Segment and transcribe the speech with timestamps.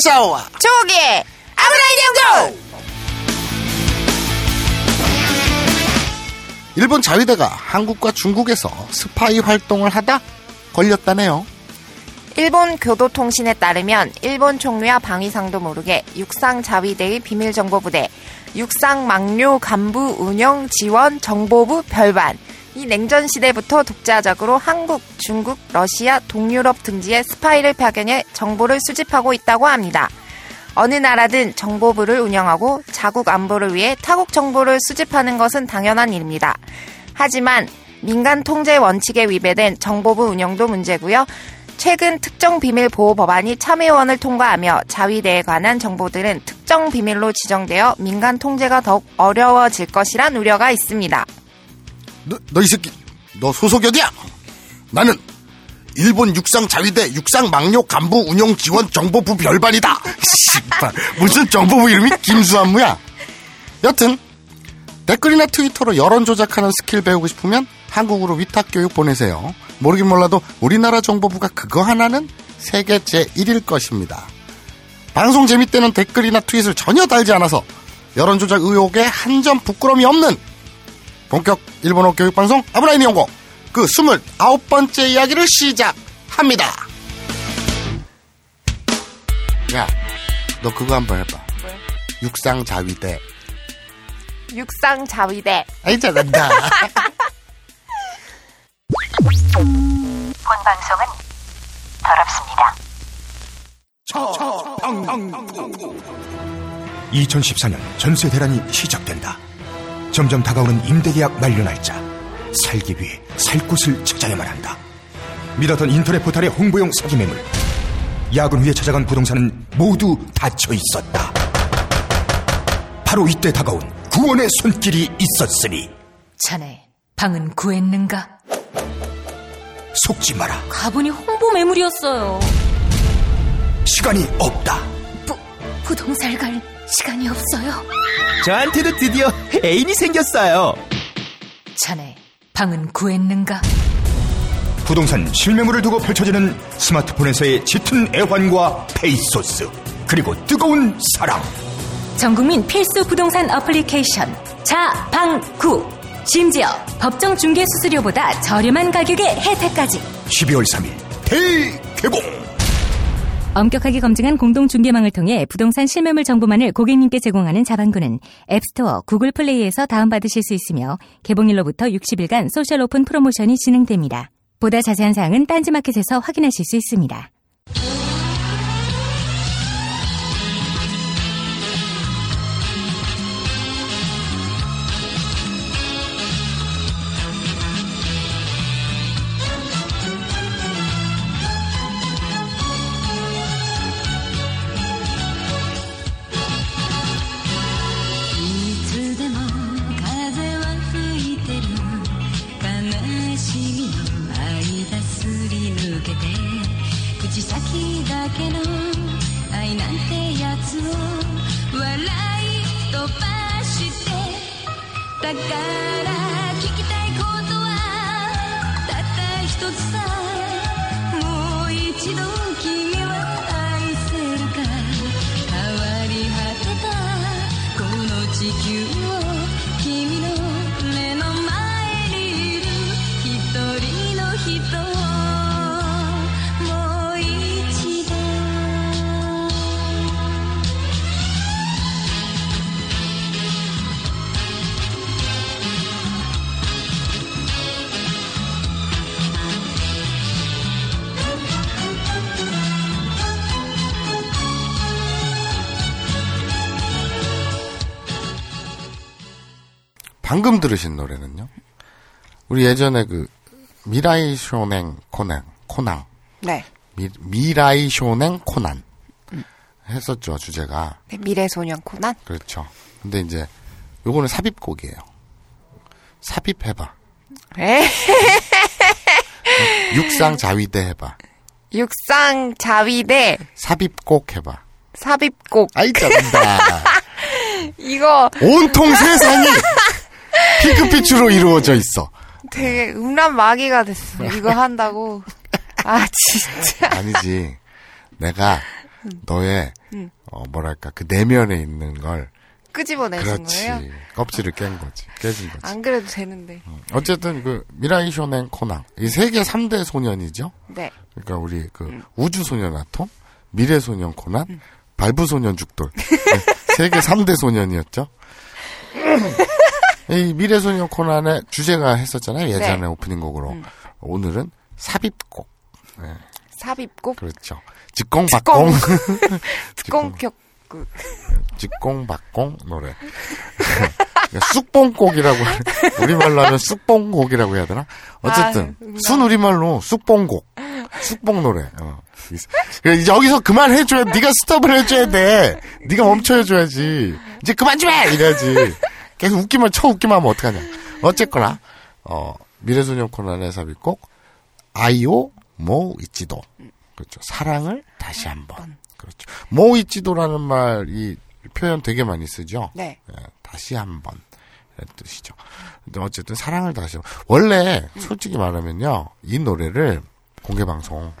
[0.00, 0.94] 아사와 조기
[1.56, 2.58] 아브라이 연구
[6.76, 10.20] 일본 자위대가 한국과 중국에서 스파이 활동을 하다
[10.72, 11.44] 걸렸다네요.
[12.36, 18.08] 일본 교도통신에 따르면 일본 총리와 방위상도 모르게 육상 자위대의 비밀 정보부대,
[18.56, 22.38] 육상 막료 간부 운영 지원 정보부 별반,
[22.74, 30.08] 이 냉전 시대부터 독자적으로 한국, 중국, 러시아, 동유럽 등지에 스파이를 파견해 정보를 수집하고 있다고 합니다.
[30.74, 36.56] 어느 나라든 정보부를 운영하고 자국 안보를 위해 타국 정보를 수집하는 것은 당연한 일입니다.
[37.12, 37.68] 하지만
[38.02, 41.26] 민간 통제 원칙에 위배된 정보부 운영도 문제고요.
[41.76, 48.82] 최근 특정 비밀 보호 법안이 참의원을 통과하며 자위대에 관한 정보들은 특정 비밀로 지정되어 민간 통제가
[48.82, 51.26] 더욱 어려워질 것이란 우려가 있습니다.
[52.24, 52.90] 너, 너 이 새끼,
[53.40, 54.10] 너 소속이 어디야?
[54.90, 55.16] 나는
[55.96, 60.00] 일본 육상 자위대 육상 막료 간부 운용 지원 정보부 별반이다.
[60.22, 62.98] 씨발, 무슨 정보부 이름이 김수한무야?
[63.84, 64.18] 여튼
[65.06, 69.54] 댓글이나 트위터로 여론 조작하는 스킬 배우고 싶으면 한국으로 위탁 교육 보내세요.
[69.80, 74.22] 모르긴 몰라도 우리나라 정보부가 그거 하나는 세계 제1일 것입니다.
[75.14, 77.64] 방송 재미 때는 댓글이나 트윗을 전혀 달지 않아서
[78.16, 80.36] 여론 조작 의혹에 한 점 부끄럼이 없는
[81.30, 83.26] 본격 일본어 교육 방송 아브라인 연구
[83.72, 86.66] 그 29번째 이야기를 시작합니다.
[89.74, 89.86] 야,
[90.60, 91.40] 너 그거 한번 해봐.
[92.22, 93.20] 육상 자위대.
[94.54, 95.64] 육상 자위대.
[95.84, 96.48] 아이, 잘한다.
[99.52, 101.06] 본 방송은
[102.02, 102.74] 더럽습니다.
[107.12, 109.38] 2014년 전세 대란이 시작된다.
[110.12, 111.94] 점점 다가오는 임대계약 만료 날짜.
[112.52, 114.76] 살기 위해 살 곳을 찾아야만 한다.
[115.56, 117.36] 믿었던 인터넷 포털의 홍보용 사기 매물.
[118.34, 121.32] 야근 후에 찾아간 부동산은 모두 닫혀 있었다.
[123.04, 125.90] 바로 이때 다가온 구원의 손길이 있었으니
[126.38, 128.38] 자네, 방은 구했는가?
[130.06, 130.62] 속지 마라.
[130.68, 132.40] 가보니 홍보 매물이었어요.
[133.84, 134.78] 시간이 없다.
[135.26, 135.36] 부,
[135.84, 136.60] 부동산 갈
[136.98, 137.84] 시간이 없어요.
[138.44, 139.30] 저한테도 드디어
[139.64, 140.74] 애인이 생겼어요.
[141.76, 142.16] 자네,
[142.52, 143.60] 방은 구했는가?
[144.84, 149.68] 부동산 실매물을 두고 펼쳐지는 스마트폰에서의 짙은 애환과 페이소스
[150.08, 151.40] 그리고 뜨거운 사랑
[152.16, 154.34] 전국민 필수 부동산 어플리케이션
[154.64, 155.88] 자방구
[156.24, 156.68] 심지어
[156.98, 160.90] 법정 중개 수수료보다 저렴한 가격의 혜택까지 12월 3일
[161.24, 162.20] 대개봉
[163.52, 170.42] 엄격하게 검증한 공동 중개망을 통해 부동산 실매물 정보만을 고객님께 제공하는 자방구는 앱스토어, 구글 플레이에서 다운받으실
[170.44, 174.30] 수 있으며 개봉일로부터 60일간 social 오픈 프로모션이 진행됩니다.
[174.60, 177.30] 보다 자세한 사항은 딴지마켓에서 확인하실 수 있습니다.
[260.60, 261.48] 들으신 노래는요.
[262.48, 263.26] 우리 예전에 그
[263.84, 266.04] 미라이 쇼냉 코난 코낭
[266.40, 266.64] 네.
[266.96, 268.82] 미, 미라이 쇼냉 코난
[269.88, 272.14] 했었죠 주제가 네, 미래 소년 코난?
[272.24, 272.66] 그렇죠.
[273.02, 273.46] 근데 이제
[274.06, 274.94] 요거는 삽입곡이에요.
[276.20, 276.94] 삽입해봐.
[277.58, 277.90] 에?
[279.94, 281.16] 육상 자위대 해봐.
[281.72, 284.62] 육상 자위대 삽입곡 해봐.
[284.94, 285.70] 삽입곡.
[285.74, 286.84] 아이 잘한다.
[287.78, 289.46] 이거 온통 세상이
[290.62, 292.10] 핑크빛으로 이루어져 있어.
[292.50, 294.24] 되게 음란 마귀가 됐어.
[294.26, 295.22] 이거 한다고.
[295.84, 296.88] 아 진짜.
[296.90, 297.56] 아니지.
[298.18, 298.60] 내가
[299.26, 300.10] 너의 음.
[300.30, 302.28] 어, 뭐랄까 그 내면에 있는 걸
[302.72, 303.92] 끄집어내신 그렇지 거예요?
[304.14, 305.58] 껍질을 깬 거지 깨진 거지.
[305.62, 306.62] 안 그래도 되는데.
[306.92, 310.52] 어쨌든 그 미라이 쇼넨 코난 이 세계 3대 소년이죠.
[310.68, 310.90] 네.
[311.14, 312.02] 그러니까 우리 그 음.
[312.16, 313.08] 우주 소년 아톰,
[313.50, 314.60] 미래 소년 코난,
[314.96, 318.06] 발부 소년 죽돌 네, 세계 3대 소년이었죠.
[320.10, 322.48] 이 미래 소년 코난의 주제가 했었잖아요.
[322.48, 322.86] 예전에 네.
[322.86, 323.50] 오프닝 곡으로.
[323.50, 323.62] 음.
[324.00, 325.48] 오늘은 삽입곡.
[326.56, 327.60] 삽입곡, 그렇죠.
[327.92, 328.72] 직공박공.
[329.76, 330.34] 특공격,
[330.68, 330.86] 그,
[331.58, 332.94] 직공박공 노래.
[333.56, 335.38] 그러니까 쑥봉곡이라고
[336.02, 337.86] 우리말로 하면 쑥봉곡이라고 해야 되나?
[338.22, 340.46] 어쨌든 아유, 순 우리말로 쑥봉곡.
[341.00, 341.68] 쑥봉 노래.
[341.80, 342.00] 어.
[342.82, 345.60] 그래, 여기서 그만 해줘야 네가 스톱을 해줘야 돼.
[345.88, 347.18] 네가 멈춰 줘야지.
[347.42, 348.12] 이제 그만 좀 해!
[348.12, 348.74] 이래야지
[349.20, 350.60] 계속 웃기만 쳐 웃기만 하면 어떡하냐.
[351.02, 351.60] 어쨌거나
[352.04, 354.00] 어 미래소년 코난의 삽입곡
[354.72, 356.40] 아이오 모 이치도.
[356.96, 357.20] 그렇죠.
[357.22, 358.76] 사랑을 다시 한번.
[358.96, 359.30] 그렇죠.
[359.50, 361.16] 모 이치도라는 말 이
[361.54, 362.70] 표현 되게 많이 쓰죠?
[362.74, 362.98] 네.
[363.10, 364.20] 예, 다시 한번.
[364.96, 365.34] 뜻이죠.
[365.84, 367.12] 근데 어쨌든 사랑을 다시 한번.
[367.26, 370.00] 원래 솔직히 말하면요 이 노래를
[370.42, 371.12] 공개 방송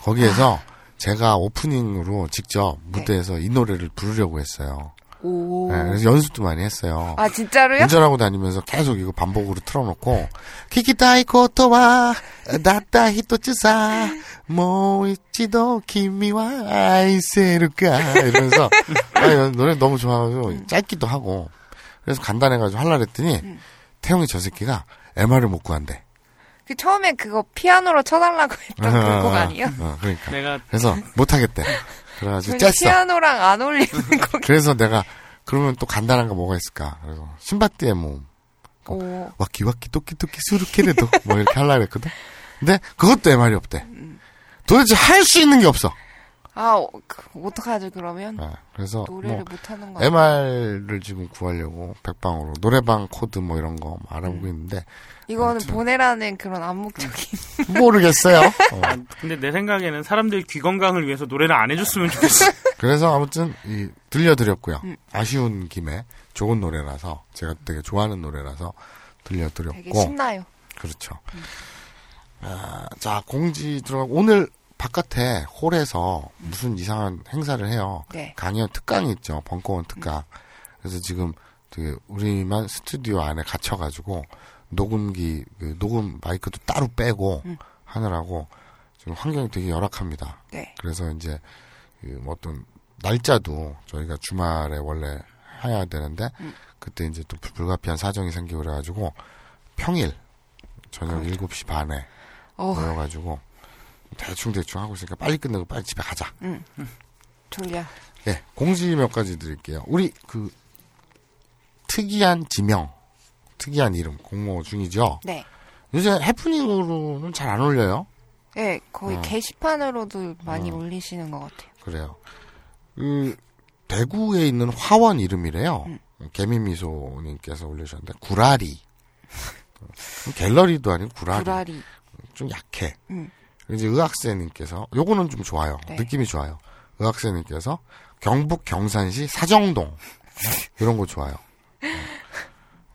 [0.00, 0.60] 거기에서
[0.98, 4.92] 제가 오프닝으로 직접 무대에서 이 노래를 부르려고 했어요.
[5.22, 5.70] 오.
[5.72, 7.14] 예, 그래서 연습도 많이 했어요.
[7.16, 7.82] 아, 진짜로요?
[7.82, 10.28] 운전하고 다니면서 계속 이거 반복으로 틀어놓고
[10.70, 12.14] 키키타이 코토와
[12.64, 14.08] 다타 히토츠사
[14.46, 18.68] 모이치도 키미와 아이세루까 이러면서
[19.14, 21.48] 아, 이 노래 너무 좋아가지고 짧기도 하고
[22.04, 23.40] 그래서 간단해가지고 할라 그랬더니
[24.00, 24.84] 태용이 저 새끼가
[25.16, 26.02] MR을 못 구한대.
[26.66, 29.66] 그 처음에 그거 피아노로 쳐달라고 했던 그곡 아니에요?
[29.78, 30.30] 어, 그러니까.
[30.30, 31.62] 내가 그래서 못하겠대.
[32.22, 32.72] 그래가지고 쬐어.
[32.80, 33.86] 피아노랑 안 어울리는
[34.32, 34.40] 곡.
[34.44, 35.04] 그래서 내가
[35.44, 36.98] 그러면 또 간단한 거 뭐가 있을까?
[37.02, 38.26] 그래서 신바띠의 몸.
[38.88, 39.30] 오.
[39.38, 42.10] わくわくドキドキするけれど 뭐 이렇게 하려고 했거든.
[42.58, 43.84] 근데 그것도 MR이 없대.
[44.66, 45.92] 도대체 할 수 있는 게 없어.
[46.54, 48.38] 아, 어, 그, 어떡하지, 그러면?
[48.38, 50.04] 아, 그래서 노래를 뭐 못하는 거?
[50.04, 54.84] MR을 지금 구하려고 백방으로 노래방 코드 뭐 이런 거 알아보고 있는데
[55.32, 55.74] 이거는 아무튼.
[55.74, 57.38] 보내라는 그런 암묵적인.
[57.78, 58.40] 모르겠어요.
[58.72, 58.80] 어.
[58.82, 62.52] 아, 근데 내 생각에는 사람들 귀 건강을 위해서 노래를 안 해줬으면 좋겠어.
[62.78, 64.80] 그래서 아무튼 이 들려드렸고요.
[64.84, 64.96] 음.
[65.12, 68.72] 아쉬운 김에 좋은 노래라서 제가 되게 좋아하는 노래라서
[69.24, 70.44] 되게 들려드렸고 신나요.
[70.78, 71.18] 그렇죠.
[72.40, 74.48] 아, 자 공지 들어가 오늘
[74.78, 78.04] 바깥에 홀에서 무슨 이상한 행사를 해요.
[78.12, 78.32] 네.
[78.36, 79.40] 강연 특강이 있죠.
[79.44, 80.22] 벙커원 특강.
[80.80, 81.32] 그래서 지금
[81.70, 84.24] 그 우리만 스튜디오 안에 갇혀가지고
[84.72, 87.56] 녹음기 그 녹음 마이크도 따로 빼고 음.
[87.84, 88.48] 하느라고
[88.98, 90.42] 지금 환경이 되게 열악합니다.
[90.52, 90.74] 네.
[90.80, 91.38] 그래서 이제
[92.00, 92.64] 그뭐 어떤
[93.02, 95.18] 날짜도 저희가 주말에 원래
[95.64, 96.54] 해야 되는데 음.
[96.78, 99.12] 그때 이제 또 불- 불가피한 사정이 생기고 그래가지고
[99.76, 100.14] 평일
[100.90, 102.06] 저녁 7시 반에
[102.56, 103.38] 어, 모여가지고
[104.16, 106.32] 대충 대충 하고 있으니까 빨리 끝내고 빨리 집에 가자.
[107.50, 107.82] 졸려.
[108.28, 109.82] 예, 공지 몇 가지 드릴게요.
[109.86, 110.50] 우리 그
[111.88, 112.92] 특이한 지명,
[113.62, 115.20] 특이한 이름 공모 중이죠.
[115.24, 115.44] 네.
[115.94, 118.06] 요새 해프닝으로는 잘 안 올려요.
[118.54, 119.22] 네, 거의 어.
[119.22, 121.70] 게시판으로도 많이 올리시는 것 같아요.
[121.82, 122.16] 그래요.
[122.94, 123.36] 그
[123.88, 125.84] 대구에 있는 화원 이름이래요.
[125.86, 125.98] 음.
[126.32, 128.78] 개미미소님께서 올리셨는데 구라리.
[130.36, 131.44] 갤러리도 아니고 구라리.
[131.44, 131.82] 구라리.
[132.34, 132.94] 좀 약해.
[133.10, 133.30] 음.
[133.70, 135.78] 이제 의학생님께서 요거는 좀 좋아요.
[135.88, 135.96] 네.
[135.96, 136.58] 느낌이 좋아요.
[136.98, 137.78] 의학생님께서
[138.20, 139.96] 경북 경산시 사정동
[140.80, 141.34] 이런 거 좋아요.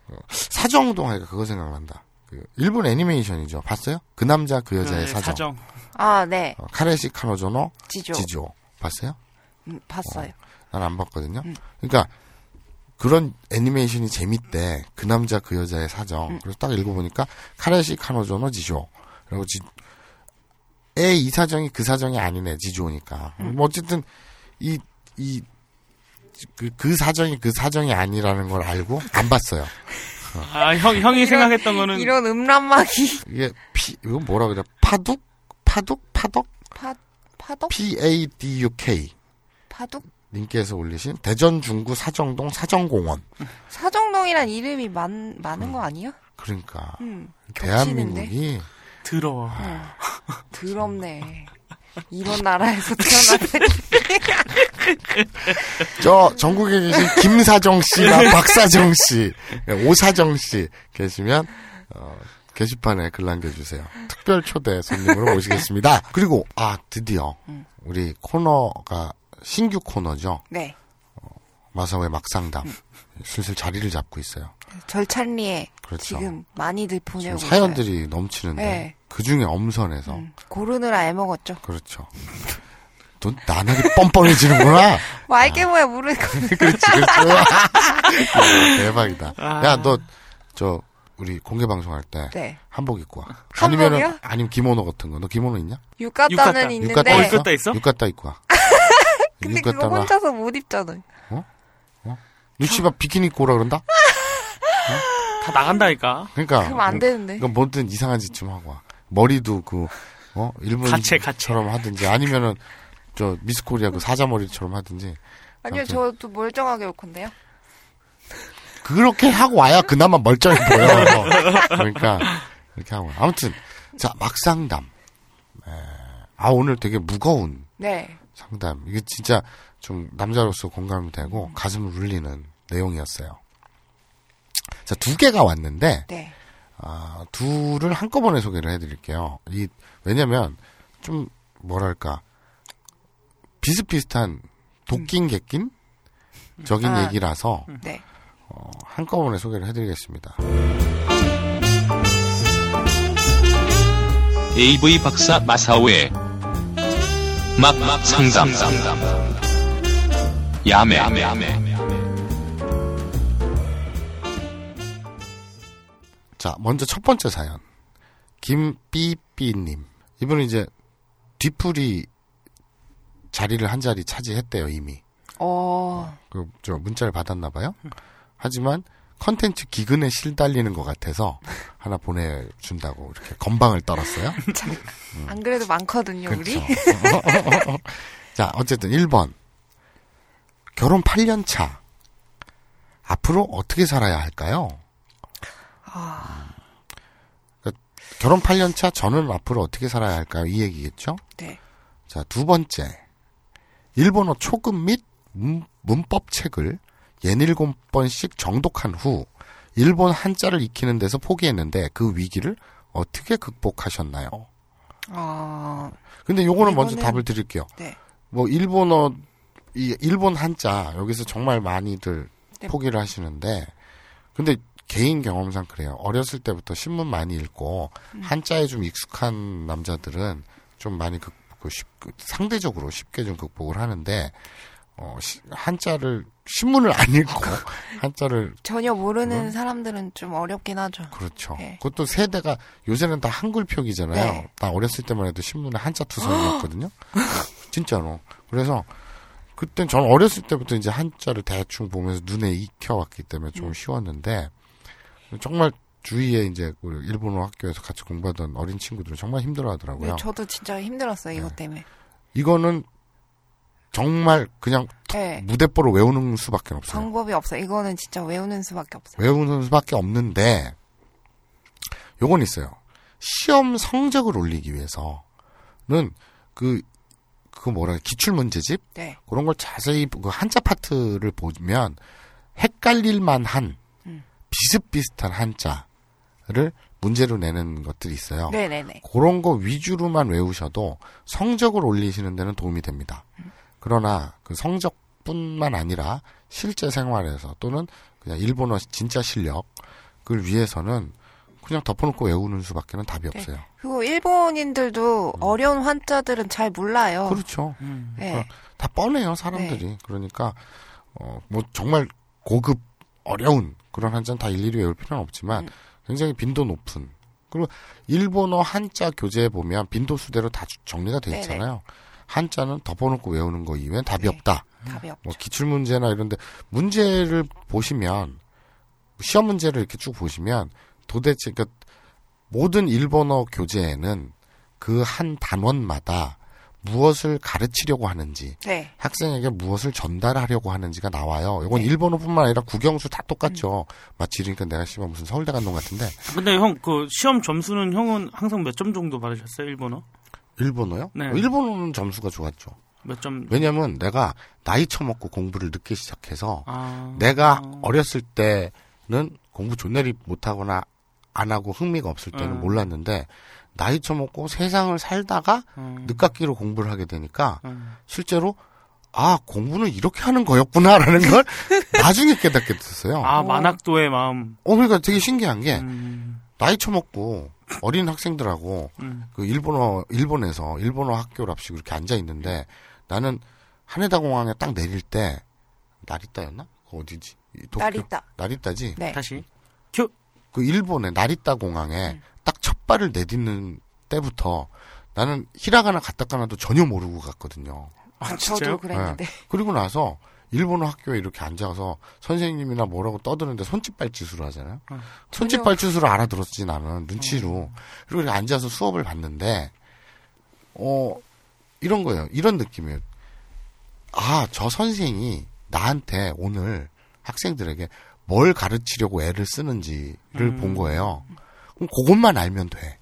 [0.10, 2.04] 어, 사정동 하니까 그거 생각난다.
[2.28, 3.62] 그 일본 애니메이션이죠.
[3.62, 4.00] 봤어요?
[4.16, 5.24] 그 남자 그 여자의 그 사정.
[5.24, 5.58] 사정.
[5.94, 6.56] 아, 네.
[6.58, 8.14] 어, 카레시 카노조노 지조.
[8.14, 9.16] 지조 봤어요?
[9.68, 10.32] 음, 봤어요.
[10.72, 11.42] 난안 봤거든요.
[11.46, 11.56] 음.
[11.80, 12.08] 그러니까
[12.98, 14.86] 그런 애니메이션이 재밌대.
[14.96, 16.32] 그 남자 그 여자의 사정.
[16.32, 16.40] 음.
[16.42, 17.26] 그래서 딱 읽어보니까
[17.58, 18.88] 카레시 카노조노 지조.
[19.30, 19.60] 그리고 지,
[20.98, 23.36] 애이 사정이 그 사정이 아니네 지조니까.
[23.40, 23.56] 음.
[23.56, 24.04] 뭐 어쨌든
[24.60, 24.78] 이
[25.18, 25.42] 이
[26.56, 29.66] 그, 그 사정이 그 사정이 아니라는 걸 알고 안 봤어요.
[30.54, 33.22] 아, 형, 형이 이런- 생각했던 거는 이런 음란막이.
[33.30, 34.62] 이게 피 이거 뭐라 그래?
[34.82, 35.22] 파둑
[35.66, 36.94] 파둑 파덕 파,
[37.38, 37.70] 파독?
[37.70, 39.10] P A D U K
[39.70, 40.04] 파독?
[40.34, 43.24] 님께서 올리신 대전 중구 사정동 사정공원.
[43.70, 46.12] 사정동이란 이름이 많, 많은 거 아니야?
[46.36, 47.32] 그러니까 음?
[47.56, 48.60] 대한민국이
[49.04, 49.50] 더러워.
[50.52, 51.46] 더럽네.
[52.10, 53.68] 이런 나라에서 태어났네.
[56.02, 59.34] 저 전국에 계신 김사정 씨나 박사정 씨,
[59.86, 61.46] 오사정 씨 계시면
[61.96, 62.18] 어,
[62.54, 63.86] 게시판에 글 남겨주세요.
[64.08, 66.02] 특별 초대 손님으로 모시겠습니다.
[66.12, 67.36] 그리고 아 드디어
[67.84, 69.14] 우리 코너가
[69.44, 70.42] 신규 코너죠.
[70.50, 70.76] 네.
[71.74, 72.64] 마사오의 막상담
[73.24, 74.50] 슬슬 자리를 잡고 있어요.
[74.88, 76.18] 절찬리에 그렇죠.
[76.18, 78.96] 지금 많이들 지금 보내고 사연들이 넘치는데 네.
[79.10, 80.16] 그 중에 엄선해서.
[80.16, 81.56] 음, 고르느라 애먹었죠.
[81.62, 82.08] 그렇죠.
[83.20, 84.98] 넌 나날이 뻔뻔해지는구나.
[85.28, 86.28] 말게 뭐야 모르는 거.
[86.28, 86.92] 그렇지, 그렇지.
[87.30, 87.46] 야,
[88.78, 89.34] 대박이다.
[89.38, 89.62] 아.
[89.66, 89.98] 야, 너,
[90.54, 90.82] 저,
[91.18, 92.60] 우리 공개 방송할 때 네.
[92.70, 93.28] 한복 입고 와.
[93.56, 93.86] 한복이요?
[93.88, 95.18] 아니면은, 아니면 기모노 같은 거.
[95.20, 95.78] 너 기모노 있냐?
[96.00, 96.28] 육가따.
[96.32, 96.92] 육가따는 있는데.
[96.92, 97.26] 육가따 어, 있어?
[97.34, 97.74] 육가따 있어?
[97.74, 98.40] 육가따 입고 와.
[99.42, 100.00] 근데 그거 육가따나.
[100.02, 101.02] 혼자서 못 입잖아요.
[102.60, 103.82] 누치바 비키니 입고 오라 그런다?
[105.46, 106.28] 다 나간다니까.
[106.34, 106.64] 그러니까.
[106.66, 107.38] 그럼 안 되는데.
[107.38, 108.82] 그럼 뭐든 이상한 짓 좀 하고 와.
[109.10, 109.88] 머리도 그,
[110.36, 110.52] 어.
[110.62, 112.56] 일본처럼 하든지 아니면은,
[113.16, 115.16] 저, 미스 코리아 그 사자머리처럼 하든지.
[115.64, 115.86] 아니요.
[115.86, 117.30] 저도 멀쩡하게 올 건데요.
[118.84, 120.88] 그렇게 하고 와야 그나마 멀쩡해 보여.
[121.70, 122.20] 그러니까,
[122.74, 123.08] 그렇게 하고.
[123.08, 123.14] 와.
[123.18, 123.52] 아무튼,
[123.98, 124.84] 자, 막상담.
[125.68, 125.72] 에,
[126.38, 128.18] 아, 오늘 되게 무거운 네.
[128.36, 128.84] 상담.
[128.88, 129.42] 이게 진짜
[129.80, 133.40] 좀 남자로서 공감이 되고 가슴을 울리는 내용이었어요.
[134.86, 136.34] 자, 두 개가 왔는데, 네.
[136.78, 139.40] 아, 둘을 한꺼번에 소개를 해드릴게요.
[139.52, 139.68] 이,
[140.04, 140.58] 왜냐면,
[141.02, 141.28] 좀,
[141.62, 142.22] 뭐랄까,
[143.62, 144.42] 비슷비슷한
[144.86, 145.72] 도낀 객낀?
[146.64, 147.06] 적인 아.
[147.06, 148.02] 얘기라서, 네.
[148.50, 150.38] 어, 한꺼번에 소개를 해드리겠습니다.
[154.58, 156.12] AV 박사 마사오의
[157.62, 158.50] 막막 상담
[160.68, 160.98] 야매
[166.38, 167.60] 자, 먼저 첫 번째 사연.
[168.42, 169.86] 김삐삐님.
[170.22, 170.66] 이분은 이제
[171.40, 172.06] 뒤풀이
[173.32, 175.02] 자리를 한 자리 차지했대요, 이미.
[175.40, 177.76] 어, 그, 저, 문자를 받았나봐요.
[178.38, 178.84] 하지만
[179.20, 181.40] 컨텐츠 기근에 실달리는 것 같아서
[181.78, 184.32] 하나 보내준다고 이렇게 건방을 떨었어요.
[185.28, 186.54] 안 그래도 많거든요, 우리.
[186.60, 186.66] 그렇죠.
[188.34, 189.34] 자, 어쨌든 1번.
[190.76, 191.82] 결혼 8년 차.
[193.04, 194.68] 앞으로 어떻게 살아야 할까요?
[197.62, 197.82] 그러니까
[198.20, 200.46] 결혼 8년 차 저는 앞으로 어떻게 살아야 할까요?
[200.46, 201.16] 이 얘기겠죠?
[201.38, 201.60] 네.
[202.08, 202.84] 자, 두 번째.
[203.96, 206.80] 일본어 초급 및 문, 문법 책을
[207.24, 209.26] 67번씩 정독한 후
[209.76, 212.56] 일본 한자를 익히는 데서 포기했는데 그 위기를
[212.92, 214.30] 어떻게 극복하셨나요?
[215.10, 215.92] 어,
[216.26, 217.68] 근데 요거는 먼저 답을 드릴게요.
[217.78, 217.96] 네.
[218.30, 219.14] 뭐 일본어
[219.76, 222.68] 이 일본 한자 여기서 정말 많이들 네.
[222.68, 223.68] 포기를 하시는데
[224.34, 224.56] 근데
[224.88, 225.96] 개인 경험상 그래요.
[226.00, 228.22] 어렸을 때부터 신문 많이 읽고 음.
[228.22, 230.44] 한자에 좀 익숙한 남자들은
[230.78, 234.32] 좀 많이 극, 그 쉽, 그 상대적으로 쉽게 좀 극복을 하는데
[234.96, 237.34] 어, 시- 한자를 신문을 안 읽고
[238.02, 239.52] 한자를 전혀 모르는 음.
[239.52, 241.04] 사람들은 좀 어렵긴 하죠.
[241.12, 241.56] 그렇죠.
[241.60, 241.78] 네.
[241.82, 244.32] 그것도 세대가 요새는 다 한글 표기잖아요.
[244.32, 244.48] 네.
[244.60, 246.90] 나 어렸을 때만 해도 신문에 한자 투성이었거든요.
[247.72, 248.20] 진짜로.
[248.50, 248.84] 그래서
[249.56, 253.54] 그땐 전 어렸을 때부터 이제 한자를 대충 보면서 눈에 익혀왔기 때문에 음.
[253.54, 254.50] 좀 쉬웠는데
[255.40, 255.72] 정말
[256.04, 260.12] 주위에 이제 그 일본어 학교에서 같이 공부하던 어린 친구들은 정말 힘들어하더라고요.
[260.12, 261.56] 네, 저도 진짜 힘들었어요, 이것 네.
[261.56, 261.84] 때문에.
[262.34, 262.84] 이거는
[263.92, 265.42] 정말 그냥 네.
[265.46, 267.02] 무대뽀로 외우는 수밖에 없어요.
[267.02, 267.64] 방법이 없어요.
[267.64, 269.22] 이거는 진짜 외우는 수밖에 없어요.
[269.22, 270.76] 외우는 수밖에 없는데
[272.22, 272.76] 요건 있어요.
[273.20, 276.12] 시험 성적을 올리기 위해서는
[276.54, 276.82] 그,
[277.52, 278.82] 그 뭐라, 기출 문제집?
[278.94, 279.18] 네.
[279.28, 281.96] 그런 걸 자세히 그 한자 파트를 보면
[282.60, 283.76] 헷갈릴 만한 음.
[284.68, 288.50] 비슷비슷한 한자를 문제로 내는 것들이 있어요.
[288.50, 289.02] 네네네.
[289.12, 293.24] 그런 거 위주로만 외우셔도 성적을 올리시는 데는 도움이 됩니다.
[293.80, 297.88] 그러나 그 성적뿐만 아니라 실제 생활에서 또는
[298.20, 299.64] 그냥 일본어 진짜 실력을
[300.30, 301.14] 위해서는
[301.64, 303.40] 그냥 덮어놓고 외우는 수밖에는 답이 네.
[303.40, 303.58] 없어요.
[303.78, 307.30] 그리고 일본인들도 어려운 환자들은 잘 몰라요.
[307.30, 307.76] 그렇죠.
[307.82, 308.16] 음.
[308.18, 308.46] 네.
[308.78, 309.98] 다 뻔해요 사람들이.
[310.04, 310.54] 그러니까
[311.20, 312.08] 어 뭐 정말
[312.44, 312.80] 고급
[313.24, 315.70] 어려운 그런 한자는 다 일일이 외울 필요는 없지만 음.
[316.06, 317.10] 굉장히 빈도 높은
[317.50, 317.68] 그리고
[318.06, 321.42] 일본어 한자 교재에 보면 빈도 수대로 다 주- 정리가 돼 네네.
[321.42, 321.82] 있잖아요.
[322.28, 324.30] 한자는 덮어놓고 외우는 거 이외엔 답이 네.
[324.30, 324.64] 없다.
[324.86, 325.22] 답이 없죠.
[325.24, 326.36] 뭐 기출 문제나 이런데
[326.70, 328.40] 문제를 보시면
[329.22, 330.70] 시험 문제를 이렇게 쭉 보시면
[331.08, 331.66] 도대체 그
[332.50, 334.32] 모든 일본어 교재에는
[334.78, 336.37] 그 한 단원마다
[336.92, 338.90] 무엇을 가르치려고 하는지 네.
[338.98, 341.62] 학생에게 무엇을 전달하려고 하는지가 나와요.
[341.66, 341.88] 이건 네.
[341.88, 343.86] 일본어뿐만 아니라 국영수 다 똑같죠.
[344.18, 348.30] 마치 이러니까 내가 씨발 무슨 서울대 간 놈 같은데 근데 형 그 시험 점수는 형은
[348.34, 350.04] 항상 몇 점 정도 받으셨어요 일본어?
[350.60, 351.12] 일본어요?
[351.14, 351.28] 네.
[351.28, 352.72] 어, 일본어는 점수가 좋았죠.
[353.04, 353.48] 몇 점?
[353.50, 360.82] 왜냐면 내가 나이 처먹고 공부를 늦게 시작해서 아, 내가 어렸을 때는 공부 존내리 못하거나
[361.34, 362.62] 안 하고 흥미가 없을 때는 음.
[362.62, 363.28] 몰랐는데
[363.78, 367.96] 나이 처먹고 세상을 살다가 음, 늦깎이로 공부를 하게 되니까 음.
[368.06, 368.56] 실제로
[369.14, 371.44] 아 공부는 이렇게 하는 거였구나라는 걸
[372.02, 373.24] 나중에 깨닫게 됐어요.
[373.24, 374.58] 아 만학도의 마음.
[374.64, 379.26] 어 그러니까 되게 신기한 게 음, 나이 처먹고 어린 학생들하고 음.
[379.34, 382.66] 그 일본어 일본에서 일본어 학교랍시고 이렇게 앉아 있는데
[383.08, 383.40] 나는
[383.86, 385.42] 하네다 공항에 딱 내릴 때
[386.02, 386.68] 나리따였나?
[386.90, 387.36] 그 어디지?
[387.56, 387.84] 이 도쿄.
[387.86, 388.22] 나리따.
[388.36, 388.96] 나리따지.
[388.98, 389.12] 네.
[389.12, 389.44] 다시.
[389.94, 390.10] 큐.
[390.52, 392.22] 그 일본의 나리따 공항에 음.
[392.37, 392.37] 딱
[392.88, 393.80] 첫 발을 내딛는
[394.10, 394.68] 때부터
[395.14, 397.90] 나는 히라가나 가타카나도 전혀 모르고 갔거든요.
[398.20, 398.78] 아, 저도 진짜요?
[398.80, 399.26] 그랬는데.
[399.26, 399.32] 네.
[399.50, 400.18] 그리고 나서
[400.52, 404.80] 일본어 학교에 이렇게 앉아서 선생님이나 뭐라고 떠드는데 손짓발짓으로 하잖아요.
[404.90, 405.00] 어.
[405.32, 407.70] 손짓발짓으로 알아들었지 나는 눈치로.
[408.08, 409.70] 그리고 이렇게 앉아서 수업을 받는데
[410.76, 411.16] 어
[411.82, 412.28] 이런 거예요.
[412.32, 413.00] 이런 느낌이에요.
[414.14, 416.88] 아, 저 선생이 나한테 오늘
[417.24, 417.90] 학생들에게
[418.26, 420.62] 뭘 가르치려고 애를 쓰는지를 음.
[420.62, 421.24] 본 거예요.
[421.78, 422.98] 그럼 그것만 알면 돼.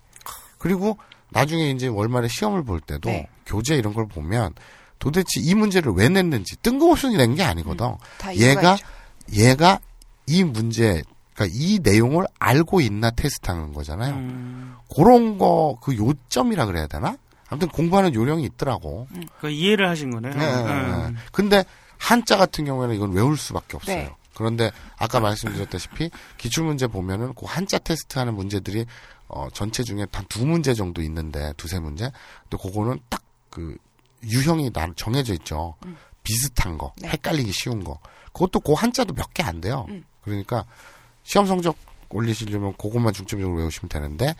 [0.57, 0.97] 그리고
[1.29, 3.27] 나중에 이제 월말에 시험을 볼 때도 네.
[3.45, 4.53] 교재 이런 걸 보면
[4.99, 7.95] 도대체 이 문제를 왜 냈는지 뜬금없이 낸 게 아니거든.
[8.17, 8.85] 다 이유가 얘가 있죠.
[9.33, 9.79] 얘가
[10.27, 11.01] 이 문제
[11.33, 14.13] 그러니까 이 내용을 알고 있나 테스트하는 거잖아요.
[14.15, 17.17] 음, 그런 거 그 요점이라 그래야 되나?
[17.47, 19.07] 아무튼 공부하는 요령이 있더라고.
[19.39, 20.33] 그 이해를 하신 거네요.
[20.33, 21.13] 네, 네, 음.
[21.13, 21.21] 네.
[21.31, 21.63] 근데
[21.97, 23.95] 한자 같은 경우에는 이건 외울 수밖에 없어요.
[23.95, 24.15] 네.
[24.35, 28.85] 그런데 아까 말씀드렸다시피 기출 문제 보면은 그 한자 테스트 하는 문제들이
[29.27, 32.11] 어 전체 중에 한두 문제 정도 있는데 두세 문제.
[32.49, 33.21] 근데 그거는 딱
[33.55, 33.77] 그
[34.23, 35.75] 유형이 나 정해져 있죠.
[36.23, 37.07] 비슷한 거, 네.
[37.07, 37.99] 헷갈리기 쉬운 거.
[38.33, 39.85] 그것도 그 한자도 몇 개 안 돼요.
[39.87, 40.03] 음.
[40.23, 40.65] 그러니까
[41.23, 41.77] 시험 성적
[42.09, 44.35] 올리시려면 그것만 중점적으로 외우시면 되는데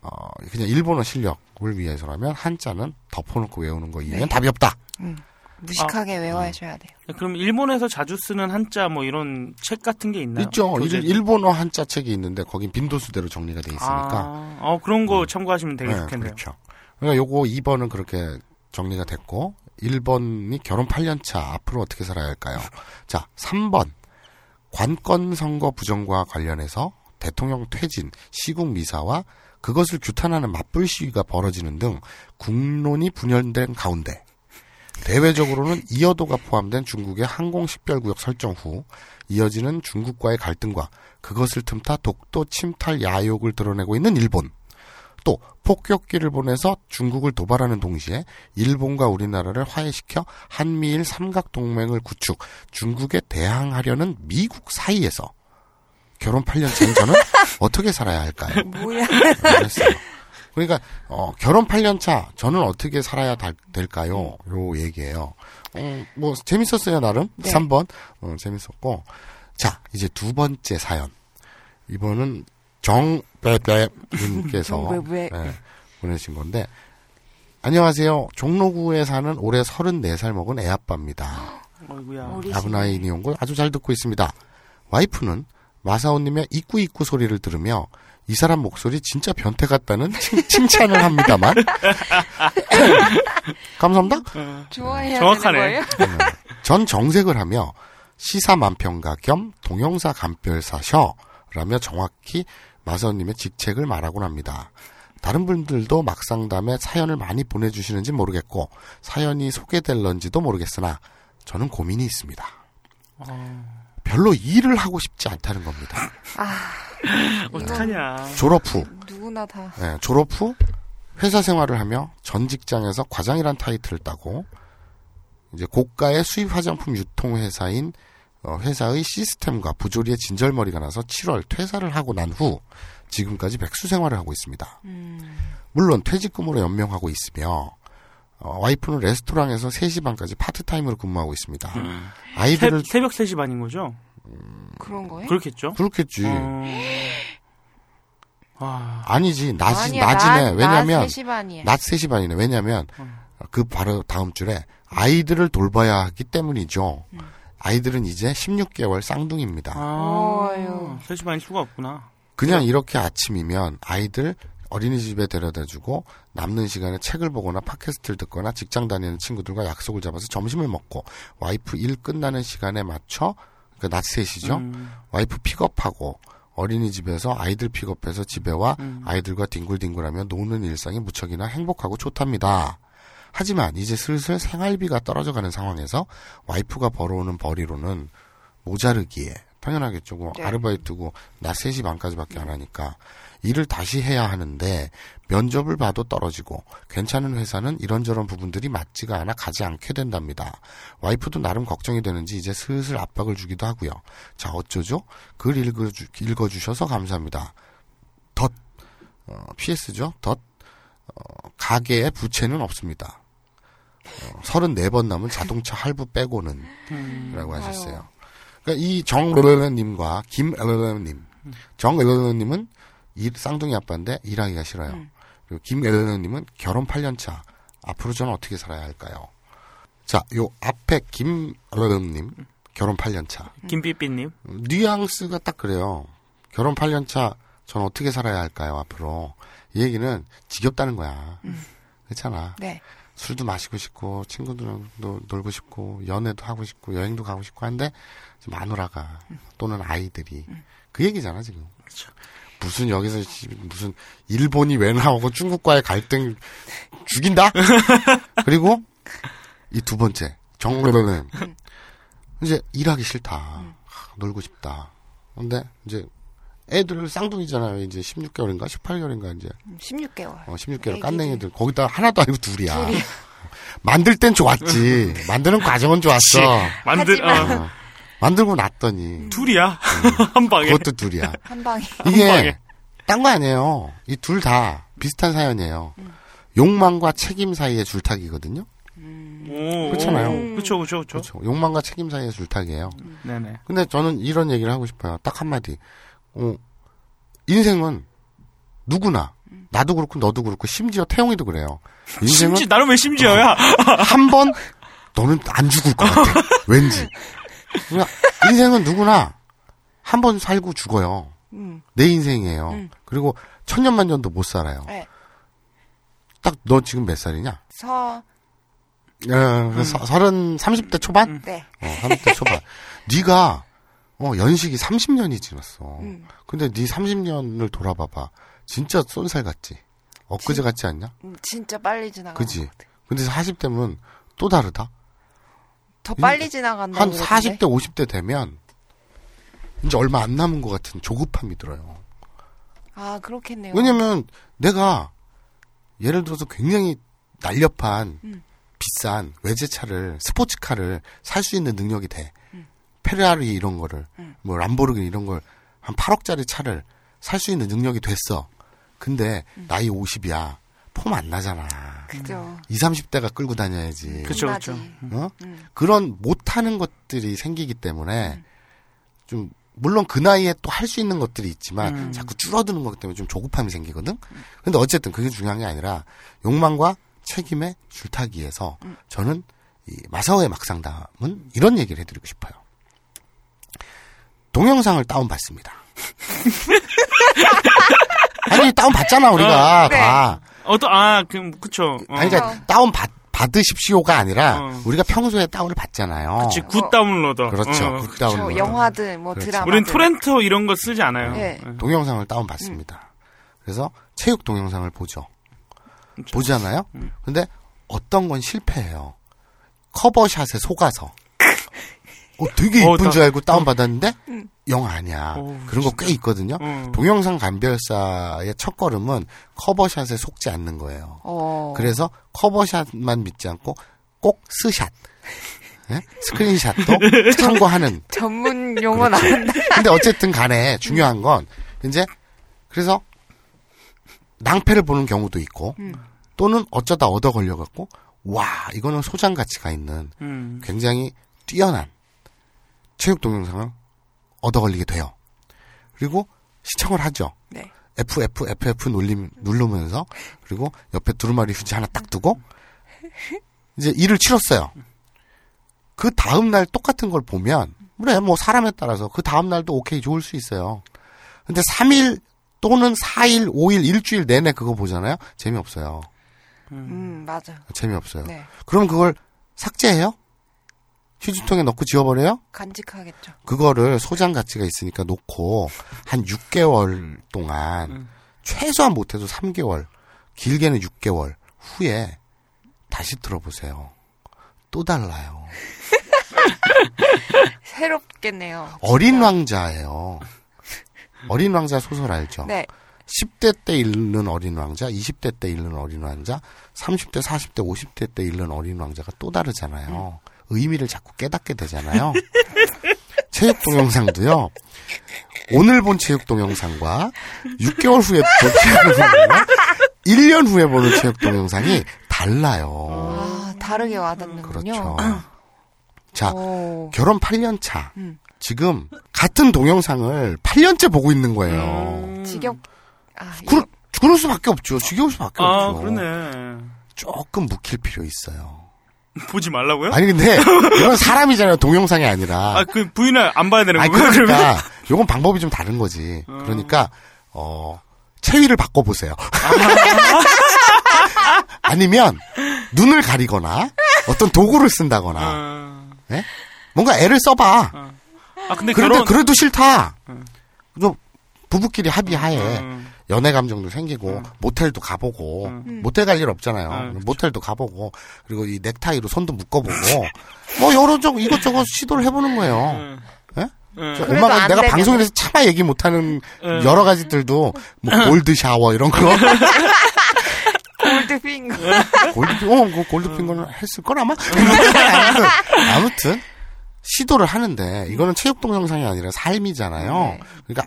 [0.00, 4.26] 어 그냥 일본어 실력을 위해서라면 한자는 덮어놓고 외우는 거 이면 네.
[4.26, 4.76] 답이 없다.
[5.62, 6.92] 무식하게 외워야셔야 돼요.
[7.16, 10.44] 그럼 일본에서 자주 쓰는 한자 뭐 이런 책 같은 게 있나요?
[10.44, 10.72] 있죠.
[10.72, 10.98] 교재?
[10.98, 14.10] 일, 일본어 한자 책이 있는데 거긴 빈도수대로 정리가 돼 있으니까.
[14.12, 16.30] 아, 어, 그런 거 참고하시면 되게 네, 좋겠네요.
[16.30, 16.54] 그렇죠.
[16.98, 18.38] 그러니까 요거 2번은 그렇게
[18.72, 22.58] 정리가 됐고 1번이 결혼 8년 차 앞으로 어떻게 살아야 할까요?
[23.06, 23.90] 자, 3번.
[24.70, 29.24] 관건 선거 부정과 관련해서 대통령 퇴진, 시국 미사와
[29.60, 32.00] 그것을 규탄하는 맞불 시위가 벌어지는 등
[32.36, 34.24] 국론이 분열된 가운데
[35.04, 38.84] 대외적으로는 이어도가 포함된 중국의 항공 식별구역 설정 후
[39.28, 44.50] 이어지는 중국과의 갈등과 그것을 틈타 독도 침탈 야욕을 드러내고 있는 일본.
[45.24, 48.24] 또 폭격기를 보내서 중국을 도발하는 동시에
[48.56, 52.38] 일본과 우리나라를 화해시켜 한미일 삼각 동맹을 구축,
[52.72, 55.32] 중국에 대항하려는 미국 사이에서
[56.18, 57.14] 결혼 8년 차인 저는
[57.60, 58.64] 어떻게 살아야 할까요?
[58.64, 59.06] 뭐야?
[60.54, 64.36] 그러니까 어, 결혼 8년 차 저는 어떻게 살아야 다- 될까요?
[64.50, 65.32] 요 얘기예요.
[65.74, 67.28] 어, 뭐 재밌었어요 나름.
[67.36, 67.50] 네.
[67.50, 67.86] 3번
[68.20, 69.02] 어, 재밌었고
[69.56, 71.10] 자 이제 두 번째 사연
[71.88, 72.44] 이번은
[72.82, 75.30] 정배배님께서 정배배.
[75.34, 75.52] 예,
[76.00, 76.66] 보내신 건데
[77.62, 78.28] 안녕하세요.
[78.34, 81.62] 종로구에 사는 올해 34살 먹은 애아빠입니다.
[81.88, 82.40] 어이구야.
[82.54, 84.32] 아브나이 니온고 아주 잘 듣고 있습니다.
[84.90, 85.44] 와이프는
[85.82, 87.86] 마사오님의 이꾸 이꾸 소리를 들으며
[88.28, 91.54] 이 사람 목소리 진짜 변태 같다는 칭, 칭찬을 합니다만
[93.78, 94.16] 감사합니다.
[94.70, 95.82] 좋아해야 정확하네.
[95.96, 96.32] 되는 거예요?
[96.62, 97.72] 전 정색을 하며
[98.16, 101.14] 시사 만평가 겸 동영사 감별사셔
[101.54, 102.44] 라며 정확히
[102.84, 104.70] 마사오님의 직책을 말하곤 합니다.
[105.20, 108.68] 다른 분들도 막상담에 사연을 많이 보내주시는지 모르겠고
[109.02, 110.98] 사연이 소개될런지도 모르겠으나
[111.44, 112.44] 저는 고민이 있습니다.
[114.04, 116.10] 별로 일을 하고 싶지 않다는 겁니다.
[117.52, 118.34] 어떡하냐.
[118.36, 119.72] 졸업 후, 누구나 다.
[119.80, 120.54] 예, 졸업 후
[121.22, 124.44] 회사 생활을 하며 전 직장에서 과장이란 타이틀을 따고
[125.54, 127.92] 이제 고가의 수입 화장품 유통 회사인
[128.42, 132.60] 어, 회사의 시스템과 부조리에 진절머리가 나서 7월 퇴사를 하고 난 후
[133.10, 134.80] 지금까지 백수 생활을 하고 있습니다.
[135.72, 137.76] 물론 퇴직금으로 연명하고 있으며
[138.38, 141.72] 어, 와이프는 레스토랑에서 3시 반까지 파트타임으로 근무하고 있습니다.
[141.72, 141.80] 새,
[142.40, 143.94] 아이들을 새 벽 3시 반인 거죠?
[144.78, 145.28] 그런 거예요?
[145.28, 145.74] 그렇겠죠?
[145.74, 146.24] 그렇겠지.
[146.26, 146.64] 어...
[148.58, 150.42] 와, 아니지 낮이 아니야, 낮이네.
[150.42, 151.64] 낮- 왜냐면 낮 3시 반이야.
[151.64, 152.34] 낮 3시 반이네.
[152.34, 152.86] 왜냐면
[153.50, 157.04] 그 바로 다음 줄에 아이들을 돌봐야 하기 때문이죠.
[157.58, 159.72] 아이들은 이제 16개월 쌍둥이입니다.
[159.74, 160.98] 아, 어휴.
[161.06, 162.10] 3시 반일 수가 없구나.
[162.34, 164.34] 그냥 이렇게 아침이면 아이들
[164.70, 170.66] 어린이집에 데려다 주고 남는 시간에 책을 보거나 팟캐스트를 듣거나 직장 다니는 친구들과 약속을 잡아서 점심을
[170.66, 171.04] 먹고
[171.40, 173.34] 와이프 일 끝나는 시간에 맞춰
[173.82, 174.58] 그러니까 낮 3시죠.
[174.58, 176.18] 음, 와이프 픽업하고
[176.54, 179.02] 어린이집에서 아이들 픽업해서 집에 와 음.
[179.04, 182.78] 아이들과 뒹굴뒹굴하며 노는 일상이 무척이나 행복하고 좋답니다.
[183.32, 186.06] 하지만 이제 슬슬 생활비가 떨어져가는 상황에서
[186.46, 188.10] 와이프가 벌어오는 벌이로는
[188.64, 190.16] 모자르기에 당연하겠죠.
[190.16, 190.44] 뭐 네.
[190.44, 192.96] 아르바이트고 낮 3시 반까지밖에 안 하니까
[193.42, 194.90] 일을 다시 해야 하는데
[195.28, 200.60] 면접을 봐도 떨어지고 괜찮은 회사는 이런저런 부분들이 맞지가 않아 가지 않게 된답니다.
[201.00, 203.90] 와이프도 나름 걱정이 되는지 이제 슬슬 압박을 주기도 하고요.
[204.36, 205.02] 자 어쩌죠?
[205.36, 207.54] 글 읽어주, 읽어주셔서 감사합니다.
[208.34, 208.52] 덧
[209.26, 210.14] 어, PS죠.
[210.20, 210.38] 덧
[211.14, 213.20] 어, 가게에 부채는 없습니다.
[214.04, 217.32] 어, 34번 남은 자동차 할부 빼고는 음.
[217.34, 218.06] 라고 하셨어요.
[218.62, 221.24] 그러니까 이 정르르님과 김르르님,
[221.76, 222.68] 정르르님은
[223.34, 225.06] 쌍둥이 아빠인데 일하기가 싫어요.
[225.46, 227.42] 그리고 김르르님은 결혼 8년 차.
[227.82, 229.28] 앞으로 저는 어떻게 살아야 할까요?
[230.04, 232.32] 자, 요 앞에 김르르님
[232.74, 233.52] 결혼 8년 차.
[233.68, 234.30] 김삐삐님.
[234.44, 236.06] 뉘앙스가 딱 그래요.
[236.52, 237.34] 결혼 8년 차,
[237.66, 239.34] 전 어떻게 살아야 할까요, 앞으로?
[239.74, 241.40] 이 얘기는 지겹다는 거야.
[242.04, 242.56] 그렇잖아.
[242.58, 242.80] 네.
[243.14, 247.92] 술도 마시고 싶고, 친구들도 놀고 싶고, 연애도 하고 싶고, 여행도 가고 싶고 한데,
[248.46, 249.20] 마누라가,
[249.58, 250.44] 또는 아이들이.
[250.92, 251.66] 그 얘기잖아, 지금.
[252.62, 253.92] 무슨 여기서 씨, 무슨
[254.28, 256.36] 일본이 왜 나오고 중국과의 갈등
[257.06, 257.50] 죽인다?
[258.44, 258.82] 그리고
[259.72, 261.28] 이 두 번째 정로는
[262.42, 263.36] 이제 일하기 싫다.
[263.36, 264.90] 하, 놀고 싶다.
[265.34, 266.04] 근데 이제
[266.70, 267.80] 애들 쌍둥이잖아요.
[267.82, 269.48] 이제 16개월인가 18개월인가 이제
[269.80, 270.48] 16개월.
[270.48, 271.00] 어, 16개월 애기들.
[271.00, 272.88] 깐냉이들 거기다 하나도 아니고 둘이야.
[273.82, 275.14] 만들 땐 좋았지.
[275.26, 276.40] 만드는 과정은 좋았어.
[276.84, 277.70] 만들 하지만- 어, 어.
[278.22, 279.78] 만들고 났더니 둘이야
[280.34, 280.66] 한 방에.
[280.70, 281.32] 그것도 둘이야.
[281.42, 281.82] 한 방에.
[282.06, 282.56] 이게.
[283.06, 283.92] 딴 거 아니에요.
[284.06, 285.94] 이 둘 다 비슷한 사연이에요.
[286.56, 288.64] 욕망과 책임 사이의 줄타기거든요.
[288.64, 290.30] 오, 그렇잖아요.
[290.54, 291.40] 그렇죠, 그렇죠, 그렇죠.
[291.44, 292.90] 욕망과 책임 사이의 줄타기예요.
[293.22, 293.58] 네네.
[293.64, 295.18] 근데 저는 이런 얘기를 하고 싶어요.
[295.22, 295.76] 딱 한마디.
[296.34, 296.54] 어,
[297.48, 298.04] 인생은
[298.86, 299.32] 누구나
[299.70, 301.80] 나도 그렇고 너도 그렇고 심지어 태용이도 그래요.
[302.22, 303.56] 인생은 심지 나름 왜 심지어야?
[303.98, 304.52] 한번
[305.16, 306.40] 너는 안 죽을 것 같아.
[306.68, 307.08] 왠지.
[308.48, 309.34] 인생은 누구나
[310.02, 311.32] 한 번 살고 죽어요.
[311.52, 311.82] 음.
[311.94, 312.70] 내 인생이에요.
[312.70, 312.90] 음.
[313.04, 313.34] 그리고
[313.66, 314.84] 천년만 년도 못 살아요.
[314.86, 315.06] 네.
[316.42, 317.62] 딱너 지금 몇 살이냐?
[317.70, 318.22] 서,
[319.30, 321.40] 어, 서, 서른 30대 초반?
[321.42, 321.64] 네.
[321.80, 322.60] 어, 30대 초반.
[323.14, 323.64] 네가
[324.18, 325.98] 어, 연식이 30년이 지났어.
[326.00, 326.26] 음.
[326.46, 328.30] 근데 네 30년을 돌아봐봐.
[328.66, 329.78] 진짜 쏜살 같지?
[330.26, 331.12] 엊그제 같지 않냐?
[331.24, 332.36] 음, 진짜 빨리 지나가.
[332.38, 332.68] 그지?
[333.08, 333.98] 근데 40대면
[334.36, 334.90] 또 다르다?
[336.02, 337.00] 더 빨리 지나간다.
[337.00, 338.58] 한 40대, 50대 되면
[339.84, 341.98] 이제 얼마 안 남은 것 같은 조급함이 들어요.
[342.94, 343.72] 아, 그렇겠네요.
[343.74, 344.24] 왜냐면
[344.56, 345.10] 내가
[346.00, 346.96] 예를 들어서 굉장히
[347.40, 348.42] 날렵한 음.
[348.78, 352.32] 비싼 외제차를 스포츠카를 살 수 있는 능력이 돼.
[353.04, 354.36] 페라리 이런 거를 음.
[354.42, 355.40] 뭐 람보르기니 이런 걸
[355.82, 356.84] 한 8억짜리 차를
[357.20, 358.48] 살 수 있는 능력이 됐어.
[358.98, 359.66] 근데 음.
[359.68, 360.56] 나이 50이야.
[360.94, 361.66] 폼 안 나잖아.
[362.08, 362.58] 그죠.
[362.68, 364.22] 20, 30대가 끌고 다녀야지.
[364.24, 364.70] 그쵸, 끝나지.
[364.72, 364.82] 그쵸.
[365.16, 365.28] 어?
[365.42, 365.64] 음.
[365.74, 368.42] 그런 못하는 것들이 생기기 때문에
[369.26, 372.12] 좀 물론 그 나이에 또 할 수 있는 것들이 있지만 음.
[372.12, 374.18] 자꾸 줄어드는 것 때문에 좀 조급함이 생기거든.
[374.62, 376.04] 근데 어쨌든 그게 중요한 게 아니라
[376.44, 378.76] 욕망과 책임의 줄타기에서
[379.08, 379.42] 저는
[379.88, 382.52] 이 마사오의 막상담은 이런 얘기를 해드리고 싶어요.
[384.52, 385.72] 동영상을 다운 받습니다.
[388.50, 389.96] 아니 다운 받잖아 우리가 어, 네.
[389.98, 390.40] 다.
[390.72, 391.98] 어떤 아, 그 그쵸.
[392.08, 392.16] 어.
[392.16, 394.82] 아니 그러니까 다운 받 받으십시오가 아니라 어.
[394.84, 396.42] 우리가 평소에 다운을 받잖아요.
[396.44, 397.50] 그치, good downloader.
[397.50, 397.86] 그렇죠.
[397.86, 397.96] 어.
[398.00, 398.52] good download.
[398.54, 399.50] 저 영화들, 뭐 그렇죠.
[399.50, 399.66] 드라마.
[399.66, 401.32] 우린 토렌토 이런 거 쓰지 않아요.
[401.32, 401.58] 네.
[401.66, 401.76] 예.
[401.78, 403.12] 동영상을 다운 받습니다.
[403.64, 405.26] 그래서 체육 동영상을 보죠.
[406.14, 406.32] 그렇죠.
[406.32, 406.84] 보잖아요.
[406.94, 407.10] 음.
[407.24, 407.46] 근데
[407.88, 409.14] 어떤 건 실패해요.
[409.92, 411.12] cover shot에 속아서.
[412.42, 414.48] 어, 되게 어, 이쁜 나- 줄 알고 다운 받았는데 음.
[414.68, 415.34] 영 아니야.
[415.38, 416.56] 어, 그런 거 꽤 있거든요.
[416.60, 416.92] 어.
[416.94, 419.24] 동영상 감별사의 첫 걸음은
[419.56, 421.20] cover shot에 속지 않는 거예요.
[421.24, 421.74] 어.
[421.76, 423.74] 그래서 cover shot만 믿지 않고
[424.20, 424.88] 꼭 스샷,
[425.90, 426.00] 예?
[426.20, 426.82] screenshot도
[427.38, 429.08] 참고하는 전문 용어.
[429.08, 429.52] 나온다.
[429.74, 431.46] 근데 어쨌든 간에 중요한 건
[431.84, 432.06] 이제
[432.68, 433.00] 그래서
[434.38, 435.92] 낭패를 보는 경우도 있고 음.
[436.36, 437.88] 또는 어쩌다 얻어 걸려 갖고
[438.24, 440.60] 와 이거는 소장 가치가 있는 음.
[440.64, 441.12] 굉장히
[441.46, 441.86] 뛰어난
[442.98, 443.70] 체육 동영상을
[444.40, 445.12] 얻어 걸리게 돼요.
[445.94, 446.26] 그리고
[446.62, 447.32] 시청을 하죠.
[447.50, 447.70] 네.
[447.96, 450.06] FF FF 눌림 누르면서
[450.44, 452.40] 그리고 옆에 두루마리 휴지 하나 딱 두고
[453.76, 454.70] 이제 일을 치렀어요.
[455.94, 460.22] 그 다음 날 똑같은 걸 보면 그래 뭐 사람에 따라서 그 다음 날도 오케이 좋을
[460.22, 460.82] 수 있어요.
[461.44, 462.20] 근데 3일
[462.60, 465.16] 또는 4일, 5일, 일주일 내내 그거 보잖아요.
[465.36, 466.00] 재미없어요.
[466.70, 467.60] 음, 맞아.
[467.74, 468.24] 재미없어요.
[468.24, 468.42] 네.
[468.64, 469.14] 그럼 그걸
[469.56, 470.14] 삭제해요?
[471.22, 472.40] 휴지통에 넣고 지워버려요?
[472.50, 473.32] 간직하겠죠.
[473.46, 475.70] 그거를 소장 가치가 있으니까 놓고
[476.04, 478.08] 한 6개월 동안 음.
[478.42, 479.86] 최소한 못해도 3개월,
[480.34, 482.18] 길게는 6개월 후에
[482.90, 483.90] 다시 들어보세요.
[484.72, 485.46] 또 달라요.
[487.62, 488.78] 새롭겠네요.
[488.80, 490.18] 어린 왕자예요.
[491.28, 492.46] 어린 왕자 소설 알죠?
[492.46, 492.66] 네.
[493.06, 496.40] 10대 때 읽는 어린 왕자, 20대 때 읽는 어린 왕자,
[496.74, 500.20] 30대, 40대, 50대 때 읽는 어린 왕자가 또 다르잖아요.
[500.50, 502.12] 의미를 자꾸 깨닫게 되잖아요.
[503.30, 504.50] 체육 동영상도요.
[505.52, 507.10] 오늘 본 체육 동영상과
[507.60, 509.46] 6개월 후에 본 체육 동영상과
[510.06, 513.16] 1년 후에 보는 체육 동영상이 달라요.
[513.18, 514.72] 아, 다르게 와닿는군요.
[514.72, 514.96] 그렇죠.
[516.12, 516.90] 자, 오.
[516.92, 517.92] 결혼 8년 차.
[517.96, 518.18] 음.
[518.38, 522.02] 지금 같은 동영상을 8년째 보고 있는 거예요.
[522.04, 522.24] 음.
[522.24, 522.56] 지겹.
[523.18, 523.64] 아, 그럴,
[524.00, 524.78] 그럴 수밖에 없죠.
[524.78, 525.80] 지겨울 수밖에 아, 없죠.
[525.80, 526.58] 그러네.
[526.94, 528.61] 조금 묵힐 필요 있어요.
[529.28, 529.92] 보지 말라고요?
[529.92, 530.36] 아니 근데
[530.78, 531.56] 이건 사람이잖아요.
[531.56, 532.58] 동영상이 아니라.
[532.58, 534.10] 아, 그 부인을 안 봐야 되는 거예요?
[534.10, 534.58] 그러니까
[534.90, 536.24] 요건 방법이 좀 다른 거지.
[536.26, 536.90] 그러니까
[537.32, 537.80] 어
[538.20, 539.14] 체위를 바꿔 보세요.
[541.62, 542.18] 아니면
[542.72, 543.70] 눈을 가리거나
[544.08, 546.24] 어떤 도구를 쓴다거나 아, 예?
[546.74, 547.70] 뭔가 애를 써봐.
[547.72, 549.94] 아, 근데 그런데 결혼 그래도 싫다.
[550.80, 550.94] 좀
[551.50, 552.90] 부부끼리 합의하에 음.
[553.12, 555.48] 연애 감정도 생기고 모텔도 가보고
[555.82, 556.68] 모텔 갈 일 없잖아요.
[556.70, 557.00] 음.
[557.04, 557.92] 모텔도 가보고
[558.26, 559.72] 그리고 이 넥타이로 손도 묶어보고
[560.60, 562.70] 뭐 여러 좀 이것저것 시도를 해보는 거예요.
[562.78, 562.98] 음.
[563.38, 563.48] 예?
[563.78, 564.06] 음.
[564.08, 564.70] 엄마가 안 내가 되면.
[564.70, 566.62] 방송에서 차마 얘기 못하는 음.
[566.64, 568.98] 여러 가지들도 뭐 gold shower 이런 거
[570.80, 571.48] gold fing.
[572.14, 575.24] gold 어 그 goldfinger는 했을 걸 아마 아무튼,
[575.76, 576.22] 아무튼
[576.82, 579.92] 시도를 하는데 이거는 체육 동영상이 아니라 삶이잖아요.
[579.92, 580.20] 네.
[580.46, 580.66] 그러니까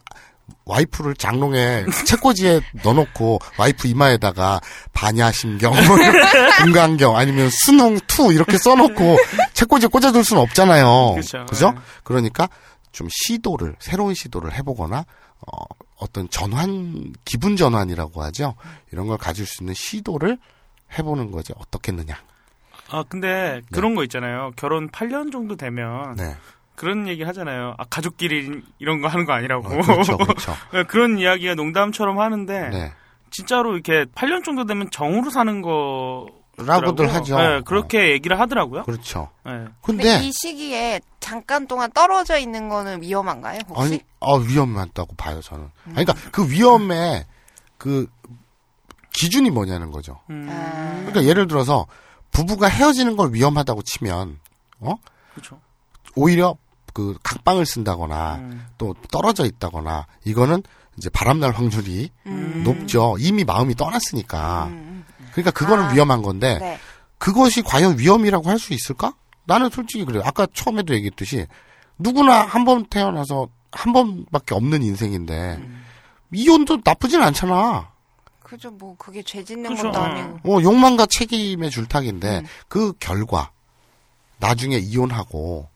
[0.65, 4.60] 와이프를 장롱에 책꽂이에 넣어놓고 와이프 이마에다가
[4.93, 5.73] 반야심경,
[6.63, 9.17] 금강경 아니면 수능 투 이렇게 써놓고
[9.53, 11.15] 책꽂이에 꽂아둘 수는 없잖아요.
[11.15, 11.45] 그쵸.
[11.47, 11.71] 그죠?
[11.71, 11.77] 네.
[12.03, 12.49] 그러니까
[12.91, 15.05] 좀 시도를 새로운 시도를 해보거나
[15.47, 15.63] 어,
[15.97, 18.55] 어떤 전환 기분 전환이라고 하죠.
[18.91, 20.38] 이런 걸 가질 수 있는 시도를
[20.97, 22.15] 해보는 거지 어떻겠느냐.
[22.89, 24.51] 아, 근데 그런 거 있잖아요.
[24.55, 26.36] 결혼 8년 정도 되면 네,
[26.75, 27.75] 그런 얘기 하잖아요.
[27.77, 29.67] 아, 가족끼리 이런 거 하는 거 아니라고.
[29.67, 30.53] 어, 그렇죠, 그렇죠.
[30.88, 32.93] 그런 이야기가 농담처럼 하는데 네,
[33.31, 37.38] 진짜로 이렇게 8년 정도 되면 정으로 사는 거 라고들 하죠.
[37.38, 38.83] 네, 그렇게 얘기를 하더라고요.
[38.83, 39.29] 그렇죠.
[39.45, 39.65] 네.
[39.81, 43.59] 근데 근데 이 시기에 잠깐 동안 떨어져 있는 거는 위험한가요?
[43.67, 43.81] 혹시?
[43.81, 45.69] 아니, 어, 위험하다고 봐요, 저는.
[45.95, 47.25] 아니, 그러니까 그 위험의
[47.77, 48.07] 그
[49.11, 50.19] 기준이 뭐냐는 거죠.
[50.29, 51.88] 음, 아, 그러니까 예를 들어서
[52.31, 54.39] 부부가 헤어지는 걸 위험하다고 치면,
[54.79, 54.95] 어?
[55.33, 55.59] 그렇죠.
[56.15, 56.55] 오히려
[56.95, 58.65] 그 각방을 쓴다거나 음.
[58.77, 60.63] 또 떨어져 있다거나 이거는
[60.97, 62.62] 이제 바람날 확률이 음.
[62.63, 63.17] 높죠.
[63.19, 64.71] 이미 마음이 떠났으니까.
[65.34, 65.91] 그러니까 그거는 아.
[65.91, 66.79] 위험한 건데 네.
[67.17, 69.13] 그것이 과연 위험이라고 할 수 있을까?
[69.43, 70.21] 나는 솔직히 그래요.
[70.25, 71.47] 아까 처음에도 얘기했듯이
[71.99, 75.60] 누구나 한 번 태어나서 한 번밖에 없는 인생인데
[76.31, 77.89] 이혼도 나쁘진 않잖아.
[78.41, 79.91] 그죠, 뭐, 그게 죄 짓는 그죠.
[79.91, 80.39] 것도 아니고.
[80.58, 82.45] 어, 욕망과 책임의 줄타기인데 음.
[82.69, 83.51] 그 결과
[84.39, 85.67] 나중에 이혼하고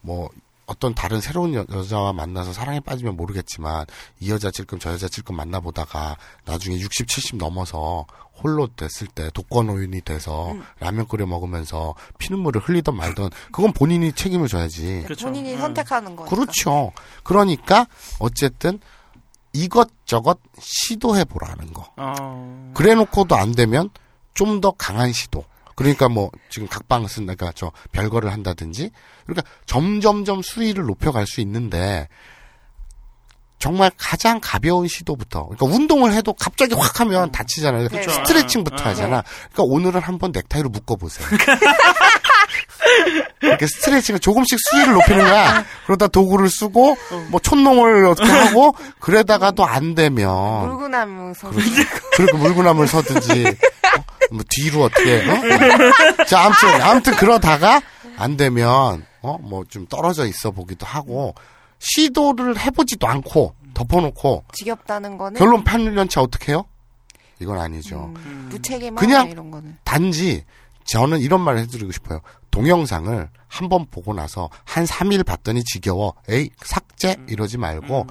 [0.00, 0.30] 뭐
[0.66, 3.86] 어떤 다른 새로운 여, 여자와 만나서 사랑에 빠지면 모르겠지만
[4.20, 8.06] 이 여자 찔끔 저 여자 찔끔 만나보다가 나중에 60, 70 넘어서
[8.42, 10.64] 홀로 됐을 때 독거 노인이 돼서 음.
[10.80, 15.02] 라면 끓여 먹으면서 피눈물을 흘리던 말던 그건 본인이 책임을 져야지.
[15.04, 15.26] 그렇죠.
[15.26, 15.58] 본인이 음.
[15.58, 16.34] 선택하는 거니까.
[16.34, 16.92] 그렇죠.
[17.22, 17.86] 그러니까
[18.18, 18.80] 어쨌든
[19.52, 21.88] 이것저것 시도해 보라는 거.
[21.96, 23.90] 어, 그래 놓고도 안 되면
[24.34, 25.44] 좀 더 강한 시도.
[25.74, 28.90] 그러니까 뭐 지금 각방 쓴 그러니까 저 별거를 한다든지
[29.26, 32.08] 그러니까 점점점 수위를 높여갈 수 있는데
[33.58, 37.88] 정말 가장 가벼운 시도부터 그러니까 운동을 해도 갑자기 확 하면 다치잖아요.
[37.88, 38.10] 그렇죠.
[38.10, 38.82] 스트레칭부터 네.
[38.82, 39.22] 하잖아.
[39.52, 41.26] 그러니까 오늘은 한번 넥타이로 묶어 보세요.
[43.40, 45.64] 이렇게 스트레칭을 조금씩 수위를 높이는 거야.
[45.86, 46.96] 그러다 도구를 쓰고
[47.30, 51.50] 뭐 촌농을 어떻게 하고 그러다가도 안 되면 물구나무 서
[52.16, 53.52] 그리고 물구나무를 서든지 어?
[54.34, 56.24] 뭐 뒤로 어떻게 어?
[56.26, 57.80] 자 아무튼 아무튼 그러다가
[58.16, 61.34] 안 되면 어 뭐 좀 떨어져 있어 보기도 하고
[61.78, 66.64] 시도를 해보지도 않고 덮어놓고 지겹다는 거는 결론 8년 차 어떻게 해요?
[67.40, 68.12] 이건 아니죠.
[68.16, 69.76] 음, 무책임한 그냥- 이런 거는.
[69.84, 70.44] 단지
[70.84, 72.20] 저는 이런 말을 해드리고 싶어요.
[72.50, 76.14] 동영상을 한 번 보고 나서 한 3일 봤더니 지겨워.
[76.28, 78.06] 에이 삭제 이러지 말고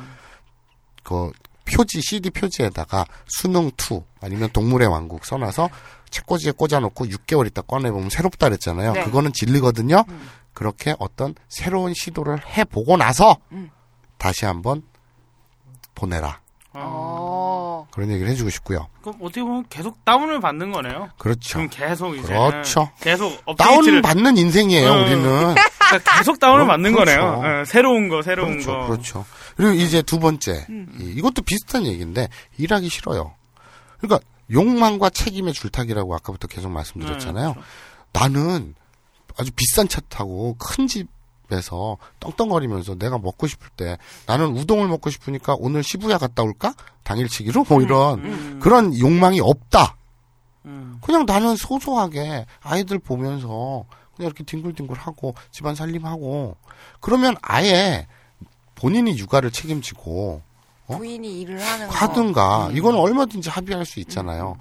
[1.03, 1.31] 그
[1.65, 5.69] 표지 CD 표지에다가 수능 2 아니면 동물의 왕국 써놔서
[6.13, 8.93] 책꽂이에 꽂아놓고 6개월 있다 꺼내보면 새롭다 그랬잖아요.
[8.93, 9.03] 네.
[9.03, 10.05] 그거는 진리거든요.
[10.53, 13.71] 그렇게 어떤 새로운 시도를 해보고 나서 음.
[14.19, 14.83] 다시 한번
[15.95, 16.39] 보내라.
[16.75, 17.87] 어.
[17.91, 18.87] 그런 얘기를 해주고 싶고요.
[19.01, 21.09] 그럼 어떻게 보면 계속 다운을 받는 거네요.
[21.17, 21.57] 그렇죠.
[21.59, 22.89] 그럼 계속 이제 그렇죠.
[22.99, 25.01] 계속 다운 업데이트를 받는 인생이에요, 음.
[25.01, 25.23] 우리는.
[25.23, 27.21] 그러니까 계속 다운을 어, 받는 그렇죠.
[27.21, 27.59] 거네요.
[27.61, 28.87] 예, 새로운 거, 새로운 그렇죠, 거.
[28.87, 29.25] 그렇죠.
[29.55, 30.87] 그리고 이제 두 번째, 음.
[30.99, 33.35] 이- 이것도 비슷한 얘기인데 일하기 싫어요.
[33.99, 37.47] 그러니까 욕망과 책임의 줄타기라고 아까부터 계속 말씀드렸잖아요.
[37.47, 37.69] 네, 그렇죠.
[38.13, 38.75] 나는
[39.37, 45.55] 아주 비싼 차 타고 큰 집에서 떵떵거리면서 내가 먹고 싶을 때 나는 우동을 먹고 싶으니까
[45.57, 46.75] 오늘 시부야 갔다 올까?
[47.03, 49.97] 당일치기로 뭐 이런 그런 욕망이 없다.
[50.65, 50.99] 음.
[51.01, 53.85] 그냥 나는 소소하게 아이들 보면서
[54.15, 56.55] 그냥 이렇게 뒹굴뒹굴하고 집안 살림하고
[56.99, 58.07] 그러면 아예
[58.75, 60.41] 본인이 육아를 책임지고
[60.87, 60.97] 어?
[60.97, 61.93] 부인이 일을 하는 거.
[61.93, 64.57] 하든가 이거는 얼마든지 합의할 수 있잖아요.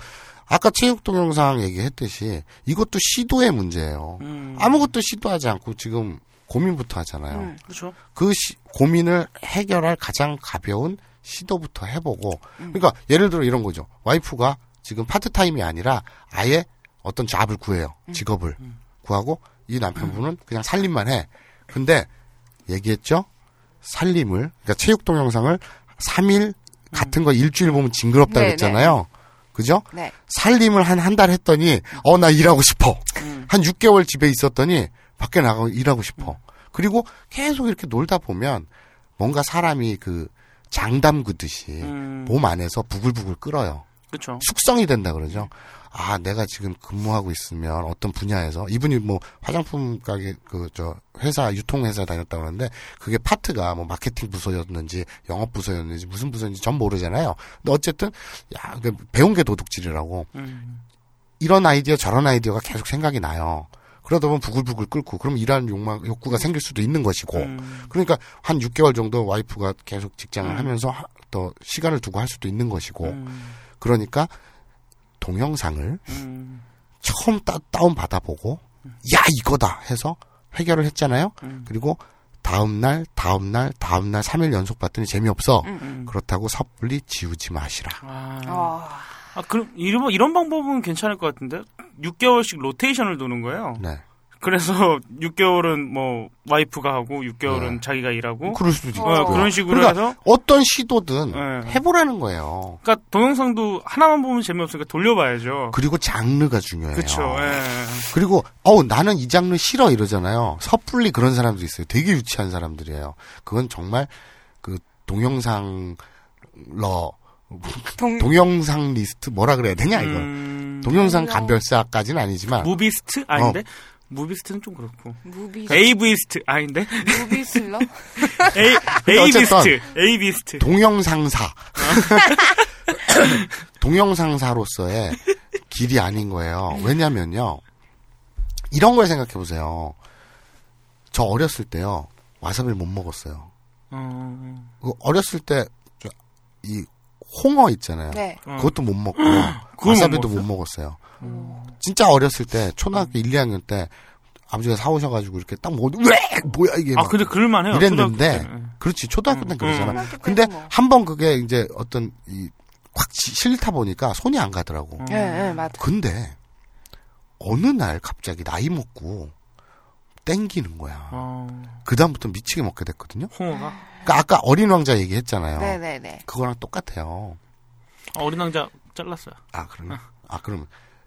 [0.46, 4.18] 아까 체육 동영상 얘기했듯이 이것도 시도의 문제예요.
[4.20, 4.56] 음.
[4.58, 7.38] 아무것도 시도하지 않고 지금 고민부터 하잖아요.
[7.38, 7.58] 음.
[7.64, 7.94] 그렇죠.
[8.12, 15.06] 그 시- 고민을 해결할 가장 가벼운 시도부터 해보고 그러니까 예를 들어 이런 거죠 와이프가 지금
[15.06, 16.64] 파트타임이 아니라 아예
[17.02, 18.56] 어떤 잡을 구해요 직업을
[19.02, 21.28] 구하고 이 남편분은 그냥 살림만 해
[21.68, 22.06] 근데
[22.68, 23.24] 얘기했죠
[23.82, 25.58] 살림을 그러니까 체육 동영상을
[26.02, 26.54] 3일
[26.92, 29.06] 같은 거 일주일 보면 징그럽다 네, 그랬잖아요
[29.52, 30.10] 그죠 네.
[30.28, 33.44] 살림을 한 한 달 했더니 어 나 일하고 싶어 음.
[33.48, 34.88] 한 6개월 집에 있었더니
[35.18, 36.36] 밖에 나가고 일하고 싶어.
[36.72, 38.66] 그리고 계속 이렇게 놀다 보면
[39.18, 40.26] 뭔가 사람이 그
[40.70, 42.24] 장담 긋듯이 음.
[42.26, 43.84] 몸 안에서 부글부글 끓어요.
[44.10, 44.38] 그렇죠.
[44.42, 45.48] 숙성이 된다 그러죠.
[45.94, 51.84] 아, 내가 지금 근무하고 있으면 어떤 분야에서 이분이 뭐 화장품 가게 그 저 회사 유통
[51.84, 57.34] 회사 다녔다 그러는데 그게 파트가 뭐 마케팅 부서였는지 영업 부서였는지 무슨 부서인지 전 모르잖아요.
[57.58, 58.10] 근데 어쨌든
[58.56, 60.26] 야, 그 배운 게 도둑질이라고.
[60.36, 60.80] 음.
[61.40, 63.66] 이런 아이디어 저런 아이디어가 계속 생각이 나요.
[64.04, 67.84] 그러다 보면 부글부글 끓고 그럼 일하는 욕망 욕구가 생길 수도 있는 것이고 음.
[67.88, 70.56] 그러니까 한 6개월 정도 와이프가 계속 직장을 음.
[70.56, 73.52] 하면서 하- 더 시간을 두고 할 수도 있는 것이고 음.
[73.78, 74.28] 그러니까
[75.22, 76.62] 동영상을 음.
[77.00, 78.58] 처음 따, 다운 받아보고
[79.14, 80.16] 야 이거다 해서
[80.54, 81.32] 해결을 했잖아요.
[81.44, 81.64] 음.
[81.66, 81.96] 그리고
[82.42, 85.62] 다음 날 다음 날 다음 날 3일 연속 봤더니 재미없어.
[85.64, 86.04] 음.
[86.08, 87.90] 그렇다고 섣불리 지우지 마시라.
[88.02, 88.40] 아.
[88.48, 88.88] 어,
[89.34, 91.62] 아, 그럼 이런 이런 방법은 괜찮을 것 같은데
[92.02, 93.76] 6개월씩 로테이션을 도는 거예요.
[93.80, 94.00] 네.
[94.42, 97.80] 그래서 6개월은 뭐 와이프가 하고 6개월은 네.
[97.80, 99.08] 자기가 일하고 그럴 수도 있고.
[99.08, 101.70] 어, 그런 식으로 그러니까 해서 어떤 시도든 네.
[101.70, 102.78] 해보라는 거예요.
[102.82, 105.70] 그러니까 동영상도 하나만 보면 재미없으니까 돌려봐야죠.
[105.72, 106.96] 그리고 장르가 중요해요.
[106.96, 107.36] 그렇죠.
[107.38, 107.62] 예.
[108.14, 110.58] 그리고 어우 나는 이 장르 싫어 이러잖아요.
[110.60, 111.86] 섣불리 그런 사람도 있어요.
[111.88, 113.14] 되게 유치한 사람들이에요.
[113.44, 114.08] 그건 정말
[114.60, 115.96] 그 동영상
[116.74, 117.12] 러
[117.96, 120.12] 동, 동영상 리스트 뭐라 그래야 되냐 이거.
[120.12, 123.62] 음, 동영상 감별사까지는 아니지만 무비스트 아닌데?
[124.12, 125.14] 무비스트는 좀 그렇고.
[125.22, 126.86] movie AVist 아닌데?
[127.18, 127.78] 무비슬러
[128.56, 128.76] A
[129.08, 129.80] AVist.
[129.96, 130.58] AVist.
[130.58, 131.52] 동영상사
[133.80, 135.12] 동영상사로서의
[135.70, 136.78] 길이 아닌 거예요.
[136.82, 137.58] 왜냐면요.
[138.70, 139.94] 이런 걸 생각해 보세요.
[141.10, 142.08] 저 어렸을 때요.
[142.40, 143.50] 와사비를 못 먹었어요.
[143.90, 144.68] 어.
[144.80, 145.64] 그 어렸을 때
[146.64, 146.84] 이
[147.44, 148.10] 홍어 있잖아요.
[148.12, 148.36] 네.
[148.46, 148.56] 어.
[148.56, 149.18] 그것도 못 먹고
[149.76, 150.96] 그거 와사비도 못 못 먹었어요.
[151.80, 153.88] 진짜 어렸을 때 초등학교 1, 2학년 때
[154.50, 157.74] 아버지가 사오셔가지고 이렇게 딱 먹어도 왜 뭐야 이게 아막 근데 그럴만 해요.
[157.76, 158.64] 이랬는데 초등학교 때.
[158.78, 159.86] 그렇지 초등학교 때는 그러잖아.
[160.04, 160.64] 초등학교 근데 뭐.
[160.68, 162.48] 한번 그게 이제 어떤 이
[162.94, 164.98] 확 싫다 보니까 손이 안 가더라고.
[165.00, 165.06] 음.
[165.12, 165.72] 예, 예, 맞아.
[165.80, 166.36] 근데
[167.38, 169.30] 어느 날 갑자기 나이 먹고
[170.26, 171.08] 땡기는 거야.
[171.10, 171.46] 어.
[171.84, 173.28] 그 다음부터 미치게 먹게 됐거든요.
[173.38, 173.72] 홍어가
[174.04, 175.58] 그러니까 아까 어린 왕자 얘기했잖아요.
[175.60, 176.20] 네네네.
[176.26, 177.36] 그거랑 똑같아요.
[178.16, 179.34] 아, 어린 왕자 잘랐어요.
[179.52, 180.66] 아 그러면 아 그러면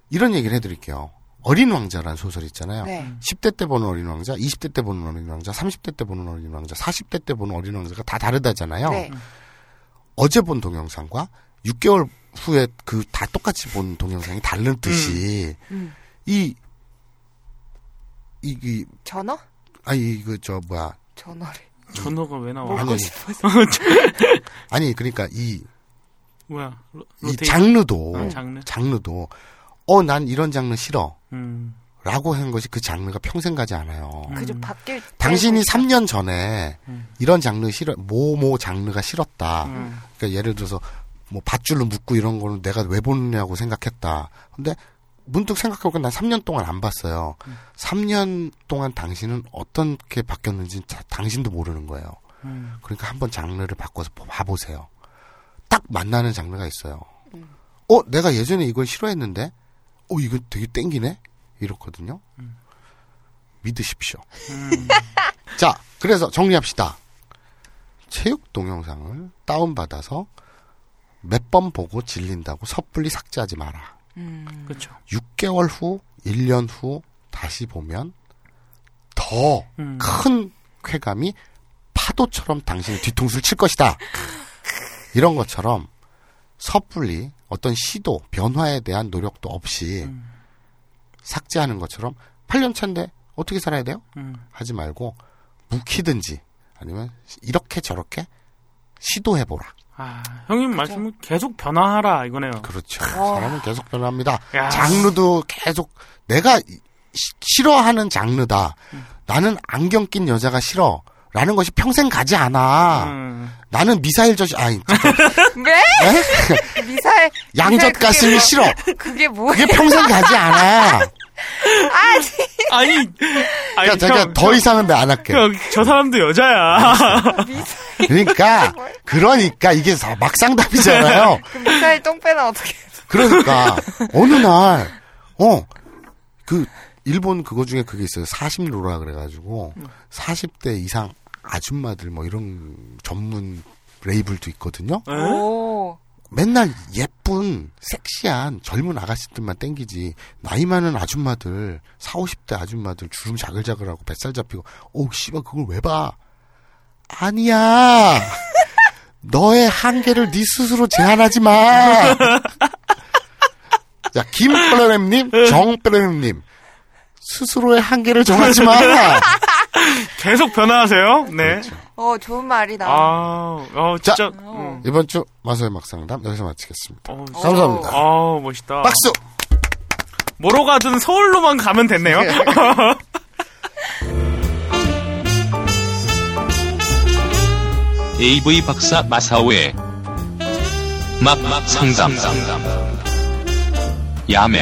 [0.10, 1.12] 이런 얘기를 해드릴게요.
[1.42, 2.86] 어린 왕자라는 소설 있잖아요.
[2.86, 3.08] 네.
[3.20, 6.74] 10대 때 보는 어린 왕자, 20대 때 보는 어린 왕자, 30대 때 보는 어린 왕자,
[6.76, 8.90] 40대 때 보는 어린 왕자가 다 다르다잖아요.
[8.90, 9.12] 네.
[10.16, 11.30] 어제 본 동영상과
[11.66, 15.94] 6개월 후에 그 다 똑같이 본 동영상이 다른 듯이 음.
[16.26, 16.56] 이,
[18.42, 19.38] 이, 이, 전어?
[19.84, 20.96] 아니, 그, 저, 뭐야.
[21.16, 21.62] 전어를.
[21.94, 22.80] 전어가 왜 나와?
[22.80, 23.00] 아니, 아니.
[24.70, 25.62] 아니, 그러니까 이,
[26.48, 26.78] 뭐야?
[26.94, 27.36] 로, 이?
[27.36, 28.60] 장르도, 아, 장르.
[28.66, 29.28] 장르 도,
[29.86, 31.16] 어, 난 이런 장르 싫어.
[31.34, 31.76] 음.
[32.04, 34.12] 라고 한 것이 그 장르가 평생 가지 않아요.
[34.36, 34.62] 그죠, 음.
[34.62, 35.74] 바뀔 때 당신이 보니까.
[35.74, 37.08] 3년 전에 음.
[37.18, 39.66] 이런 장르 싫어, 뭐뭐 장르가 싫었다.
[39.66, 40.00] 음.
[40.18, 40.80] 그러니까 예를 들어서
[41.30, 44.30] 뭐 밧줄로 묶고 이런 거는 내가 왜 보느냐고 생각했다.
[44.56, 44.76] 근데
[45.26, 47.36] 문득 생각해보니까 난 3년 동안 안 봤어요.
[47.76, 52.12] 3년 동안 당신은 어떻게 바뀌었는지 자- 당신도 모르는 거예요.
[52.44, 52.78] 음.
[52.84, 54.88] 그러니까 한번 장르를 바꿔서 보- 봐보세요.
[55.68, 57.00] 딱 만나는 장르가 있어요.
[57.90, 59.52] 어, 내가 예전에 이걸 싫어했는데,
[60.12, 61.20] 어, 이거 되게 땡기네?
[61.60, 62.20] 이렇거든요.
[63.62, 64.20] 믿으십시오.
[64.52, 64.88] 음.
[65.58, 66.98] 자, 그래서 정리합시다.
[68.10, 70.28] 체육 동영상을 다운받아서
[71.22, 73.95] 몇 번 보고 질린다고 섣불리 삭제하지 마라.
[74.18, 74.66] 음.
[74.68, 74.96] 그렇죠.
[75.08, 77.02] 6개월 후, 1년 후
[77.32, 78.14] 다시 보면
[79.14, 79.98] 더 음.
[80.00, 80.52] 큰
[80.84, 81.34] 쾌감이
[81.94, 83.98] 파도처럼 당신의 뒤통수를 칠 것이다.
[85.16, 85.88] 이런 것처럼
[86.58, 90.30] 섣불리 어떤 시도, 변화에 대한 노력도 없이 음.
[91.22, 92.16] 삭제하는 것처럼
[92.48, 94.02] 8년 차인데 어떻게 살아야 돼요?
[94.18, 94.36] 음.
[94.52, 95.16] 하지 말고
[95.70, 96.42] 묵히든지
[96.80, 97.12] 아니면
[97.42, 98.28] 이렇게 저렇게
[99.00, 99.74] 시도해보라.
[99.98, 102.52] 아, 형님 말씀은 계속 변화하라 이거네요.
[102.62, 103.04] 그렇죠.
[103.06, 104.40] 사람은 계속 변합니다.
[104.56, 104.70] 야.
[104.70, 105.90] 장르도 계속
[106.28, 106.80] 내가 이-
[107.14, 108.76] 시- 싫어하는 장르다.
[109.26, 111.02] 나는 안경 낀 여자가 싫어.
[111.34, 113.04] 라는 것이 평생 가지 않아.
[113.08, 113.54] 음.
[113.70, 114.80] 나는 미사일 저지, 아니,
[115.58, 115.82] 왜?
[116.88, 117.30] 미사일.
[117.58, 118.74] 양젓 그게 가슴이 뭐- 싫어.
[118.98, 119.52] 그게 뭐야?
[119.58, 121.00] 그게 평생 가지 않아.
[121.92, 122.28] 아니,
[122.72, 123.16] 아니,
[123.76, 125.34] 그러니까 제가 형, 더 이상은 내가 안 할게.
[125.34, 126.94] 형, 저 사람도 여자야.
[127.98, 128.74] 그러니까,
[129.06, 131.40] 그러니까 이게 사- 막상답이잖아요.
[131.52, 132.74] 그 미사일 똥배는 어떻게.
[133.08, 133.76] 그러니까,
[134.14, 134.90] 어느 날,
[135.40, 135.66] 어,
[136.46, 136.66] 그,
[137.04, 138.26] 일본 그거 중에 그게 있어요.
[138.26, 139.74] 40로라 그래가지고,
[140.10, 143.62] 40대 이상 아줌마들 뭐 이런 전문
[144.04, 145.02] 레이블도 있거든요.
[145.08, 145.98] 오.
[146.32, 150.16] 맨날 예쁜, 섹시한 젊은 아가씨들만 땡기지.
[150.42, 156.12] 나이 많은 아줌마들, 4, 50대 아줌마들 주름 자글자글하고 뱃살 잡히고, 오, 씨발, 그걸 왜 봐?
[157.10, 158.22] 아니야.
[159.22, 161.52] 너의 한계를 네 스스로 제한하지 마.
[164.14, 166.42] 자, 김플레렘님, 정플레렘님.
[167.22, 168.74] 스스로의 한계를 정하지 마.
[170.20, 171.28] 계속 변화하세요.
[171.32, 171.62] 네.
[171.96, 172.86] 어, 좋은 말이다.
[172.88, 174.14] 아, 어, 자.
[174.16, 174.32] 진짜.
[174.42, 174.82] 음.
[174.86, 177.12] 이번 주 마소의 막상담 여기서 마치겠습니다.
[177.12, 177.90] 어, 감사합니다.
[177.92, 178.82] 아, 멋있다.
[178.84, 179.12] 박수!
[180.38, 182.20] 뭐로 가든 서울로만 가면 됐네요.
[188.18, 189.74] AV 박사 마사오의
[191.22, 192.16] 막막 상담.
[194.32, 194.62] 야매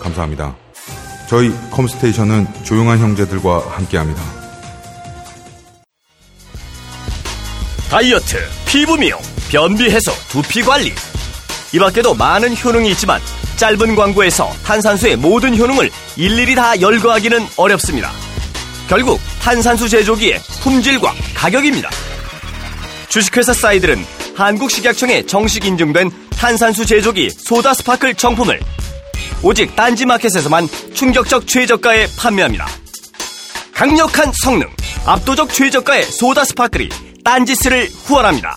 [0.00, 0.56] 감사합니다.
[1.28, 4.20] 저희 컴스테이션은 조용한 형제들과 함께합니다.
[7.88, 8.36] 다이어트,
[8.66, 9.20] 피부 미용,
[9.50, 10.92] 변비 해소, 두피 관리.
[11.72, 13.20] 이 밖에도 많은 효능이 있지만
[13.56, 18.10] 짧은 광고에서 탄산수의 모든 효능을 일일이 다 열거하기는 어렵습니다.
[18.88, 21.90] 결국 탄산수 제조기의 품질과 가격입니다.
[23.08, 28.60] 주식회사 사이들은 한국식약청에 정식 인증된 탄산수 제조기 소다 스파클 정품을
[29.42, 32.66] 오직 딴지마켓에서만 충격적 최저가에 판매합니다.
[33.72, 34.68] 강력한 성능,
[35.06, 36.88] 압도적 최저가의 소다 스파클이
[37.24, 38.56] 딴지스를 후원합니다.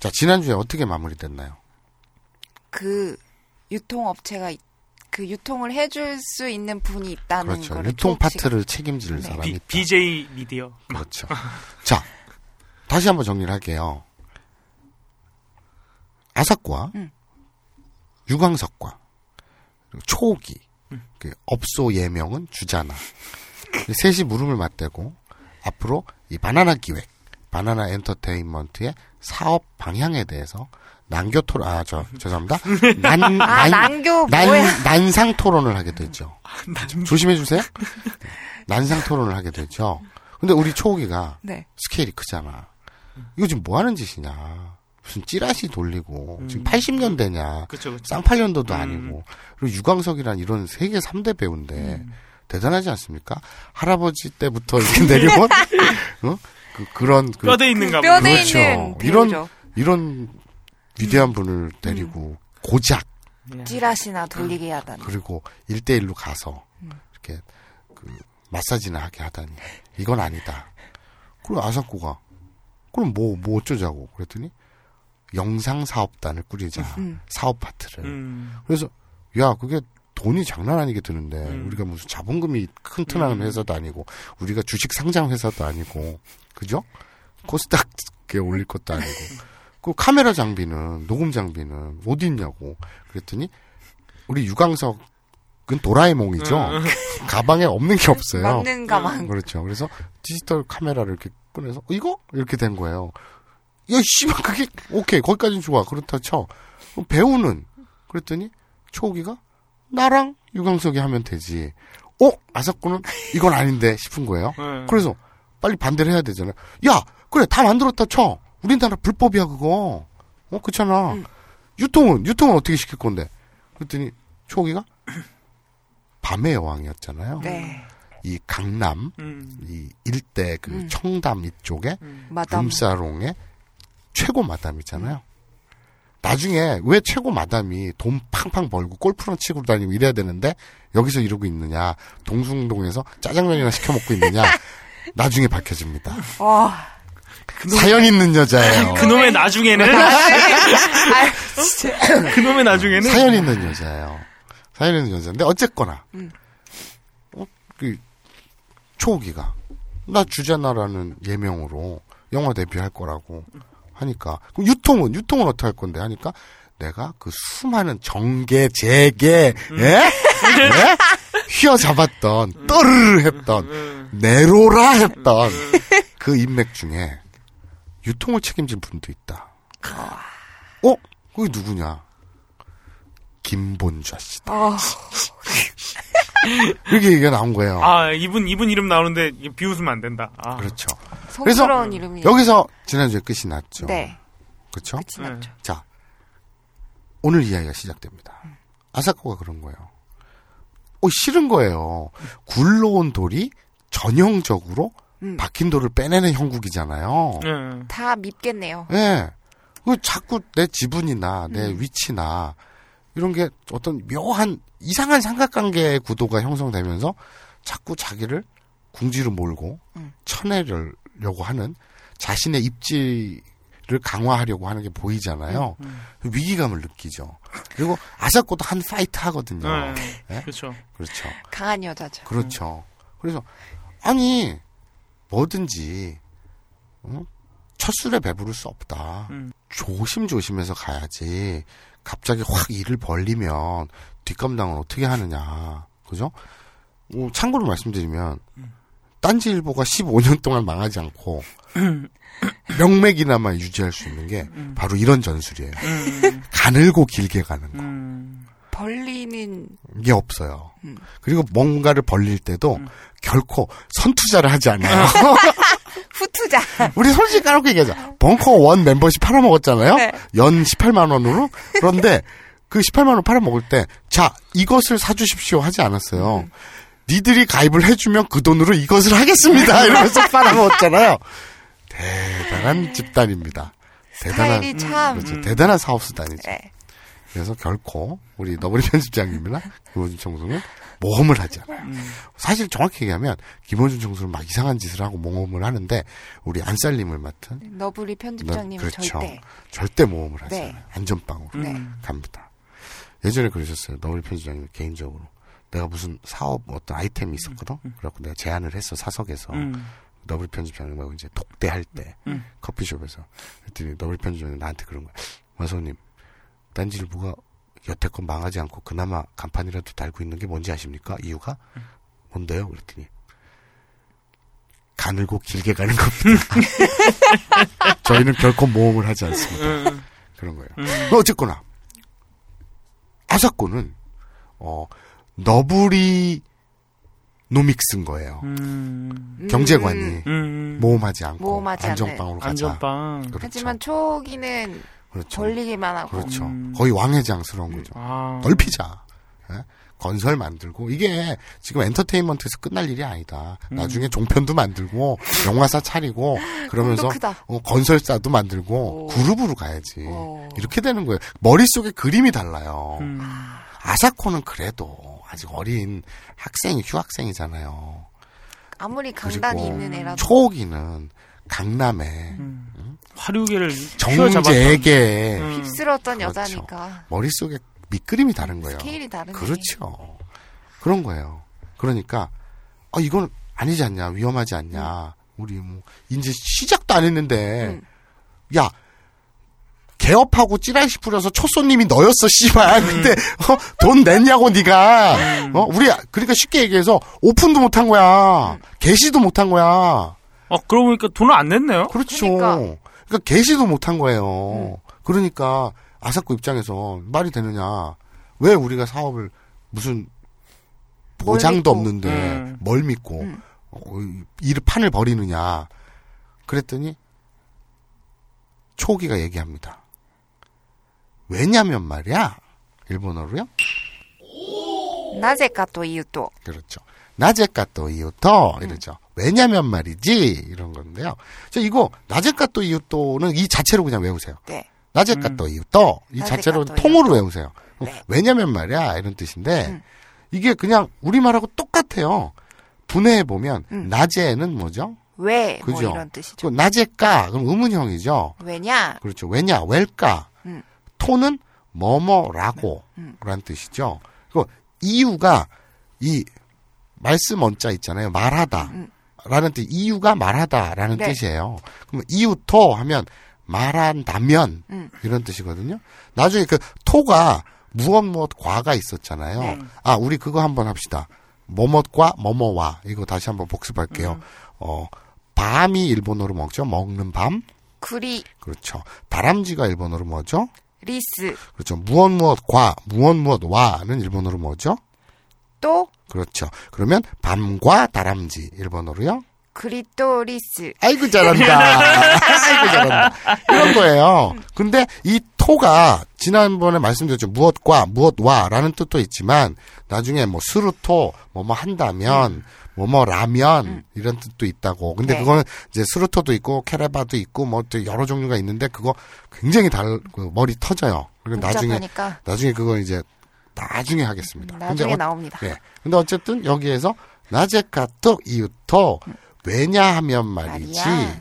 [0.00, 1.56] 자, 지난주에 어떻게 마무리됐나요?
[2.70, 3.16] 그
[3.70, 4.60] 유통업체가 있-
[5.10, 7.74] 그 유통을 해줄 수 있는 분이 있다는 그렇죠.
[7.74, 9.22] 거를 유통 파트를 책임질 네.
[9.22, 9.64] 사람이 있다.
[9.68, 10.72] BJ 미디어.
[10.88, 11.26] 그렇죠.
[11.84, 12.02] 자,
[12.88, 14.04] 다시 한번 정리를 할게요.
[16.34, 17.10] 아사과, 음.
[18.30, 18.98] 유광석과,
[19.90, 20.54] 그리고 초기,
[21.18, 22.94] 그 업소 예명은 주자나.
[23.88, 25.14] 이 셋이 물음을 맞대고
[25.64, 27.06] 앞으로 이 바나나 기획,
[27.50, 30.68] 바나나 엔터테인먼트의 사업 방향에 대해서
[31.08, 32.58] 난교 토론, 아, 저, 죄송합니다.
[33.02, 34.82] 난, 아, 난교 뭐야?
[34.84, 36.36] 난상 토론을 하게 되죠.
[37.04, 37.60] 조심해 주세요.
[38.66, 40.00] 난상 토론을 하게 되죠.
[40.38, 41.66] 근데 우리 초기가 네.
[41.76, 42.68] 스케일이 크잖아.
[43.36, 44.78] 이거 지금 뭐 하는 짓이냐.
[45.02, 46.70] 무슨 찌라시 돌리고, 지금 음.
[46.70, 47.68] 80년대냐.
[47.68, 48.04] 그쵸, 그쵸.
[48.06, 48.80] 쌍팔년도도 음.
[48.80, 49.24] 아니고.
[49.58, 52.12] 그리고 유광석이란 이런 세계 3대 배우인데, 음.
[52.46, 53.40] 대단하지 않습니까?
[53.72, 55.48] 할아버지 때부터 이렇게 내려온,
[56.22, 56.38] 어?
[56.74, 58.08] 그, 그런, 그, 뼈대 있는 가문.
[58.08, 58.58] 뼈대 그렇죠.
[58.58, 59.48] 있는 이런, 배우죠.
[59.76, 60.28] 이런
[61.00, 63.06] 위대한 분을 데리고, 고작,
[63.54, 63.64] 예.
[63.64, 65.02] 찌라시나 돌리게 하다니.
[65.04, 66.64] 그리고 1대1로 가서,
[67.12, 67.40] 이렇게,
[67.94, 68.18] 그,
[68.50, 69.48] 마사지나 하게 하다니.
[69.98, 70.72] 이건 아니다.
[71.44, 72.18] 그리고 아사코가,
[72.92, 74.08] 그럼 뭐, 뭐 어쩌자고.
[74.16, 74.50] 그랬더니,
[75.34, 76.82] 영상 사업단을 꾸리자.
[76.98, 77.20] 음.
[77.28, 78.04] 사업 파트를.
[78.04, 78.52] 음.
[78.66, 78.88] 그래서,
[79.38, 79.80] 야, 그게
[80.20, 81.66] 돈이 장난 아니게 드는데, 음.
[81.66, 83.42] 우리가 무슨 자본금이 튼튼한 음.
[83.42, 84.04] 회사도 아니고,
[84.40, 86.20] 우리가 주식 상장 회사도 아니고,
[86.54, 86.84] 그죠?
[87.46, 89.08] 코스닥에 올릴 것도 아니고.
[89.80, 92.76] 그 카메라 장비는, 녹음 장비는 어디 있냐고.
[93.08, 93.48] 그랬더니,
[94.28, 94.98] 우리 유광석은
[95.82, 96.54] 도라에몽이죠.
[96.54, 96.84] 음.
[97.26, 98.42] 가방에 없는 게 없어요.
[98.42, 99.26] 맞는 가방.
[99.26, 99.62] 그렇죠.
[99.62, 99.88] 그래서
[100.22, 102.18] 디지털 카메라를 이렇게 꺼내서, 어, 이거?
[102.34, 103.10] 이렇게 된 거예요.
[103.90, 105.82] 야, 씨발, 그게, 오케이, 거기까지는 좋아.
[105.82, 106.46] 그렇다 쳐.
[106.92, 107.64] 그럼 배우는?
[108.08, 108.50] 그랬더니,
[108.92, 109.38] 초기가,
[109.90, 111.72] 나랑 유광석이 하면 되지.
[112.22, 112.30] 어?
[112.52, 113.02] 아사코는
[113.34, 114.54] 이건 아닌데 싶은 거예요.
[114.58, 114.86] 네.
[114.88, 115.14] 그래서,
[115.60, 116.52] 빨리 반대를 해야 되잖아요.
[116.86, 118.38] 야, 그래, 다 만들었다 쳐.
[118.62, 120.06] 우리나라 불법이야, 그거.
[120.50, 121.16] 어, 그렇잖아.
[121.78, 123.28] 유통은, 유통은 어떻게 시킬 건데?
[123.74, 124.10] 그랬더니,
[124.48, 124.84] 초기가,
[126.20, 127.40] 밤의 여왕이었잖아요.
[127.42, 127.80] 네.
[128.22, 129.58] 이 강남, 음.
[129.66, 130.88] 이 일대 그 음.
[130.88, 131.96] 청담 이쪽에
[132.28, 132.64] 마담.
[132.64, 133.34] 룸사롱의
[134.12, 135.22] 최고 마담이잖아요.
[136.22, 140.54] 나중에 왜 최고 마담이 돈 팡팡 벌고 골프랑 치고 다니고 이래야 되는데
[140.94, 141.94] 여기서 이러고 있느냐
[142.24, 144.44] 동숭동에서 짜장면이나 시켜 먹고 있느냐
[145.14, 146.14] 나중에 밝혀집니다.
[146.38, 146.86] 와.
[147.68, 148.94] 사연 있는 여자예요.
[149.00, 151.30] 그놈의 나중에는 아.
[152.34, 154.20] 그놈의 나중에는 사연 있는 여자예요.
[154.74, 156.30] 사연 있는 여자인데 어쨌거나 음.
[157.36, 157.44] 어,
[157.78, 157.96] 그
[158.98, 159.54] 초기가
[160.06, 162.00] 나 주제나라는 예명으로
[162.32, 163.44] 영화 데뷔할 거라고
[164.00, 166.32] 하니까 그럼 유통은 유통은 어떻게 할 건데 하니까
[166.78, 169.84] 내가 그 수많은 정계 재계 예?
[169.84, 170.96] 예?
[171.48, 175.50] 휘어잡았던 떠르르 했던 내로라 했던
[176.18, 177.20] 그 인맥 중에
[178.06, 179.50] 유통을 책임진 분도 있다.
[180.82, 180.94] 어?
[181.34, 182.02] 그게 누구냐?
[183.42, 184.52] 김본좌 씨다.
[184.52, 184.76] 어,
[186.90, 187.82] 이렇게 얘기가 나온 거예요.
[187.82, 190.30] 아 이분 이분 이름 나오는데 비웃으면 안 된다.
[190.38, 190.56] 아.
[190.56, 190.86] 그렇죠.
[191.28, 192.22] 성스러운 이름이.
[192.24, 193.86] 여기서 지난주에 끝이 났죠.
[193.86, 194.16] 네.
[194.72, 194.98] 그렇죠?
[194.98, 195.50] 끝이 났죠.
[195.62, 195.84] 자,
[197.22, 198.32] 오늘 이야기가 시작됩니다.
[198.92, 199.76] 아사코가 그런 거예요.
[201.02, 202.10] 어, 싫은 거예요.
[202.44, 203.50] 굴러온 돌이
[203.90, 205.36] 전형적으로 음.
[205.36, 207.40] 박힌 돌을 빼내는 형국이잖아요.
[207.44, 207.86] 예.
[207.88, 208.86] 다 밉겠네요.
[208.92, 209.30] 예.
[209.84, 211.80] 그 자꾸 내 지분이나 내 음.
[211.80, 212.54] 위치나
[213.20, 217.14] 이런 게 어떤 묘한 이상한 삼각관계의 구도가 형성되면서
[217.62, 218.42] 자꾸 자기를
[218.92, 220.14] 궁지로 몰고 음.
[220.24, 221.74] 쳐내려고 하는
[222.16, 225.76] 자신의 입지를 강화하려고 하는 게 보이잖아요.
[225.80, 226.00] 음.
[226.24, 227.38] 위기감을 느끼죠.
[227.76, 229.68] 그리고 아사코도 한 fight 하거든요.
[229.68, 230.24] 네.
[230.30, 230.40] 예?
[230.40, 230.74] 그렇죠.
[230.94, 231.28] 그렇죠.
[231.50, 232.24] 강한 여자죠.
[232.24, 232.84] 그렇죠.
[233.18, 233.42] 그래서
[234.00, 234.56] 아니
[235.28, 236.18] 뭐든지
[237.02, 237.22] 어?
[237.76, 239.28] 첫 술에 배부를 수 없다.
[239.30, 239.52] 음.
[239.68, 241.64] 조심조심해서 가야지.
[242.10, 243.86] 갑자기 확 일을 벌리면
[244.24, 245.86] 뒷감당을 어떻게 하느냐.
[246.08, 246.32] 그죠?
[247.06, 248.40] 뭐 참고로 말씀드리면
[249.20, 251.44] 딴지일보가 15년 동안 망하지 않고
[252.80, 255.70] 명맥이나마 유지할 수 있는 게 바로 이런 전술이에요.
[255.84, 256.42] 음.
[256.50, 257.78] 가늘고 길게 가는 거.
[257.78, 258.44] 음.
[258.72, 259.68] 벌리는
[260.02, 260.72] 게 없어요.
[260.82, 260.96] 음.
[261.20, 262.80] 그리고 뭔가를 벌릴 때도
[263.22, 263.68] 결코
[264.00, 265.06] 선투자를 하지 않아요.
[266.20, 266.60] 후투자.
[266.94, 268.14] 우리 솔직히 까놓고 얘기하자.
[268.18, 269.94] 벙커 원 멤버십 팔아먹었잖아요?
[269.96, 270.12] 네.
[270.36, 271.48] 연 18만 원으로?
[271.74, 272.22] 그런데
[272.68, 276.46] 그 18만 원 팔아먹을 때, 자, 이것을 사주십시오 하지 않았어요.
[277.08, 279.84] 니들이 가입을 해주면 그 돈으로 이것을 하겠습니다.
[279.84, 281.18] 이러면서 팔아먹었잖아요.
[281.88, 283.72] 대단한 집단입니다.
[284.20, 285.18] 대단한, 참.
[285.18, 285.40] 그렇죠.
[285.40, 286.42] 대단한 사업수단이죠.
[286.44, 286.70] 네.
[287.32, 289.60] 그래서 결코 우리 너브리 편집장님이나
[289.92, 290.60] 김호준 청소는
[291.00, 291.80] 모험을 하지 않아요.
[291.86, 291.94] 음.
[292.36, 293.36] 사실 정확히 얘기하면
[293.66, 296.04] 김호준 청소는 막 이상한 짓을 하고 모험을 하는데
[296.44, 299.02] 우리 안살림을 맡은 너브리 편집장님은 너- 그렇죠.
[299.02, 299.40] 절대.
[299.70, 300.68] 절대 모험을 하지 네.
[300.70, 300.84] 않아요.
[300.92, 301.74] 안전빵으로 네.
[302.02, 302.50] 갑니다.
[303.24, 303.96] 예전에 그러셨어요.
[304.00, 305.22] 너브리 편집장님 개인적으로
[305.70, 307.78] 내가 무슨 사업 어떤 아이템이 있었거든.
[307.98, 309.86] 그래갖고 내가 제안을 했어 사석에서 음.
[310.24, 312.44] 너브리 편집장님하고 이제 독대할 때 음.
[312.60, 313.24] 커피숍에서
[313.62, 315.14] 그랬더니 너브리 편집장님 나한테 그런 거야.
[315.56, 315.94] 마소님
[316.74, 317.34] 딴지일보가
[317.88, 321.16] 여태껏 망하지 않고 그나마 간판이라도 달고 있는 게 뭔지 아십니까?
[321.22, 321.56] 이유가
[322.30, 322.68] 뭔데요?
[322.68, 323.06] 그랬더니
[324.96, 326.44] 가늘고 길게 가는 겁니다.
[328.04, 329.90] 저희는 결코 모험을 하지 않습니다.
[329.90, 330.04] 음.
[330.36, 330.68] 그런 거예요.
[330.78, 330.84] 음.
[331.10, 331.62] 뭐 어쨌거나
[333.28, 333.94] 아사코는
[334.58, 334.86] 어
[335.36, 336.42] 너브리
[337.48, 338.40] 노믹스인 거예요.
[338.44, 339.48] 음.
[339.50, 340.78] 경제관이 음.
[340.80, 341.86] 모험하지 않고 모험하지.
[341.88, 342.50] 안전빵으로 가자.
[342.50, 343.22] 안전빵.
[343.22, 343.38] 그렇죠.
[343.42, 345.40] 하지만 초기는 그렇죠.
[345.42, 346.10] 벌리기만 하고.
[346.10, 346.44] 그렇죠.
[346.44, 346.72] 음.
[346.76, 347.92] 거의 왕회장스러운 거죠.
[347.96, 348.40] 아.
[348.42, 349.02] 넓히자.
[349.52, 349.64] 예?
[349.98, 353.58] 건설 만들고 이게 지금 엔터테인먼트에서 끝날 일이 아니다.
[353.70, 353.76] 음.
[353.76, 356.38] 나중에 종편도 만들고 영화사 차리고
[356.70, 357.10] 그러면서.
[357.46, 359.06] 어, 건설사도 만들고 오.
[359.08, 360.00] 그룹으로 가야지.
[360.06, 360.48] 오.
[360.56, 361.18] 이렇게 되는 거예요.
[361.40, 362.98] 머릿속에 그림이 달라요.
[363.02, 363.20] 음.
[363.82, 366.02] 아사코는 그래도 아직 어린
[366.36, 368.06] 학생, 휴학생이잖아요.
[368.78, 370.16] 아무리 강단이 있는 애라도.
[370.16, 371.10] 초기는
[371.50, 372.04] 강남에
[372.38, 372.96] 음.
[373.16, 373.70] 화류계를.
[373.98, 375.62] 정재에게 음.
[375.64, 376.40] 휩쓸었던 그렇죠.
[376.40, 377.04] 여자니까.
[377.08, 377.58] 머릿속에
[377.90, 378.78] 밑그림이 다른 거예요.
[378.78, 379.32] 스케일이 다르네.
[379.32, 380.18] 그렇죠.
[380.80, 381.42] 그런 거예요.
[381.76, 382.30] 그러니까
[382.92, 387.82] 아 이건 아니지 않냐 위험하지 않냐 우리 뭐 이제 시작도 안 했는데 음.
[388.56, 388.70] 야
[389.98, 396.32] 개업하고 찌라시 뿌려서 첫 손님이 너였어 씨발 근데 어, 돈 냈냐고 네가 어 우리 그러니까
[396.34, 400.16] 쉽게 얘기해서 오픈도 못한 거야 개시도 못한 거야
[400.50, 401.86] 어, 그러고 보니까 돈을 안 냈네요.
[401.88, 402.56] 그렇죠 그러니까.
[403.06, 407.96] 그러니까 개시도 못한 거예요 그러니까 아사코 입장에서 말이 되느냐
[408.38, 409.30] 왜 우리가 사업을
[409.70, 410.06] 무슨
[411.24, 411.70] 뭘 보장도.
[411.70, 412.56] 없는데 음.
[412.60, 413.42] 뭘 믿고 음.
[413.70, 413.80] 어,
[414.42, 415.68] 이를 판을 버리느냐
[416.46, 416.96] 그랬더니
[418.76, 419.78] 초기가 얘기합니다.
[421.28, 422.36] 왜냐면 말이야
[422.88, 423.46] 일본어로요.
[425.20, 426.30] 나제까 또 이유도.
[426.44, 426.80] 그렇죠.
[427.16, 428.96] 나제까 또 이유도 이러죠.
[429.20, 431.14] 왜냐면 말이지 이런 건데요.
[431.50, 434.36] 저 이거 나제까 또 이유도는 이 자체로 그냥 외우세요.
[434.46, 434.68] 네.
[434.92, 435.36] 나제까 음.
[435.36, 437.14] 또 이유도 이 자체로 또 통으로 이유도.
[437.14, 437.52] 외우세요.
[437.80, 438.02] 네.
[438.08, 439.82] 왜냐면 말이야 이런 뜻인데 음.
[440.32, 442.32] 이게 그냥 우리말하고 똑같아요.
[442.86, 443.88] 분해해 보면 음.
[443.88, 444.96] 낮에는 뭐죠?
[445.16, 445.58] 왜?
[445.58, 445.82] 그죠.
[445.82, 446.48] 뭐 이런 뜻이죠.
[446.48, 448.34] 그 낮에까 그럼 의문형이죠.
[448.42, 448.98] 왜냐?
[449.00, 449.28] 그렇죠.
[449.28, 450.28] 왜냐 왜일까?
[450.46, 450.62] 음.
[450.98, 451.38] 토는
[451.72, 453.16] 뭐뭐라고 음.
[453.20, 454.00] 라는 뜻이죠.
[454.32, 454.44] 그
[454.80, 455.46] 이유가
[456.00, 456.24] 이
[456.94, 458.10] 말씀 원자 있잖아요.
[458.10, 458.88] 말하다 음.
[459.24, 461.08] 라는 뜻 이유가 말하다라는 네.
[461.08, 461.56] 뜻이에요.
[461.86, 463.04] 그러면 이유토 하면
[463.46, 464.90] 말한다면 음.
[465.02, 465.80] 이런 뜻이거든요.
[466.14, 469.40] 나중에 그 토가 무엇 무엇 과가 있었잖아요.
[469.40, 469.58] 네.
[469.82, 471.08] 아, 우리 그거 한번 합시다.
[471.46, 474.12] 뭐뭇과 뭐뭐와 이거 다시 한번 복습할게요.
[474.12, 474.20] 음.
[474.58, 474.86] 어,
[475.34, 476.64] 밤이 일본어로 먹죠.
[476.64, 477.42] 먹는 밤.
[477.80, 478.82] 栗, 그렇죠.
[479.08, 480.48] 다람쥐가 일본어로 뭐죠?
[480.82, 481.76] リス, 그렇죠.
[481.76, 484.76] 무엇 무엇과 무엇 무엇와는 일본어로 뭐죠?
[485.60, 486.48] 또 그렇죠.
[486.70, 489.22] 그러면 밤과 다람쥐 일본어로요?
[489.52, 490.72] 栗とリス.
[490.80, 491.44] 아이고 잘한다.
[492.20, 493.16] 아이고 잘한다.
[493.50, 494.34] 이런 거예요.
[494.54, 497.28] 근데 이 と가 지난번에 말씀드렸죠.
[497.28, 499.56] 무엇과 무엇와라는 뜻도 있지만
[499.88, 502.44] 나중에 뭐 すると 뭐뭐 한다면
[502.74, 504.94] 뭐뭐 라면 이런 뜻도 있다고.
[504.94, 505.20] 근데 네.
[505.20, 508.94] 그거는 이제 스루토도 있고 케레바도 있고 뭐 또 여러 종류가 있는데 그거
[509.32, 511.06] 굉장히 달그 머리 터져요.
[511.24, 511.78] 그리고 나중에
[512.24, 513.02] 나중에 그거 이제
[513.54, 514.52] 나중에 하겠습니다.
[514.54, 515.38] 근데 나중에 어- 나옵니다.
[515.42, 515.56] 예.
[515.82, 516.94] 근데 어쨌든 여기에서
[517.30, 519.00] 나제카토 이유토
[519.44, 520.80] 왜냐하면 말이지.
[520.80, 521.20] 말이야.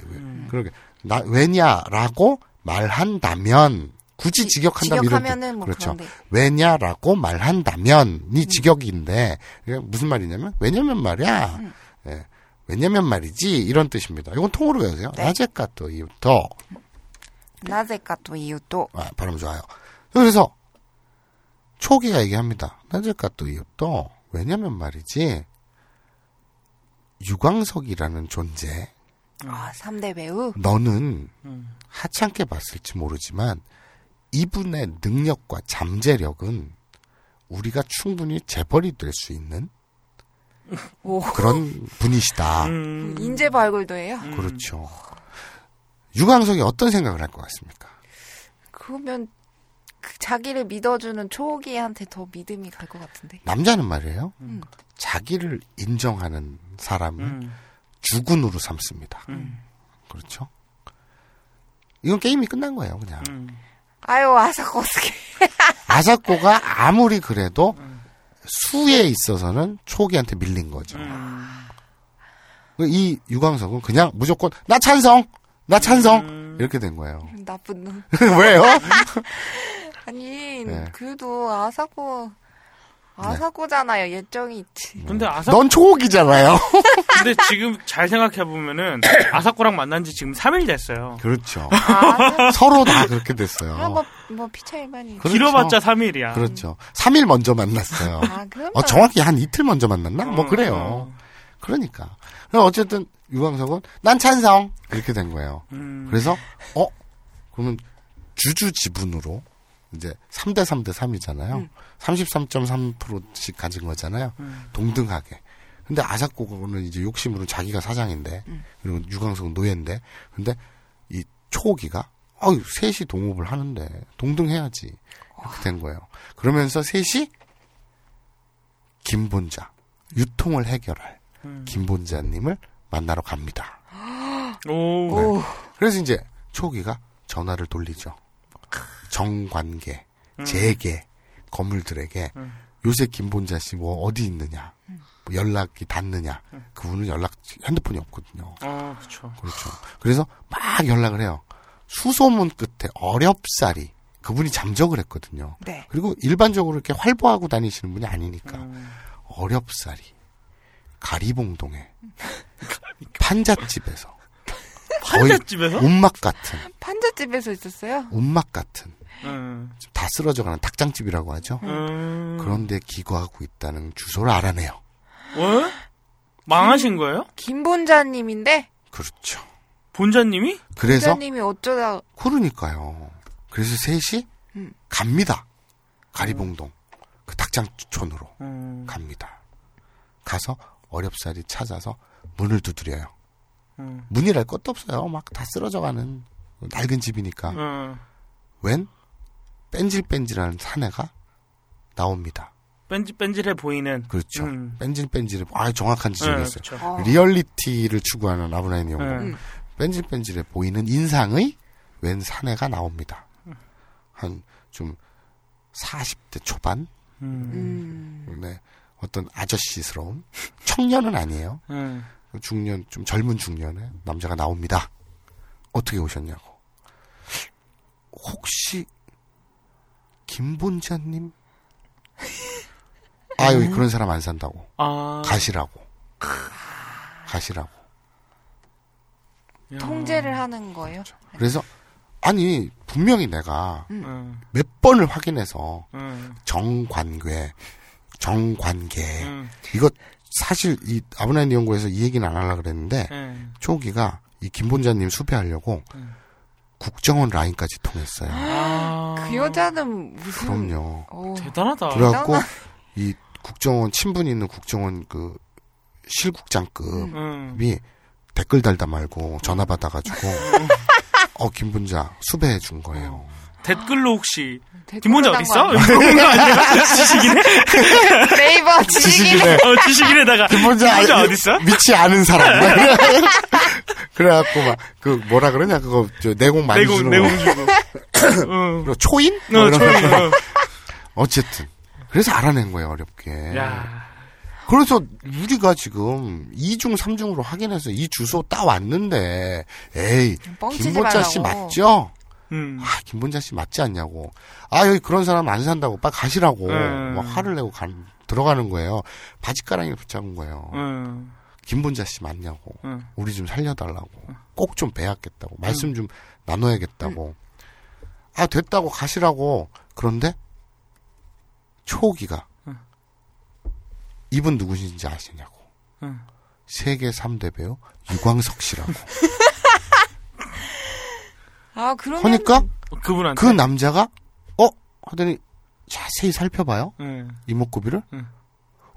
[0.50, 0.70] 그러게
[1.04, 5.04] 나 왜냐라고 말한다면 굳이 직역한다면.
[5.04, 5.96] 직역하면은 뭐 그렇죠.
[5.96, 11.58] 그런데 왜냐라고 말한다면이 직역인데 이게 무슨 말이냐면 왜냐면 말이야.
[11.60, 11.74] 음.
[12.08, 12.26] 예.
[12.68, 14.32] 왜냐면 말이지 이런 뜻입니다.
[14.34, 15.12] 이건 통으로 외우세요.
[15.16, 15.24] 네.
[15.24, 16.50] 나제카토 이유토.
[17.64, 19.60] 나제까 또 이유도 아, 발음 좋아요.
[20.14, 20.54] 그래서
[21.80, 22.80] 초기가 얘기합니다.
[22.90, 24.10] 나제카토 이유토.
[24.32, 25.44] 왜냐면 말이지.
[27.28, 28.92] 유광석이라는 존재.
[29.46, 30.54] 아, 3대 배우.
[30.58, 31.76] 너는 음.
[31.88, 33.62] 하찮게 봤을지 모르지만
[34.32, 36.74] 이분의 능력과 잠재력은
[37.48, 39.70] 우리가 충분히 재벌이 될 수 있는
[41.02, 41.20] 오.
[41.22, 42.66] 그런 분이시다.
[42.68, 43.16] 음.
[43.20, 44.20] 인재 발굴도 해요.
[44.36, 44.88] 그렇죠.
[46.16, 47.90] 유광석이 어떤 생각을 할 것 같습니까?
[48.72, 49.39] 그러면 그
[50.20, 53.40] 자기를 믿어주는 초기한테 더 믿음이 갈 것 같은데.
[53.44, 54.34] 남자는 말이에요.
[54.42, 54.62] 음.
[54.98, 57.54] 자기를 인정하는 사람을 음.
[58.02, 59.20] 주군으로 삼습니다.
[59.30, 59.60] 음.
[60.10, 60.48] 그렇죠?
[62.02, 63.24] 이건 게임이 끝난 거예요, 그냥.
[63.30, 63.48] 음.
[64.02, 65.14] 아유, 아사코 어떻게.
[65.88, 67.76] 아사코가 아무리 그래도
[68.46, 70.98] 수에 있어서는 초기한테 밀린 거죠.
[72.80, 75.26] 이 유광석은 그냥 무조건 나 찬성,
[75.66, 77.28] 나 찬성 이렇게 된 거예요.
[77.46, 78.04] 나쁜 놈.
[78.40, 78.64] 왜요?
[80.10, 80.86] 아니, 네.
[80.92, 82.32] 그래도 아사코,
[83.16, 84.12] 아사코잖아요.
[84.12, 85.04] 예정이 있지.
[85.06, 86.58] 근데 아사 넌 초기잖아요.
[87.18, 89.02] 근데 지금 잘 생각해 보면은
[89.34, 91.18] 아사코랑 만난 지 지금 3일 됐어요.
[91.22, 91.70] 그렇죠.
[91.72, 93.76] 아, 서로 다 그렇게 됐어요.
[93.76, 95.20] 그럼 뭐, 뭐, 피차 일반이.
[95.20, 95.34] 그렇죠.
[95.34, 96.34] 길어봤자 3일이야.
[96.34, 96.78] 그렇죠.
[96.94, 98.22] 3일 먼저 만났어요.
[98.24, 98.72] 아, 그럼.
[98.74, 100.26] 어, 정확히 한 이틀 먼저 만났나?
[100.26, 100.76] 뭐 어, 그래요.
[100.76, 101.14] 어.
[101.60, 102.16] 그러니까.
[102.54, 105.64] 어쨌든 유광석은 난 찬성 이렇게 된 거예요.
[105.72, 106.08] 음.
[106.10, 106.36] 그래서
[106.76, 106.88] 어
[107.52, 107.78] 그러면
[108.36, 109.42] 주주 지분으로
[109.96, 111.70] 이제 3대 3대 3이잖아요.
[112.00, 114.34] 33.3%씩 가진 거잖아요.
[114.74, 115.42] 동등하게.
[115.86, 118.44] 근데 아사코는 이제 욕심으로 자기가 사장인데
[118.82, 120.02] 그리고 유광석은 노예인데
[120.36, 120.56] 근데
[121.10, 122.10] 이 초기가
[122.44, 124.96] 어유 셋이 동업을 하는데 동등해야지
[125.40, 126.00] 이렇게 된 거예요.
[126.36, 127.32] 그러면서 셋이
[129.04, 129.72] 김본자
[130.16, 131.20] 유통을 해결할
[131.66, 132.58] 김본자님을
[132.92, 133.80] 만나러 갑니다.
[134.70, 135.42] 오.
[135.78, 136.22] 그래서 이제
[136.52, 138.16] 초기가 전화를 돌리죠.
[139.10, 140.06] 정관계,
[140.46, 141.06] 재계,
[141.52, 142.32] 건물들에게
[142.86, 144.74] 요새 김본자 씨 뭐 어디 있느냐,
[145.26, 146.42] 뭐 연락이 닿느냐,
[146.74, 147.32] 그분은 연락
[147.66, 148.56] 핸드폰이 없거든요.
[148.62, 149.34] 아, 그렇죠.
[149.42, 149.70] 그렇죠.
[150.00, 151.42] 그래서 막 연락을 해요.
[151.88, 153.92] 수소문 끝에 어렵사리
[154.22, 155.58] 그분이 잠적을 했거든요.
[155.62, 155.86] 네.
[155.90, 158.90] 그리고 일반적으로 이렇게 활보하고 다니시는 분이 아니니까 음.
[159.28, 160.02] 어렵사리
[161.00, 161.88] 가리봉동에
[163.20, 164.18] 판잣집에서
[165.02, 165.78] 거의 판잣집에서?
[165.80, 168.08] 운막 같은 판잣집에서 있었어요?
[168.12, 168.94] 운막 같은
[169.24, 169.72] 음.
[169.94, 171.60] 다 쓰러져가는 닭장집이라고 하죠.
[171.64, 172.38] 음.
[172.40, 174.72] 그런데 기거하고 있다는 주소를 알아내요.
[174.72, 175.72] 어?
[176.46, 177.26] 망하신 거예요?
[177.36, 178.70] 김본자님인데?
[178.92, 179.40] 그렇죠.
[179.94, 180.60] 본자님이?
[180.78, 183.12] 그래서 본자님이 어쩌다, 그러니까요.
[183.50, 184.74] 그래서 셋이 음.
[184.88, 185.46] 갑니다.
[186.14, 186.72] 가리봉동
[187.26, 188.86] 그 닭장촌으로 음.
[188.88, 189.40] 갑니다.
[190.24, 190.56] 가서
[190.90, 191.98] 어렵사리 찾아서
[192.38, 193.06] 문을 두드려요.
[193.80, 194.06] 음.
[194.10, 195.08] 문이랄 것도 없어요.
[195.08, 196.24] 막 다 쓰러져가는
[196.60, 197.50] 낡은 집이니까.
[197.52, 198.00] 음.
[198.62, 198.88] 웬
[199.72, 201.10] 뺀질뺀질한 사내가
[201.96, 202.54] 나옵니다.
[202.88, 204.04] 뺀질뺀질해 보이는.
[204.08, 204.46] 그렇죠.
[204.46, 204.76] 음.
[204.80, 205.46] 뺀질뺀질해.
[205.54, 206.46] 아 정확한 지적이었어요.
[206.62, 206.86] 네, 그렇죠.
[206.86, 207.02] 어.
[207.06, 209.04] 리얼리티를 추구하는 아부나이 니홍고.
[209.04, 209.36] 음.
[209.78, 211.56] 뺀질뺀질해 보이는 인상의
[212.02, 213.26] 웬 사내가 나옵니다.
[214.14, 214.42] 한
[214.72, 214.96] 좀
[215.74, 216.88] 40대 초반?
[217.22, 218.26] 음.
[218.28, 218.40] 음.
[218.42, 218.60] 네.
[218.98, 220.24] 어떤 아저씨스러운
[220.66, 221.60] 청년은 아니에요.
[221.70, 222.04] 음.
[222.42, 224.90] 중년 좀 젊은 중년의 남자가 나옵니다.
[225.72, 226.42] 어떻게 오셨냐고.
[228.12, 228.86] 혹시
[230.30, 231.32] 김본자님?
[233.40, 234.68] 아 여기 그런 사람 안 산다고.
[234.78, 235.24] 아.
[235.26, 235.82] 가시라고.
[237.26, 237.70] 가시라고.
[239.74, 239.78] 야.
[239.80, 241.04] 통제를 하는 거예요?
[241.38, 241.64] 그래서
[242.22, 244.40] 아니 분명히 내가 음.
[244.52, 246.36] 몇 번을 확인해서 음.
[246.46, 247.54] 정관계,
[248.20, 249.50] 정관계 음.
[249.74, 249.90] 이거
[250.32, 253.54] 사실 이 아브라인 연구에서 이 얘기는 안 하려고 그랬는데 음.
[253.60, 256.14] 초기가 이 김본자님 수배하려고 음.
[256.80, 258.30] 국정원 라인까지 통했어요.
[258.32, 259.16] 아.
[259.28, 260.48] 그 여자는 무슨.
[260.48, 261.06] 그럼요.
[261.10, 261.90] 어, 대단하다.
[261.90, 262.36] 그래갖고
[262.96, 263.14] 이
[263.44, 265.38] 국정원 친분 있는 국정원 그
[266.08, 266.84] 실국장급이
[267.74, 267.78] 음.
[268.34, 270.18] 댓글 달다 말고 전화 받아가지고
[271.36, 273.26] 어 김본자 수배해 준 거예요.
[273.64, 275.72] 댓글로 혹시 단 어디 거 있어?
[276.96, 277.42] 지식이네.
[278.38, 279.54] 네이버 지식이네.
[279.56, 281.60] 어, 지식인에다가 김본자, 김본자 아- 어디 있어?
[281.60, 282.60] 믿지 않은 사람.
[284.16, 287.44] 그래갖고 막 그 뭐라 그러냐 그거 저 내공 많이 내공 주는 내공 거.
[287.44, 287.62] 주고.
[288.54, 288.72] 어.
[288.84, 289.40] 그리고 초인?
[289.50, 290.10] 뭐 어, 이런 초인.
[290.10, 290.26] 거.
[290.28, 290.32] 어.
[291.16, 291.68] 어쨌든
[292.10, 293.56] 그래서 알아낸 거예요 어렵게.
[293.58, 294.08] 야.
[294.68, 295.00] 그래서
[295.42, 299.64] 우리가 지금 2중 3중으로 확인해서 이 주소 따왔는데
[299.96, 301.64] 에이 뻥치지 김본자 씨 말라고.
[301.66, 302.12] 맞죠?
[302.52, 302.80] 음.
[302.82, 304.32] 아 김본자 씨 맞지 않냐고.
[304.70, 307.16] 아 여기 그런 사람 안 산다고 빨리 가시라고 음.
[307.16, 309.02] 막 화를 내고 간, 들어가는 거예요.
[309.42, 310.70] 바지가랑이를 붙잡은 거예요.
[310.74, 311.32] 음.
[311.66, 312.76] 김본자 씨 맞냐고.
[312.84, 313.08] 음.
[313.16, 314.10] 우리 좀 살려달라고.
[314.56, 315.56] 꼭 좀 배웠겠다고.
[315.60, 316.08] 말씀 좀
[316.46, 317.36] 나눠야겠다고.
[318.36, 319.70] 아, 됐다고 가시라고.
[319.94, 320.34] 그런데,
[321.86, 322.80] 초기가, 음.
[324.32, 325.56] 이분 누구신지 아시냐고.
[326.04, 326.22] 음.
[326.66, 327.78] 세계 3대 배우
[328.12, 328.92] 유광석 씨라고.
[331.80, 332.26] 아, 그러면.
[332.26, 332.64] 하니까
[333.04, 333.40] 그분한테.
[333.40, 334.10] 그 남자가,
[334.58, 334.68] 어?
[335.04, 335.38] 하더니
[335.88, 336.94] 자세히 살펴봐요.
[337.00, 337.30] 음.
[337.48, 338.04] 이목구비를.
[338.14, 338.28] 음.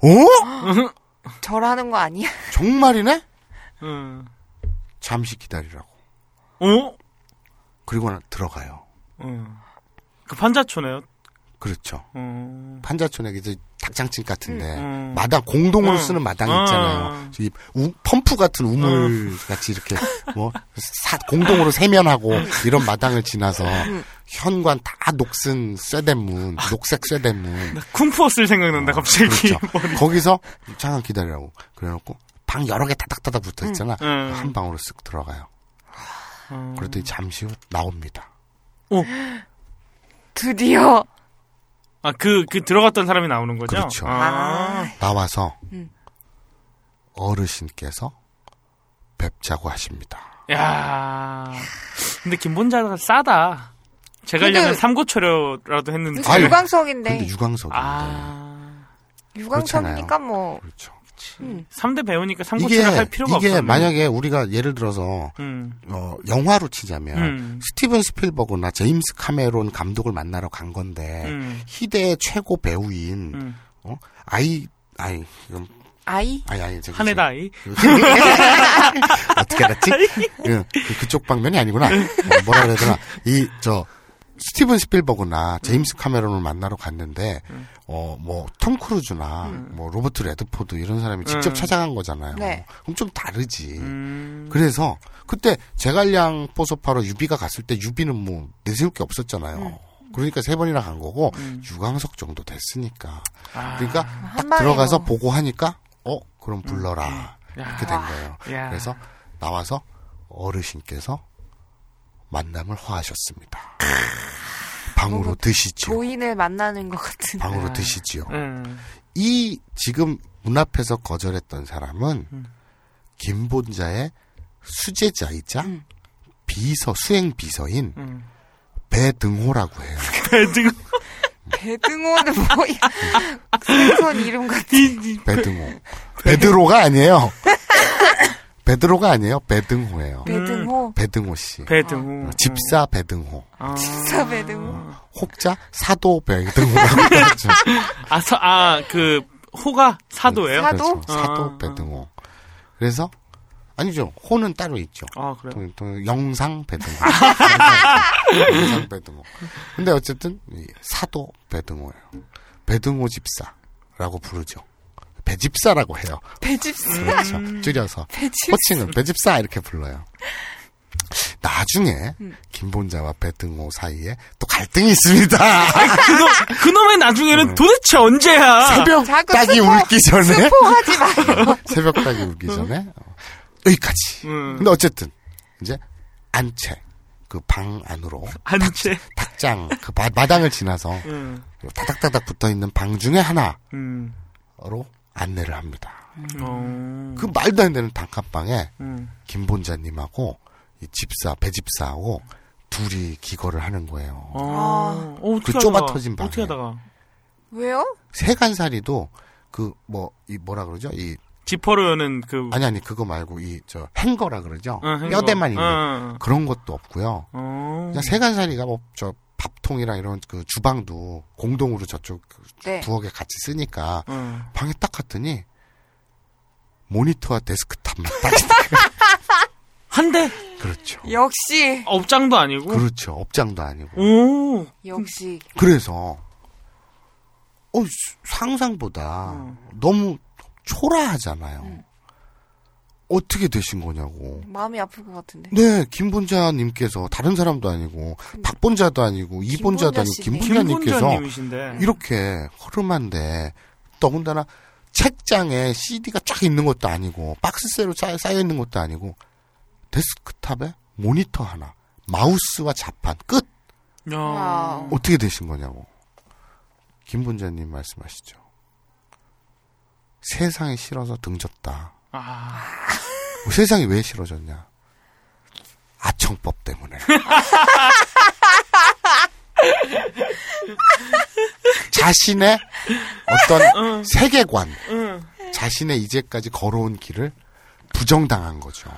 [0.03, 0.07] 어?
[1.39, 2.29] 절하는 거 아니야?
[2.51, 3.23] 정말이네?
[3.83, 4.27] 음.
[4.99, 5.87] 잠시 기다리라고.
[6.59, 6.97] 어?
[7.85, 8.83] 그리고 나 들어가요.
[9.21, 9.57] 음.
[10.27, 11.01] 그 판자초네요.
[11.63, 12.03] 그렇죠.
[12.17, 12.81] 음.
[12.83, 15.13] 판자촌에 이제 닭장집 같은데 음.
[15.15, 15.97] 마당 공동으로 음.
[15.97, 16.63] 쓰는 마당이 음.
[16.65, 17.29] 있잖아요.
[17.39, 19.95] 이 우- 펌프 같은 우물 같이 이렇게
[20.35, 22.33] 뭐 사- 공동으로 세면하고
[22.65, 23.63] 이런 마당을 지나서
[24.27, 27.79] 현관 다 녹슨 쇠대문, 녹색 쇠대문.
[27.93, 29.29] 쿵푸어 쓸 생각난다 갑자기.
[29.53, 29.59] 그렇죠.
[29.95, 30.39] 거기서
[30.77, 33.95] 잠깐 기다리라고 그래놓고 방 여러 개 타닥타닥 붙어 있잖아.
[34.01, 34.33] 응.
[34.35, 35.47] 한 방으로 쓱 들어가요.
[36.51, 36.75] 음.
[36.77, 38.29] 그랬더니 잠시 후 나옵니다.
[40.33, 41.03] 드디어.
[42.03, 43.75] 아, 그, 그 들어갔던 사람이 나오는 거죠?
[43.77, 44.05] 그렇죠.
[44.07, 44.85] 아.
[44.99, 45.89] 나와서 음.
[47.15, 48.11] 어르신께서
[49.17, 50.19] 뵙자고 하십니다.
[50.51, 51.51] 야
[52.23, 53.71] 근데 김본자가 싸다.
[54.25, 56.21] 제갈량은 근데- 삼고초려라도 했는데.
[56.21, 57.09] 근데 유광석인데.
[57.09, 58.85] 근데 유광석인데 아.
[59.35, 60.59] 유광석이니까 뭐.
[60.59, 60.93] 그렇죠.
[61.41, 61.65] 음.
[61.73, 63.61] 3대 배우니까 이게 삼고초려 할 필요가 이게 없어.
[63.61, 65.73] 만약에 우리가 예를 들어서 음.
[65.87, 67.59] 어, 영화로 치자면 음.
[67.63, 71.61] 스티븐 스필버그나 제임스 카메론 감독을 만나러 간 건데 음.
[71.67, 73.55] 희대의 최고 배우인 음.
[73.83, 73.95] 어?
[74.25, 74.67] 아이
[74.97, 75.67] 아이 이건
[76.05, 76.43] 아이?
[76.47, 77.49] 아니 아니 저기 한해다 아이.
[79.37, 79.91] 어떻게 알았지?
[79.91, 81.87] 그, 그- 그쪽 방면이 아니구나.
[81.87, 81.89] 어,
[82.45, 82.97] 뭐라 그래야 되나?
[83.25, 83.85] 이, 저,
[84.37, 87.41] 스티븐 스필버그나 제임스 카메론을 만나러 갔는데,
[87.87, 91.53] 어, 뭐, 톰 크루즈나, 뭐, 로버트 레드포드 이런 사람이 직접 음.
[91.53, 92.35] 찾아간 거잖아요.
[92.35, 92.65] 네.
[92.81, 93.77] 그럼 좀 다르지.
[93.77, 94.49] 음.
[94.51, 99.79] 그래서, 그때 제갈량 뽀소파로 유비가 갔을 때 유비는 뭐, 내세울 게 없었잖아요.
[100.13, 101.31] 그러니까 세 번이나 간 거고,
[101.71, 103.23] 유광석 정도 됐으니까.
[103.53, 103.77] 아.
[103.77, 104.05] 그러니까
[104.35, 105.05] 딱 들어가서 뭐.
[105.05, 107.03] 보고 하니까, 어, 그럼 불러라.
[107.07, 107.37] 야.
[107.55, 108.37] 이렇게 된 거예요.
[108.51, 108.69] 야.
[108.69, 108.95] 그래서
[109.39, 109.81] 나와서
[110.29, 111.23] 어르신께서
[112.33, 113.77] 만남을 허하셨습니다.
[114.95, 115.95] 방으로 드시지요.
[115.95, 117.39] 조인을 만나는 것 같은.
[117.39, 117.73] 방으로 아.
[117.73, 118.23] 드시지요.
[118.31, 118.79] 음.
[119.15, 122.45] 이 지금 문 앞에서 거절했던 사람은 음.
[123.17, 124.11] 김본자의
[124.63, 125.83] 수제자이자 음.
[126.47, 128.23] 비서 수행 비서인 음.
[128.89, 129.97] 배등호라고 해요.
[130.31, 130.71] 배등
[131.51, 132.79] 배등호는 뭐야.
[133.63, 135.23] 생선 이름 같은.
[135.23, 135.79] 배등호.
[136.23, 137.31] 베드로가 아니에요.
[138.65, 139.39] 베드로가 아니에요.
[139.41, 140.23] 배등호예요.
[140.23, 140.93] 배등호.
[140.93, 141.65] 배등호 씨.
[141.65, 142.27] 배등.
[142.27, 143.43] 어, 집사 배등호.
[143.59, 143.75] 아.
[143.75, 144.91] 진짜 배등호.
[145.19, 147.49] 혹자 사도 배등호라고 하죠.
[148.09, 149.21] 아, 서, 아, 그,
[149.65, 150.61] 호가 사도예요?
[150.61, 150.93] 사- 사도?
[151.01, 151.13] 그렇죠.
[151.13, 151.57] 사도 아.
[151.57, 152.07] 배등호.
[152.79, 153.11] 그래서
[153.75, 154.13] 아니죠.
[154.29, 155.05] 호는 따로 있죠.
[155.15, 155.69] 아, 그래요?
[155.77, 156.95] 또, 또 영상 배등호.
[158.39, 159.23] 영상 배등호.
[159.75, 161.91] 근데 어쨌든 이 사도 배등호예요.
[162.65, 164.61] 배등호 집사라고 부르죠.
[165.25, 166.19] 배집사라고 해요.
[166.41, 166.89] 배집사.
[166.89, 167.61] 그렇죠.
[167.61, 168.51] 줄여서 배집사.
[168.51, 170.03] 호칭은 배집사 이렇게 불러요.
[171.41, 172.35] 나중에 음.
[172.51, 175.37] 김본자와 배등호 사이에 또 갈등이 있습니다.
[176.05, 176.29] 그놈,
[176.61, 177.55] 그놈의 나중에는 네.
[177.55, 178.67] 도대체 언제야?
[178.67, 181.57] 새벽 딱이 스포- 울기 전에 스포하지 마요.
[181.67, 183.15] 새벽 딱이 울기 전에 어,
[183.65, 184.27] 여기까지.
[184.27, 184.55] 음.
[184.57, 185.11] 근데 어쨌든
[185.61, 185.77] 이제
[186.31, 186.81] 안채
[187.27, 188.97] 그 방 안으로 안채.
[189.15, 191.43] 닭 장 그 마, 마당을 지나서 음.
[191.73, 194.13] 다닥다닥 붙어 있는 방 중에 하나로 음.
[195.13, 195.91] 안내를 합니다.
[196.41, 197.15] 어.
[197.17, 199.09] 그 말도 안 되는 단칸방에 음.
[199.27, 200.37] 김본자님하고
[200.81, 202.21] 이 집사 배집사하고
[202.69, 204.31] 둘이 기거를 하는 거예요.
[204.33, 204.39] 아.
[204.39, 206.27] 어, 어떻게 그 좁아 하다가, 터진 방에.
[206.27, 206.77] 어떻게 하다가.
[207.51, 207.95] 왜요?
[208.13, 209.09] 세간살이도
[209.51, 210.89] 그 뭐 이 뭐라 그러죠?
[210.93, 212.49] 이 지퍼로 여는 그.
[212.53, 214.79] 아니 아니 그거 말고 이 저 행거라 그러죠.
[214.83, 215.09] 어, 행거.
[215.09, 216.17] 뼈대만 있는 어, 어, 어.
[216.19, 217.25] 그런 것도 없고요.
[217.31, 217.85] 어.
[217.91, 222.79] 그냥 세간살이가 뭐저 밥통이랑 이런 그 주방도 공동으로 저쪽 그 네.
[222.79, 224.51] 부엌에 같이 쓰니까 어.
[224.53, 225.43] 방에 딱 갔더니
[226.87, 228.49] 모니터와 데스크탑만 딱 있는
[229.89, 230.29] 한 대?
[230.59, 231.01] 그렇죠.
[231.11, 231.83] 역시.
[231.85, 232.65] 업장도 아니고?
[232.65, 233.13] 그렇죠.
[233.13, 234.01] 업장도 아니고.
[234.01, 234.65] 오.
[234.85, 235.39] 역시.
[235.57, 236.17] 그래서
[237.73, 237.83] 어
[238.23, 239.57] 상상보다 어.
[239.73, 240.17] 너무
[240.63, 241.61] 초라하잖아요.
[241.63, 241.83] 음.
[243.13, 244.41] 어떻게 되신 거냐고.
[244.47, 245.49] 마음이 아플 것 같은데.
[245.51, 250.63] 네, 김본자님께서 다른 사람도 아니고 박본자도 아니고 이본자도 아니고 김본자.
[250.63, 251.77] 김본자님께서.
[251.79, 253.53] 이렇게 허름한데
[253.99, 254.45] 더군다나
[254.91, 259.15] 책장에 CD가 쫙 있는 것도 아니고 박스째로 쌓여, 있는 것도 아니고
[259.91, 261.73] 데스크탑에 모니터 하나,
[262.07, 263.45] 마우스와 자판 끝
[264.11, 264.17] 야.
[264.17, 264.87] 와.
[264.91, 265.85] 어떻게 되신 거냐고
[267.05, 268.37] 김본자님 말씀하시죠.
[270.21, 271.93] 세상이 싫어서 등졌다.
[272.13, 272.63] 아.
[273.43, 274.65] 뭐 세상이 왜 싫어졌냐?
[275.99, 276.97] 아청법 때문에.
[281.91, 282.59] 자신의
[283.27, 285.23] 어떤 세계관, 응.
[285.53, 287.31] 자신의 이제까지 걸어온 길을
[287.93, 288.89] 부정당한 거죠.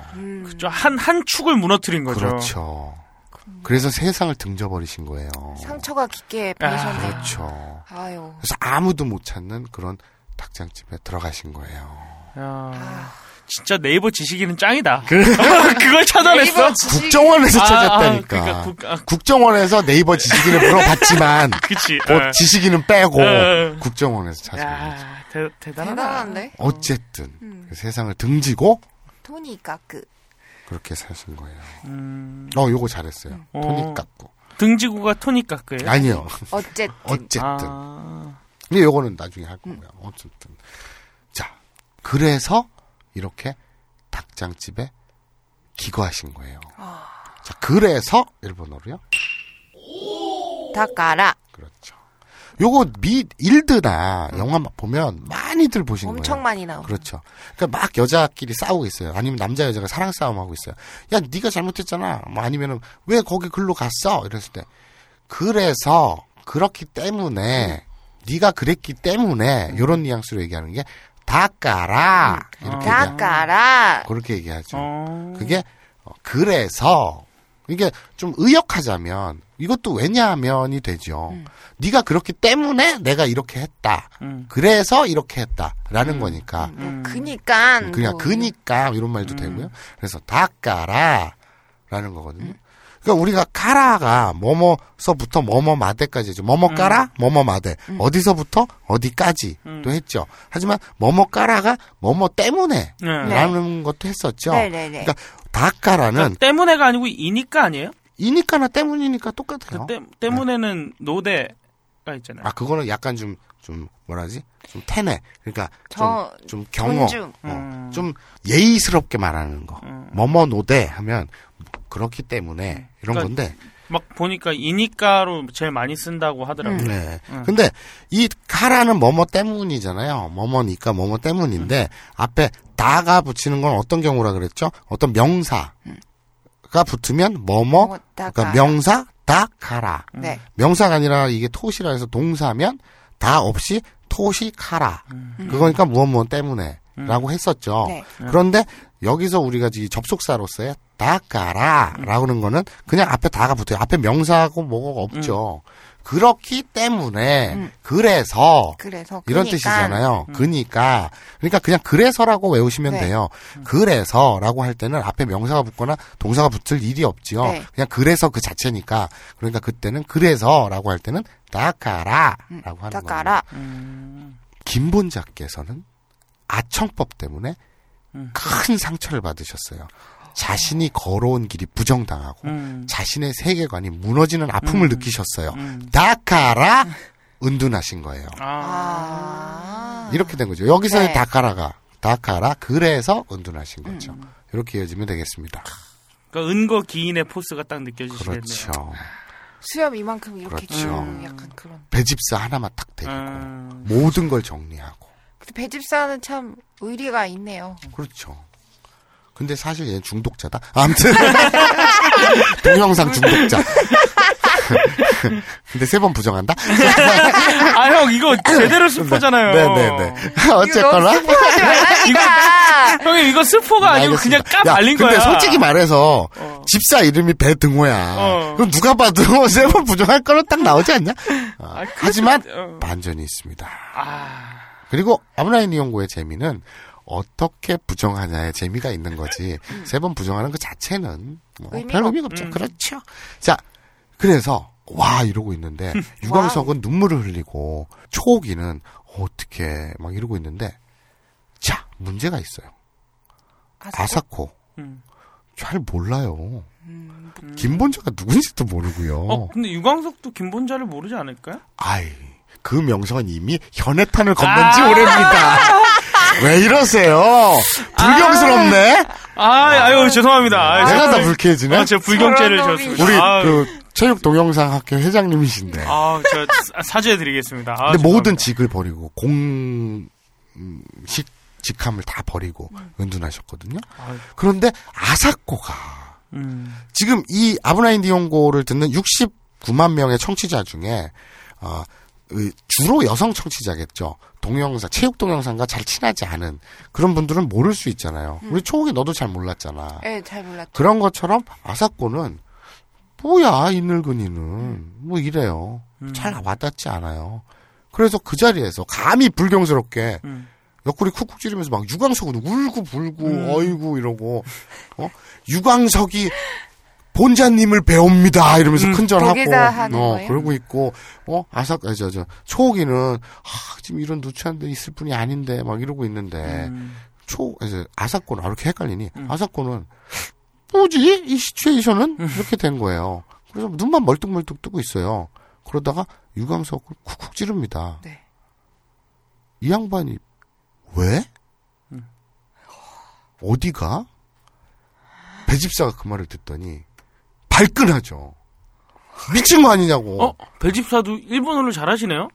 [0.46, 0.68] 그죠.
[0.68, 2.20] 한, 한 축을 무너뜨린 거죠.
[2.20, 2.98] 그렇죠.
[3.62, 5.30] 그래서 세상을 등져버리신 거예요.
[5.62, 7.12] 상처가 깊게 배셨네요.
[7.12, 7.84] 그렇죠.
[7.90, 8.34] 아유.
[8.40, 9.98] 그래서 아무도 못 찾는 그런
[10.38, 12.15] 닭장집에 들어가신 거예요.
[12.38, 13.14] 야.
[13.48, 15.04] 진짜 네이버 지식인은 짱이다.
[15.08, 16.52] 그 걸 찾아냈어?
[16.52, 18.38] 네이버 지식- 국정원에서 아, 찾았다니까.
[18.38, 18.96] 아, 그러니까 국- 아.
[19.06, 22.00] 국정원에서 네이버 지식인을 물어봤지만 그치.
[22.08, 22.32] 뭐 어.
[22.32, 23.76] 지식인은 빼고 어.
[23.80, 24.76] 국정원에서 찾은 거죠.
[24.76, 25.96] 야, 대, 대단하다.
[25.96, 26.54] 대단한데?
[26.58, 27.68] 어쨌든 음.
[27.70, 28.82] 그 세상을 등지고
[29.22, 30.04] 토니 까크.
[30.68, 31.56] 그렇게 사신 거예요.
[31.86, 32.50] 음.
[32.58, 33.40] 어, 요거 잘했어요.
[33.54, 33.62] 어.
[33.62, 34.32] 토니 깎고.
[34.58, 35.88] 등지구가 토니까 그예요?
[35.92, 36.28] 아니요.
[36.50, 36.88] 어쨌든.
[37.04, 37.42] 어쨌든.
[37.44, 38.34] 아,
[38.68, 39.88] 근데 요거는 나중에 할 거고요.
[40.02, 40.50] 어쨌든.
[42.06, 42.68] 자, 그래서
[43.16, 43.56] 이렇게
[44.12, 44.92] 닭장집에
[45.76, 46.60] 기거하신 거예요.
[47.44, 49.00] 자, 그래서 일본어로요.
[50.74, 51.36] 닭가라.
[51.52, 51.96] 그렇죠.
[52.62, 56.20] 요거 미 일드나 영화 막 보면 많이들 보신 거예요.
[56.20, 56.88] 엄청 많이 나오죠.
[56.88, 57.22] 그렇죠.
[57.56, 59.12] 그러니까 막 여자끼리 싸우고 있어요.
[59.14, 60.76] 아니면 남자 여자가 사랑 싸움 하고 있어요.
[61.12, 62.22] 야, 네가 잘못했잖아.
[62.30, 64.26] 뭐 아니면은 왜 거기 글로 갔어?
[64.26, 64.64] 이랬을 때
[65.28, 67.84] 그래서 그렇기 때문에
[68.28, 70.86] 네가 그랬기 때문에 요런 뉘앙스로 얘기하는 게
[71.26, 74.04] 닭가라 이렇게 얘기하, 닭가라.
[74.08, 74.78] 그렇게 얘기하죠.
[74.80, 75.34] 어.
[75.38, 75.64] 그게
[76.04, 77.26] 어, 그래서
[77.68, 81.34] 이게 좀 의역하자면 이것도 왜냐하면이 되죠.
[81.78, 84.10] 네가 그렇기 때문에 내가 이렇게 했다.
[84.22, 84.46] 음.
[84.50, 86.72] 그래서 이렇게 했다라는 거니까.
[86.74, 87.80] 뭐 그니까.
[87.92, 88.18] 그냥 뭐.
[88.20, 89.72] 그니까 이런 말도 되고요.
[89.98, 91.34] 그래서 닭가라라는
[92.14, 92.54] 거거든요.
[93.06, 96.42] 그러니까 우리가 가라가 뭐뭐서부터 뭐뭐 마대까지죠.
[96.42, 97.76] 뭐뭐 까라, 뭐뭐 마대.
[98.00, 100.26] 어디서부터 어디까지 또 했죠.
[100.50, 103.08] 하지만 뭐뭐 까라가 뭐뭐 때문에 네.
[103.08, 104.52] 라는 것도 했었죠.
[104.52, 105.04] 네네네.
[105.04, 105.14] 그러니까
[105.52, 107.92] 닭가라는 그러니까 때문에가 아니고 이니까 아니에요?
[108.18, 109.86] 이니까나 때문이니까 똑같아요.
[109.86, 112.44] 그 때, 때문에는 노대가 있잖아요.
[112.44, 113.36] 아 그거는 약간 좀
[113.66, 114.44] 좀 뭐라지?
[114.70, 115.20] 좀 태네.
[115.42, 117.06] 그러니까 저- 좀, 좀 경어.
[117.06, 117.90] 어, 음.
[117.92, 118.14] 좀
[118.48, 119.80] 예의스럽게 말하는 거.
[119.84, 120.08] 음.
[120.14, 121.28] 뭐뭐 노대 하면
[121.90, 123.56] 그렇기 때문에 이런 그러니까 건데.
[123.88, 126.86] 막 보니까 이니까로 제일 많이 쓴다고 하더라고요.
[126.88, 127.20] 네.
[127.30, 127.44] 음.
[127.44, 127.72] 근데
[128.12, 130.30] 이 카라는 뭐뭐 때문이잖아요.
[130.30, 134.70] 뭐뭐니까 뭐뭐 때문인데 앞에 다가 붙이는 건 어떤 경우라 그랬죠?
[134.90, 135.72] 어떤 명사가
[136.86, 138.52] 붙으면 뭐뭐 뭐, 그러니까.
[138.52, 140.06] 명사 다 카라.
[140.14, 140.40] 네.
[140.54, 142.78] 명사가 아니라 이게 토시라 해서 동사면
[143.26, 145.02] 다 없이 토시 카라.
[145.50, 147.86] 그거니까 무엇 무엇 때문에 라고 했었죠.
[147.88, 148.04] 네.
[148.20, 148.64] 그런데
[149.02, 153.80] 여기서 우리가 이 접속사로서의 다까라라고 하는 거는 그냥 앞에 다가 붙어요.
[153.82, 155.64] 앞에 명사하고 뭐가 없죠.
[156.06, 159.58] 그렇기 때문에 그래서 그래서 이런 그니까.
[159.58, 160.28] 뜻이잖아요.
[160.34, 163.00] 그니까 그러니까 그냥 그래서라고 외우시면 네.
[163.02, 163.30] 돼요.
[163.64, 167.44] 그래서라고 할 때는 앞에 명사가 붙거나 동사가 붙을 일이 없지요.
[167.46, 167.64] 네.
[167.74, 172.90] 그냥 그래서 그 자체니까 그러니까 그때는 그래서라고 할 때는 다까라라고 하는 거예요.
[172.92, 173.42] 닭가라.
[174.64, 175.84] 김본자께서는
[176.48, 177.56] 아청법 때문에
[178.14, 178.32] 음.
[178.34, 179.88] 큰 상처를 받으셨어요.
[180.36, 182.86] 자신이 걸어온 길이 부정당하고 음.
[182.90, 185.52] 자신의 세계관이 무너지는 아픔을 느끼셨어요.
[185.56, 185.88] 음.
[185.92, 186.86] 다카라
[187.44, 188.28] 은둔하신 거예요.
[188.40, 190.08] 아.
[190.08, 190.10] 아.
[190.14, 190.68] 이렇게 된 거죠.
[190.68, 191.14] 여기서의 네.
[191.14, 194.14] 다카라가 다카라 그래서 은둔하신 거죠.
[194.14, 194.22] 음.
[194.54, 195.64] 이렇게 이어지면 되겠습니다.
[196.30, 198.42] 그러니까 은거 기인의 포스가 딱 느껴지시겠네요.
[198.42, 198.94] 그렇죠.
[199.62, 200.76] 수염 이만큼 이렇게 그렇죠.
[200.78, 201.82] 쭉 약간 그런.
[201.90, 203.86] 배집사 하나만 딱 데리고 음.
[203.88, 205.08] 모든 걸 정리하고
[205.40, 207.76] 근데 배집사는 참 의리가 있네요.
[207.96, 208.38] 그렇죠.
[209.36, 210.60] 근데 사실 얘는 중독자다.
[210.74, 211.14] 아무튼
[212.64, 213.62] 동영상 중독자.
[215.72, 216.54] 근데 세 번 부정한다.
[217.78, 219.54] 아, 형, 이거 제대로 스포잖아요.
[219.54, 220.14] 네네네.
[220.54, 221.12] 어쨌거나.
[221.12, 221.22] 하지
[222.14, 222.98] 말라니까.
[223.04, 224.64] 형님, 이거 스포가 아니고 그냥 알겠습니다.
[224.64, 225.24] 까 야, 말린 근데 거야.
[225.26, 226.62] 솔직히 말해서 어.
[226.68, 228.16] 집사 이름이 배등호야.
[228.18, 228.54] 어.
[228.58, 231.12] 그럼 누가 봐도 세 번 부정할 거는 딱 나오지 않냐?
[231.60, 232.78] 어, 아, 하지만 어.
[232.80, 233.68] 반전이 있습니다.
[233.96, 234.38] 아,
[234.90, 236.62] 그리고 아브라인 이용고의 재미는
[237.06, 239.58] 어떻게 부정하냐의 재미가 있는 거지.
[239.86, 242.46] 세 번 부정하는 그 자체는 뭐 의미가 별 의미가 없죠.
[242.46, 242.50] 음.
[242.52, 243.00] 그렇죠.
[243.40, 243.56] 자,
[244.18, 245.94] 그래서 와 이러고 있는데
[246.24, 248.82] 유광석은 눈물을 흘리고 초옥이는
[249.18, 250.78] 어떻게 막 이러고 있는데
[251.60, 252.70] 자 문제가 있어요.
[253.80, 255.02] 아사코 음.
[255.56, 256.64] 잘 몰라요.
[257.56, 259.20] 김본자가 누군지도 모르고요.
[259.28, 261.60] 어, 근데 유광석도 김본자를 모르지 않을까요?
[261.78, 262.08] 아이,
[262.62, 264.90] 그 명성은 이미 현해탄을 건넌 지 아.
[264.90, 265.58] 오래입니다.
[266.44, 267.22] 왜 이러세요?
[267.98, 269.06] 불경스럽네?
[269.36, 270.58] 아, 아유, 죄송합니다.
[270.58, 271.76] 아, 내가 다 불쾌해지네?
[271.78, 273.04] 아, 제가 불경죄를 졌습니다.
[273.04, 275.86] 우리, 아, 그, 체육 동영상 학교 회장님이신데.
[275.88, 277.74] 아, 제가 사- 사죄해드리겠습니다.
[277.74, 278.44] 아, 근데 모든 죄송합니다.
[278.44, 281.26] 직을 버리고, 공식
[281.62, 282.70] 직함을 다 버리고,
[283.00, 283.80] 은둔하셨거든요?
[284.06, 284.18] 아유.
[284.36, 285.74] 그런데 아사코가,
[286.34, 291.10] 음, 지금 이 아브나인 디용고를 듣는 69만 명의 청취자 중에
[291.62, 291.84] 어,
[292.32, 294.16] 의- 주로 여성 청취자겠죠.
[294.46, 296.60] 동영상, 체육 동영상과 잘 친하지 않은
[296.92, 298.40] 그런 분들은 모를 수 있잖아요.
[298.50, 300.02] 우리 초옥이 너도 잘 몰랐잖아.
[300.06, 300.72] 예, 잘 몰랐죠.
[300.74, 302.40] 그런 것처럼 아사코는
[303.24, 305.82] 뭐야 이 늙은이는 뭐 이래요.
[306.14, 307.42] 잘 와닿지 않아요.
[307.92, 310.48] 그래서 그 자리에서 감히 불경스럽게 음.
[310.86, 314.44] 옆구리 쿡쿡 찌르면서 막 유광석은 울고 불고 어이구 이러고
[314.98, 315.10] 어
[315.50, 316.30] 유광석이
[317.16, 318.94] 본자님을 배웁니다 이러면서 음.
[318.94, 319.34] 큰절하고
[319.96, 320.28] 어 거예요?
[320.28, 320.94] 그러고 있고
[321.26, 323.50] 어 아삭 저저 초옥이는 아
[323.82, 326.96] 지금 이런 누추한 데 있을 뿐이 아닌데 막 이러고 있는데 음.
[327.26, 329.86] 초 이제 아사코는 아, 이렇게 헷갈리니 아사코는
[330.74, 333.24] 뭐지 이 시츄에이션은 이렇게 된 거예요.
[333.52, 335.30] 그래서 눈만 멀뚱멀뚱 뜨고 있어요.
[335.64, 336.06] 그러다가
[336.36, 338.00] 유광석을 쿡쿡 찌릅니다.
[338.04, 338.22] 네.
[339.62, 340.18] 이 양반이
[340.96, 341.24] 왜?
[343.42, 344.06] 어디가?
[345.48, 346.84] 배집사가 그 말을 듣더니
[347.56, 348.34] 발끈하죠.
[349.34, 350.22] 미친 거 아니냐고.
[350.22, 350.36] 어?
[350.60, 352.28] 벨집사도 일본어를 잘하시네요?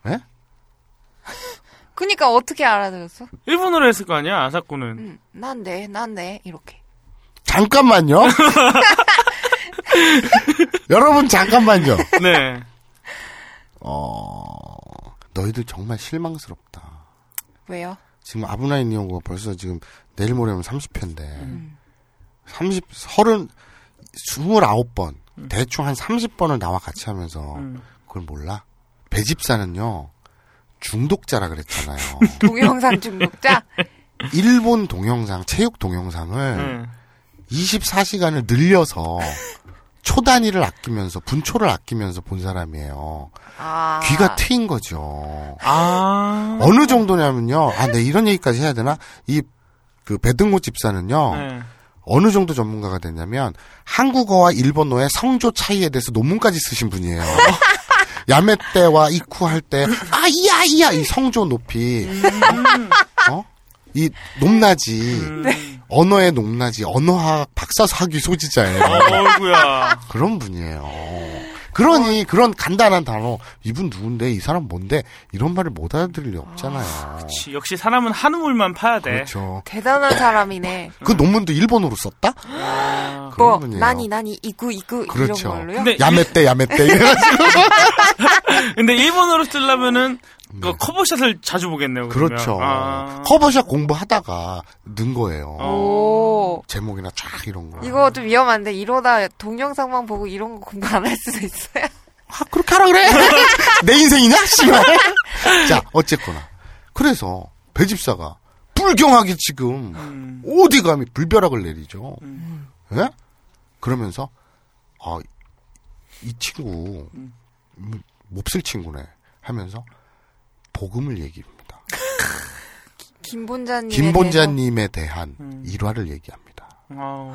[1.95, 3.27] 그니까 어떻게 알아들었어?
[3.45, 4.87] 일본어로 했을 거 아니야, 아사코는.
[4.99, 6.81] 음, 난데, 난데, 이렇게.
[7.45, 8.23] 잠깐만요.
[10.89, 11.97] 여러분 잠깐만요.
[12.23, 12.63] 네.
[13.81, 14.77] 어,
[15.35, 16.81] 너희들 정말 실망스럽다.
[17.69, 17.99] 왜요?
[18.23, 19.79] 지금 아브나인 이용고 벌써 지금
[20.17, 21.71] 내일 모레면 30회인데
[22.47, 23.49] 30 30
[24.17, 25.15] 29번
[25.49, 27.81] 대충 한 30번을 나와 같이 하면서 음.
[28.07, 28.65] 그걸 몰라?
[29.11, 30.11] 배집사는요.
[30.81, 31.99] 중독자라 그랬잖아요.
[32.41, 33.63] 동영상 중독자?
[34.33, 36.87] 일본 동영상, 체육 동영상을 음.
[37.51, 39.19] 24시간을 늘려서
[40.03, 43.31] 초 단위를 아끼면서 분초를 아끼면서 본 사람이에요.
[43.59, 44.01] 아.
[44.05, 45.57] 귀가 트인 거죠.
[45.63, 46.59] 아.
[46.61, 47.71] 어느 정도냐면요.
[47.77, 48.99] 아, 네 이런 얘기까지 해야 되나?
[49.27, 49.43] 이
[50.11, 51.37] 그 배등호 집사는요.
[51.37, 51.61] 네.
[52.03, 53.53] 어느 정도 전문가가 됐냐면
[53.85, 57.23] 한국어와 일본어의 성조 차이에 대해서 논문까지 쓰신 분이에요.
[58.29, 62.07] 야매 때와 이쿠 할 때 아 이야 이야 이 성조 높이
[63.31, 63.45] 어?
[63.95, 64.09] 이
[64.41, 65.81] 높낮이 음.
[65.89, 68.83] 언어의 높낮이 언어학 박사학위 소지자예요.
[68.85, 70.01] 어이구야.
[70.09, 70.89] 그런 분이에요.
[71.73, 75.03] 그러니 그런 간단한 단어 이분 누군데 이 사람 뭔데
[75.33, 77.19] 이런 말을 못 알아들을 리 없잖아요.
[77.21, 79.13] 그치, 역시 사람은 한우물만 파야 돼.
[79.13, 79.63] 그렇죠.
[79.65, 80.91] 대단한 사람이네.
[81.05, 82.35] 그 논문도 일본어로 썼다?
[82.47, 83.31] 아.
[83.35, 83.81] 그런 뭐, 분이에요.
[83.81, 85.49] 나니, 나니, 이구, 이구, 그렇죠.
[85.49, 85.77] 이런 걸로요?
[85.85, 87.45] 근데 やめて やめて 이래가지고
[88.77, 90.19] 근데 일본어로 쓰려면은
[90.61, 92.09] 그 cover shot을 자주 보겠네요.
[92.09, 92.37] 그러면.
[92.37, 92.45] 네.
[92.45, 92.59] 그렇죠.
[92.63, 93.23] 아.
[93.27, 94.63] cover shot 공부하다가
[94.97, 95.57] 는 거예요.
[95.61, 95.75] 어.
[95.75, 96.63] 오.
[96.67, 97.81] 제목이나 쫙 이런 거.
[97.87, 101.85] 이거 좀 위험한데, 이러다 동영상만 보고 이런 거 공부 안 할 수도 있어요.
[102.29, 103.09] 아, 그렇게 하라 그래?
[103.85, 104.37] 내 인생이냐?
[104.47, 104.85] 씨발.
[105.69, 106.41] 자, 어쨌거나.
[106.93, 108.37] 그래서 배집사가
[108.75, 110.43] 불경하게 지금 음.
[110.65, 112.17] 어디 감히 불벼락을 내리죠.
[112.95, 113.09] 예?
[113.81, 114.29] 그러면서
[115.03, 115.19] 아,
[116.23, 117.33] 이 친구 음,
[118.29, 119.03] 몹쓸 친구네
[119.41, 119.85] 하면서
[120.73, 121.81] 복음을 얘기합니다.
[123.23, 123.91] 김본자님.
[123.91, 125.63] 김본자님에 대한 음.
[125.67, 126.69] 일화를 얘기합니다.
[126.97, 127.33] 아우.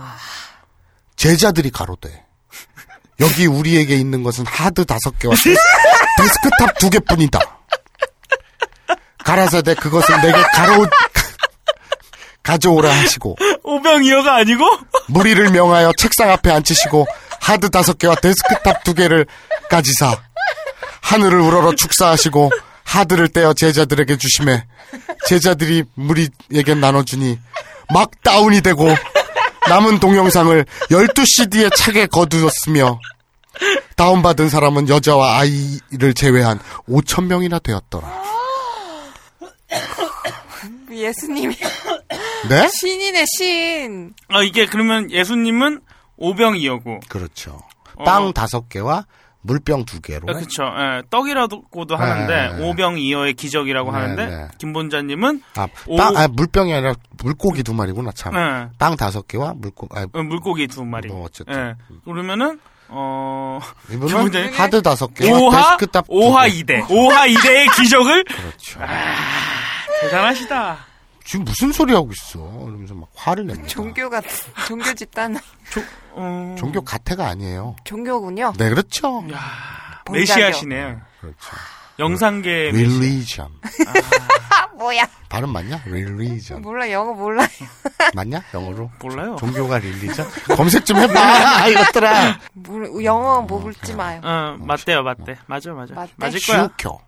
[1.16, 2.26] 제자들이 가로되
[3.22, 5.56] 여기 우리에게 있는 것은 하드 다섯 개와 데스-
[6.18, 7.40] 데스크탑 두 개뿐이다.
[9.24, 10.86] 가라사대 그것을 내게 가로
[12.44, 14.64] 가져오라 하시고 오병이어가 아니고?
[15.08, 17.08] 무리를 명하여 책상 앞에 앉히시고
[17.42, 19.26] 하드 다섯 개와 데스크탑 두 개를
[19.70, 20.16] 가지사
[21.02, 22.52] 하늘을 우러러 축사하시고
[22.86, 24.66] 하드를 떼어 제자들에게 주심에
[25.28, 27.38] 제자들이 무리에게 나눠주니
[27.94, 28.88] 막 다운이 되고
[29.68, 33.00] 남은 동영상을 12CD에 차게 거두었으며
[33.96, 38.24] 다운받은 사람은 여자와 아이를 제외한 5천 명이나 되었더라.
[40.92, 41.56] 예수님이.
[42.50, 42.70] 네?
[42.70, 44.14] 신이네, 신.
[44.30, 45.82] 아, 이게 그러면 예수님은
[46.18, 47.02] 오병이어고.
[47.10, 47.62] 그렇죠.
[47.96, 48.04] 어.
[48.04, 49.06] 빵 다섯 개와
[49.46, 50.28] 물병 두 개로.
[50.28, 50.64] 아, 그쵸.
[50.64, 52.68] 예, 떡이라고도 네, 하는데, 네, 네.
[52.70, 54.48] 오병 이어의 기적이라고 네, 하는데, 네.
[54.58, 56.94] 김본자님은, 아, 오- 빵, 아, 물병이 아니라
[57.24, 58.34] 물고기 두 마리구나, 참.
[58.36, 61.08] 예, 빵 다섯 개와 물고, 아, 어, 물고기 두 마리.
[61.10, 61.54] 뭐 어쨌든.
[61.54, 63.60] 예, 그러면은, 어,
[63.92, 64.54] 이분은?
[64.54, 65.78] 하드 다섯 개와 오하,
[66.08, 66.54] 오하 개.
[66.56, 68.80] 이대 오하 이대의 기적을, 그렇죠.
[70.02, 70.78] 대단하시다.
[71.26, 72.40] 지금 무슨 소리 하고 있어?
[72.68, 73.68] 이러면서 막 화를 냅니다.
[73.68, 74.30] 종교 같은,
[74.68, 75.36] 종교 집단.
[76.14, 77.76] 어, 종교 가태가 아니에요.
[77.84, 78.54] 종교군요.
[78.58, 79.24] 네, 그렇죠.
[79.34, 79.40] 야.
[80.12, 81.02] 메시아시네요.
[81.20, 81.38] 그렇죠.
[81.98, 82.88] 영상계 메시아.
[82.98, 83.52] religion.
[84.52, 85.08] 아, 뭐야.
[85.30, 85.82] 발음 맞냐?
[85.88, 86.62] religion.
[86.62, 87.48] 몰라, 영어 몰라.
[88.14, 88.44] 맞냐?
[88.54, 88.92] 영어로?
[89.02, 89.36] 몰라요.
[89.40, 90.30] 종교가 religion?
[90.56, 92.40] 검색 좀 해봐, 이것들아.
[92.54, 94.22] 몰- 영어 뭐 묻지 마요.
[94.24, 95.38] 어, 맞대요, 맞대.
[95.48, 95.94] 맞아, 맞아.
[95.96, 96.14] 맞대?
[96.18, 96.64] 맞을 거야.
[96.68, 97.00] 슈켜.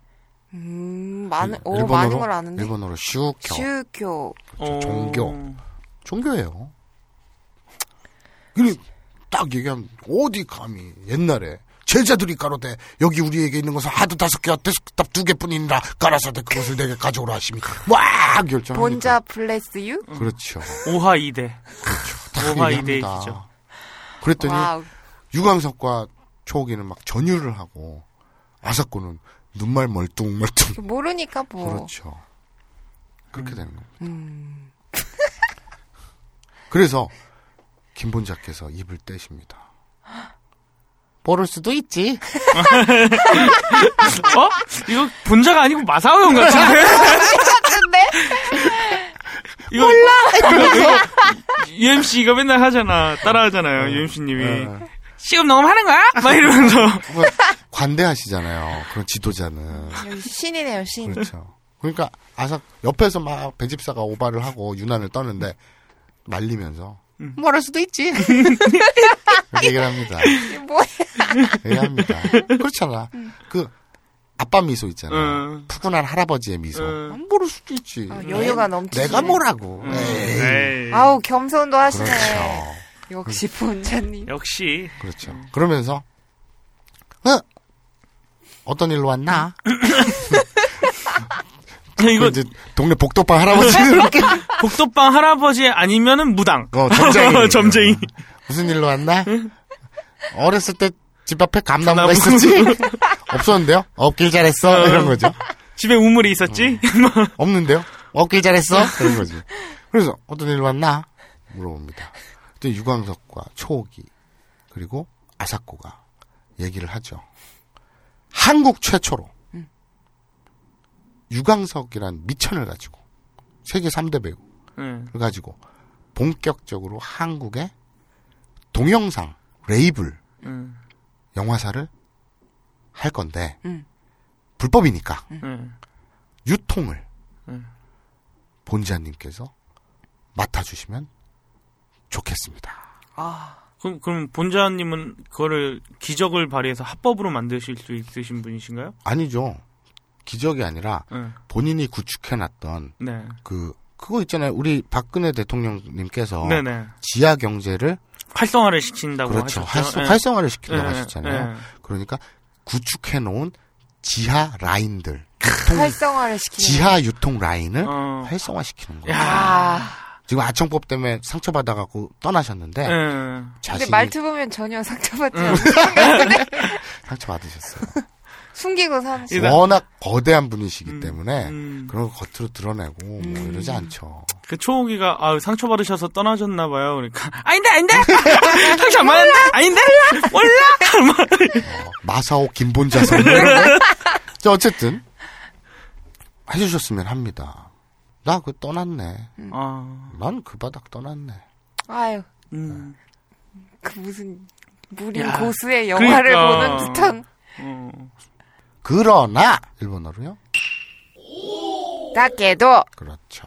[0.54, 2.62] 음, 많은, 오, 일본어로, 많은 걸 아는데.
[2.62, 3.54] 일본어로 슈켜.
[3.54, 4.34] 슈교.
[4.58, 5.54] 어, 종교.
[6.04, 6.70] 종교예요.
[8.54, 8.80] 그리고
[9.30, 15.12] 딱 얘기하면 어디 감히 옛날에 제자들이 가로되 여기 우리에게 있는 것은 하드 다섯 개와 데스크탑
[15.12, 19.98] 두 개뿐이니라 가라사대 그것을 내게 가져오라 하시니 와 결정하니까 본자 플레스 유?
[20.02, 20.60] 그렇죠.
[20.88, 21.48] 오하 이대
[22.34, 23.18] 다 오하 이대의 얘기합니다.
[23.20, 23.48] 기적.
[24.22, 24.84] 그랬더니 와우.
[25.34, 26.06] 유광석과
[26.46, 28.02] 초옥이는 막 전율을 하고
[28.62, 29.18] 아사코는
[29.58, 31.74] 눈말 멀뚱멀뚱 모르니까 뭐.
[31.74, 32.18] 그렇죠.
[33.30, 33.88] 그렇게 되는 겁니다.
[34.02, 34.70] 음.
[36.70, 37.08] 그래서
[37.94, 39.56] 김본자께서 입을 떼십니다.
[41.24, 42.18] 모를 수도 있지.
[44.36, 44.48] 어?
[44.88, 46.84] 이거 본자가 아니고 마사오 형 같은데?
[47.62, 47.98] 근데?
[49.70, 50.10] 이거, 몰라!
[50.38, 50.98] 이거,
[51.68, 53.16] UMC 이거 맨날 하잖아.
[53.16, 54.66] 따라 하잖아요, UMC님이.
[55.18, 55.24] 네.
[55.28, 56.02] 시험 너무 하는 거야?
[56.22, 56.76] 막 이러면서.
[57.12, 57.24] 뭐
[57.70, 58.82] 관대하시잖아요.
[58.92, 59.90] 그런 지도자는.
[60.20, 61.12] 신이네요, 신.
[61.12, 61.54] 그렇죠.
[61.80, 65.54] 그러니까 아삭 옆에서 막 배집사가 오바를 하고 유난을 떠는데
[66.26, 67.34] 말리면서 음.
[67.36, 68.12] 뭐랄 수도 있지.
[69.62, 70.18] 얘기를 합니다.
[70.66, 70.82] 뭐야?
[71.64, 72.20] 얘기합니다.
[72.48, 73.08] 그렇잖아.
[73.48, 73.66] 그
[74.38, 75.20] 아빠 미소 있잖아요.
[75.20, 75.64] 음.
[75.66, 76.84] 푸근한 할아버지의 미소.
[76.84, 77.26] 음.
[77.28, 78.08] 모를 수도 있지.
[78.10, 79.06] 어, 여유가 넘치시네.
[79.08, 79.82] 내가 뭐라고.
[79.84, 79.92] 음.
[79.92, 80.40] 에이.
[80.86, 80.92] 에이.
[80.92, 82.04] 아우, 겸손도 하시네.
[82.04, 82.77] 그렇죠.
[83.10, 84.28] 역시 본자님.
[84.28, 84.88] 역시.
[85.00, 85.34] 그렇죠.
[85.52, 86.02] 그러면서
[87.24, 87.38] 어?
[88.64, 89.54] 어떤 일로 왔나?
[92.00, 92.44] 이거 이제
[92.76, 94.20] 동네 복도방 할아버지 이렇게
[94.60, 96.68] 복도방 할아버지 아니면은 무당.
[96.72, 97.48] 어, 점쟁이.
[97.50, 97.96] 점쟁이.
[98.46, 99.24] 무슨 일로 왔나?
[100.36, 100.90] 어렸을 때
[101.28, 102.12] 집 앞에 감나무가 감나무.
[102.12, 102.64] 있었지?
[103.34, 103.84] 없었는데요?
[103.96, 104.88] 없길 잘했어?
[104.88, 105.30] 이런 거죠.
[105.76, 106.80] 집에 우물이 있었지?
[107.36, 107.84] 없는데요?
[108.14, 108.86] 없길 잘했어?
[108.96, 109.34] 그런 거지.
[109.92, 111.04] 그래서 어떤 일로 왔나?
[111.52, 112.10] 물어봅니다.
[112.58, 114.02] 그때 유광석과 초옥이
[114.70, 115.06] 그리고
[115.38, 116.04] 아사코가
[116.58, 117.22] 얘기를 하죠.
[118.32, 119.30] 한국 최초로
[121.30, 123.00] 유광석이란 미천을 가지고
[123.62, 124.42] 세계 3대 배우를
[124.78, 125.04] 응.
[125.18, 125.56] 가지고
[126.14, 127.70] 본격적으로 한국의
[128.72, 129.34] 동영상
[129.68, 130.76] 레이블 응.
[131.36, 131.88] 영화사를
[132.92, 133.84] 할 건데 음.
[134.56, 135.74] 불법이니까 응.
[136.46, 137.06] 유통을
[137.48, 137.66] 음.
[138.64, 139.44] 본자님께서
[140.34, 141.17] 맡아주시면
[142.10, 142.72] 좋겠습니다.
[143.16, 148.94] 아, 그럼, 그럼 본자님은 그거를 기적을 발휘해서 합법으로 만드실 수 있으신 분이신가요?
[149.04, 149.56] 아니죠.
[150.24, 151.32] 기적이 아니라 응.
[151.48, 153.24] 본인이 구축해놨던 네.
[153.42, 154.52] 그 그거 있잖아요.
[154.52, 156.86] 우리 박근혜 대통령님께서 네네.
[157.00, 157.98] 지하 경제를
[158.34, 159.62] 활성화를 시킨다고 그렇죠.
[159.62, 159.78] 하셨죠.
[159.80, 160.06] 활성, 예.
[160.08, 161.50] 활성화를 시킨다고 예, 하셨잖아요.
[161.50, 161.56] 예.
[161.82, 162.18] 그러니까
[162.64, 163.50] 구축해 놓은
[164.02, 166.68] 지하 라인들, 활성화를 시키는.
[166.68, 168.24] 지하 유통 라인을 어.
[168.28, 169.18] 활성화시키는 거예요.
[169.18, 170.07] 야.
[170.28, 170.30] 아.
[170.30, 172.86] 지금 아청법 때문에 상처받아갖고 떠나셨는데 예.
[172.88, 175.46] 근데 자신이 말투 보면 전혀 상처받지 응.
[175.46, 175.58] 않고
[177.08, 178.04] 상처받으셨어요.
[178.52, 179.24] 숨기고 사는.
[179.30, 181.86] 일단- 워낙 거대한 분이시기 음, 때문에 음.
[181.88, 183.50] 그런 거 겉으로 드러내고 뭐 음.
[183.52, 184.24] 이러지 않죠.
[184.48, 186.96] 그 초옥이가 아 상처받으셔서 떠나셨나 봐요.
[186.96, 187.94] 그러니까 아닌데 아닌데
[188.78, 189.80] 상처 안 받았는데 아닌데
[190.32, 190.50] 몰라.
[191.86, 193.22] 어, 마사오 김본자선
[194.38, 195.02] 자 어쨌든
[196.52, 197.67] 해주셨으면 합니다.
[198.28, 199.30] 나 그 떠났네.
[199.52, 201.32] 아, 난그 바닥 떠났네.
[201.86, 202.22] 아유,
[202.52, 202.94] 음.
[203.80, 204.46] 그 무슨
[204.90, 206.68] 무림 야, 고수의 영화를 그러니까.
[206.76, 207.24] 보는 듯한
[207.60, 208.10] 어.
[208.82, 210.36] 그러나 일본어로요.
[212.14, 213.46] 다케도 그렇죠.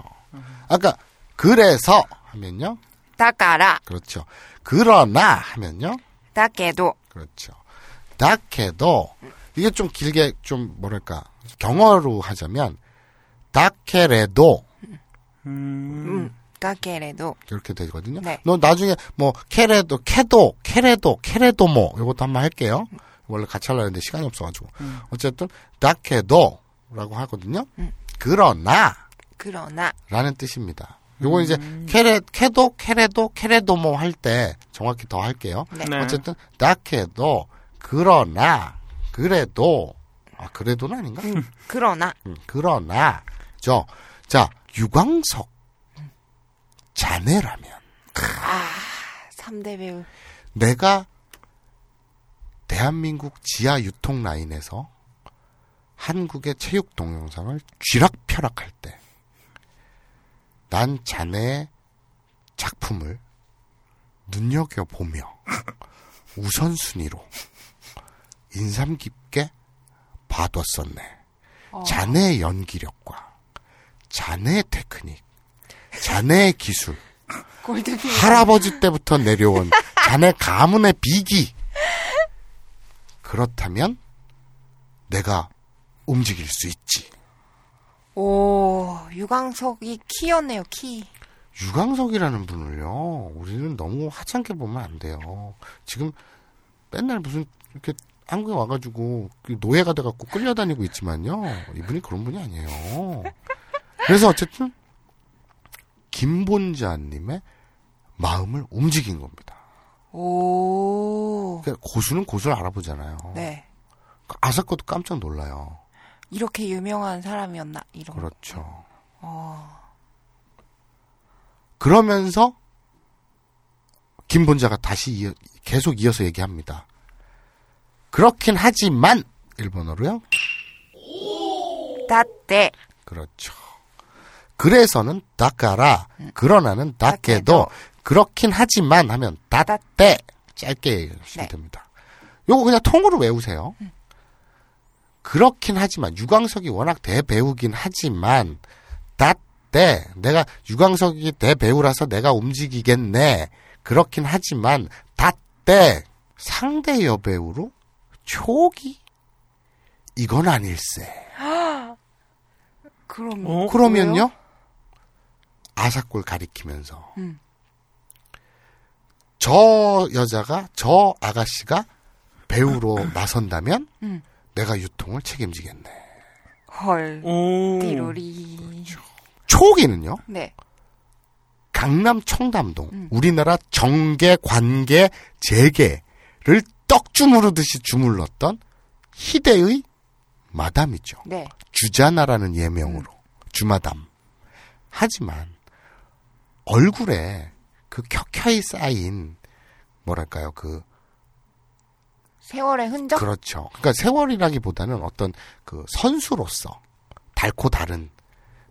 [0.68, 0.98] 아까
[1.36, 2.78] 그래서 하면요.
[3.18, 4.26] 다까라 그렇죠.
[4.64, 5.96] 그러나 하면요.
[6.34, 7.54] 다케도 그렇죠.
[8.18, 9.10] 다케도
[9.56, 11.24] 이게 좀 길게 좀 뭐랄까
[11.60, 12.78] 경어로 하자면
[13.52, 14.71] 다케레도
[15.46, 16.06] 음.
[16.08, 18.22] 음 다케레도 이렇게 되거든요.
[18.22, 18.40] 네.
[18.44, 22.86] 너 나중에 뭐 케레도 케도 케레도 케레도 뭐 이것도 한번 할게요.
[23.28, 24.68] 원래 같이 하려고 했는데 시간이 없어가지고
[25.10, 25.48] 어쨌든
[25.80, 27.66] 다케도라고 하거든요.
[27.80, 27.92] 음.
[28.20, 28.96] 그러나
[29.38, 30.98] 그러나 라는 뜻입니다.
[31.24, 31.58] 요거 이제
[31.88, 35.66] 케레 케도 케레도 케레도 뭐 할 때 정확히 더 할게요.
[35.72, 35.86] 네.
[35.86, 35.98] 네.
[36.00, 37.48] 어쨌든 다케도
[37.80, 38.76] 그러나
[39.12, 39.94] 그래도
[40.38, 41.22] 아 그래도는 아닌가?
[41.68, 43.24] 그러나 음, 그러나
[43.60, 45.50] 저자 유광석.
[46.94, 47.72] 자네라면.
[48.42, 48.70] 아
[49.38, 50.04] 3대 배우.
[50.54, 51.06] 내가
[52.68, 54.90] 대한민국 지하 유통 라인에서
[55.96, 59.02] 한국의 체육 동영상을 쥐락펴락할 때
[60.72, 61.68] 난 자네의
[62.56, 63.20] 작품을
[64.28, 65.22] 눈여겨보며
[66.38, 67.28] 우선순위로
[68.56, 69.52] 인상 깊게
[70.30, 71.20] 봐뒀었네.
[71.86, 73.31] 자네의 연기력과
[74.12, 75.22] 자네의 테크닉,
[76.02, 76.96] 자네의 기술,
[78.22, 81.54] 할아버지 때부터 내려온 자네 가문의 비기.
[83.22, 83.98] 그렇다면
[85.08, 85.48] 내가
[86.06, 87.10] 움직일 수 있지.
[88.14, 91.06] 오 유광석이 키였네요 키
[91.62, 95.54] 유광석이라는 분을요, 우리는 너무 하찮게 보면 안 돼요.
[95.86, 96.12] 지금
[96.92, 97.94] 맨날 무슨 이렇게
[98.28, 101.44] 한국에 와가지고 그 노예가 돼갖고 끌려다니고 있지만요,
[101.76, 103.24] 이분이 그런 분이 아니에요.
[104.12, 104.74] 그래서 어쨌든
[106.12, 107.42] 김본자님의
[108.18, 109.56] 마음을 움직인 겁니다.
[110.12, 113.16] 오 그러니까 고수는 고수를 알아보잖아요.
[113.36, 113.66] 네.
[114.42, 115.78] 아사코도 깜짝 놀라요.
[116.30, 118.22] 이렇게 유명한 사람이었나 이런 거.
[118.22, 118.84] 그렇죠.
[119.22, 119.80] 어.
[121.78, 122.54] 그러면서
[124.28, 125.34] 김본자가 다시 이어-
[125.64, 126.86] 계속 이어서 얘기합니다.
[128.10, 129.24] 그렇긴 하지만
[129.58, 130.22] 일본어로요.
[132.10, 132.72] 다때
[133.06, 133.61] 그렇죠.
[134.62, 137.68] 그래서는 다까라 그러나는 다케도 다케도.
[138.04, 140.20] 그렇긴 하지만 하면 다때
[140.54, 141.48] 짧게 얘기하시면 네.
[141.48, 141.90] 됩니다.
[142.48, 143.74] 요거 그냥 통으로 외우세요.
[145.24, 148.60] 그렇긴 하지만 유광석이 워낙 대배우긴 하지만
[149.16, 153.50] 다때 내가 유광석이 대배우라서 내가 움직이겠네.
[153.82, 156.04] 그렇긴 하지만 다때
[156.38, 157.72] 상대 여배우로
[158.26, 159.00] 초기
[160.16, 161.12] 이건 아닐세.
[163.08, 163.68] 그럼 어?
[163.68, 164.30] 그러면요
[165.82, 167.40] 아사골 가리키면서 음.
[169.40, 171.86] 저 여자가 저 아가씨가
[172.48, 174.22] 배우로 나선다면 음.
[174.54, 175.90] 내가 유통을 책임지겠네.
[176.82, 177.22] 헐.
[177.24, 177.80] 오.
[177.82, 178.86] 띠로리.
[179.48, 180.54] 초기는요 네.
[181.74, 183.08] 강남 청담동 음.
[183.12, 185.10] 우리나라 정계 관계
[185.40, 188.60] 재계를 떡 주무르듯이 주물렀던
[189.16, 189.84] 희대의
[190.52, 191.24] 마담이죠.
[191.26, 191.48] 네.
[191.72, 193.06] 주자나라는 예명으로
[193.52, 194.06] 주마담.
[194.90, 195.51] 하지만
[196.66, 197.52] 얼굴에
[197.90, 199.36] 그 켜켜이 쌓인
[200.04, 200.82] 뭐랄까요 그
[202.40, 203.18] 세월의 흔적?
[203.18, 203.70] 그렇죠.
[203.70, 205.32] 그러니까 세월이라기보다는 어떤
[205.64, 206.82] 그 선수로서
[207.36, 208.10] 달고 다른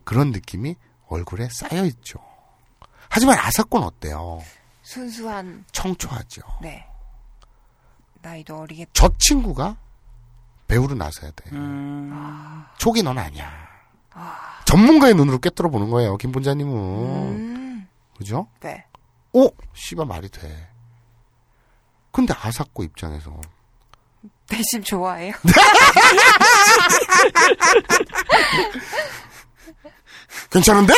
[0.05, 0.77] 그런 느낌이
[1.07, 2.19] 얼굴에 쌓여 있죠.
[3.09, 4.43] 하지만 아사건 어때요?
[4.83, 5.65] 순수한.
[5.73, 6.43] 청초하죠.
[6.63, 6.87] 네.
[8.23, 8.91] 나이도 어리겠다.
[8.93, 9.77] 저 친구가
[10.69, 11.51] 배우로 나서야 돼.
[11.53, 12.65] 음.
[12.79, 13.51] 초기 넌 아니야.
[14.67, 16.73] 전문가의 눈으로 꿰뚫어 보는 거예요, 김 본자님은.
[16.75, 17.60] 음.
[18.21, 18.47] 그죠?
[18.61, 18.85] 네.
[19.33, 20.69] 오, 씨발 말이 돼.
[22.13, 23.35] 근데 아사코 입장에서
[24.47, 25.33] 대신 좋아해요.
[30.51, 30.93] 괜찮은데?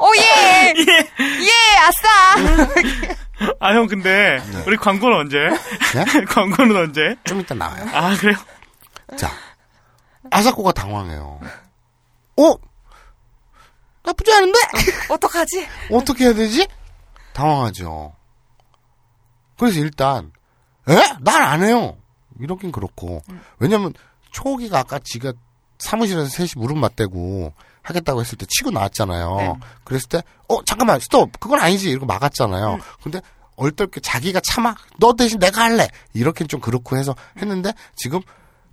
[0.00, 0.74] 오, 예!
[0.78, 2.08] 예, 아싸!
[3.60, 4.64] 아, 형, 근데, 네.
[4.66, 5.36] 우리 광고는 언제?
[5.36, 6.04] 네?
[6.24, 7.14] 광고는 언제?
[7.24, 7.84] 좀 이따 나와요.
[7.92, 8.38] 아, 그래요?
[9.18, 9.30] 자,
[10.30, 11.40] 아사코가 당황해요.
[12.38, 12.69] 어?
[14.02, 14.58] 나쁘지 않은데?
[15.10, 15.66] 어떡하지?
[15.92, 16.66] 어떻게 해야 되지?
[17.32, 18.14] 당황하죠.
[19.58, 20.32] 그래서 일단,
[20.88, 20.94] 에?
[21.20, 21.96] 난안 해요.
[22.40, 23.22] 이러긴 그렇고.
[23.58, 23.92] 왜냐면,
[24.32, 25.32] 초기가 아까 지가
[25.78, 27.52] 사무실에서 셋이 무릎 맞대고
[27.82, 29.36] 하겠다고 했을 때 치고 나왔잖아요.
[29.36, 29.54] 네.
[29.84, 31.38] 그랬을 때, 어, 잠깐만, 스톱!
[31.40, 31.90] 그건 아니지!
[31.90, 32.78] 이러고 막았잖아요.
[33.02, 33.20] 근데,
[33.56, 34.74] 얼떨게 자기가 참아!
[34.98, 35.88] 너 대신 내가 할래!
[36.14, 38.20] 이렇게 좀 그렇고 해서 했는데, 지금,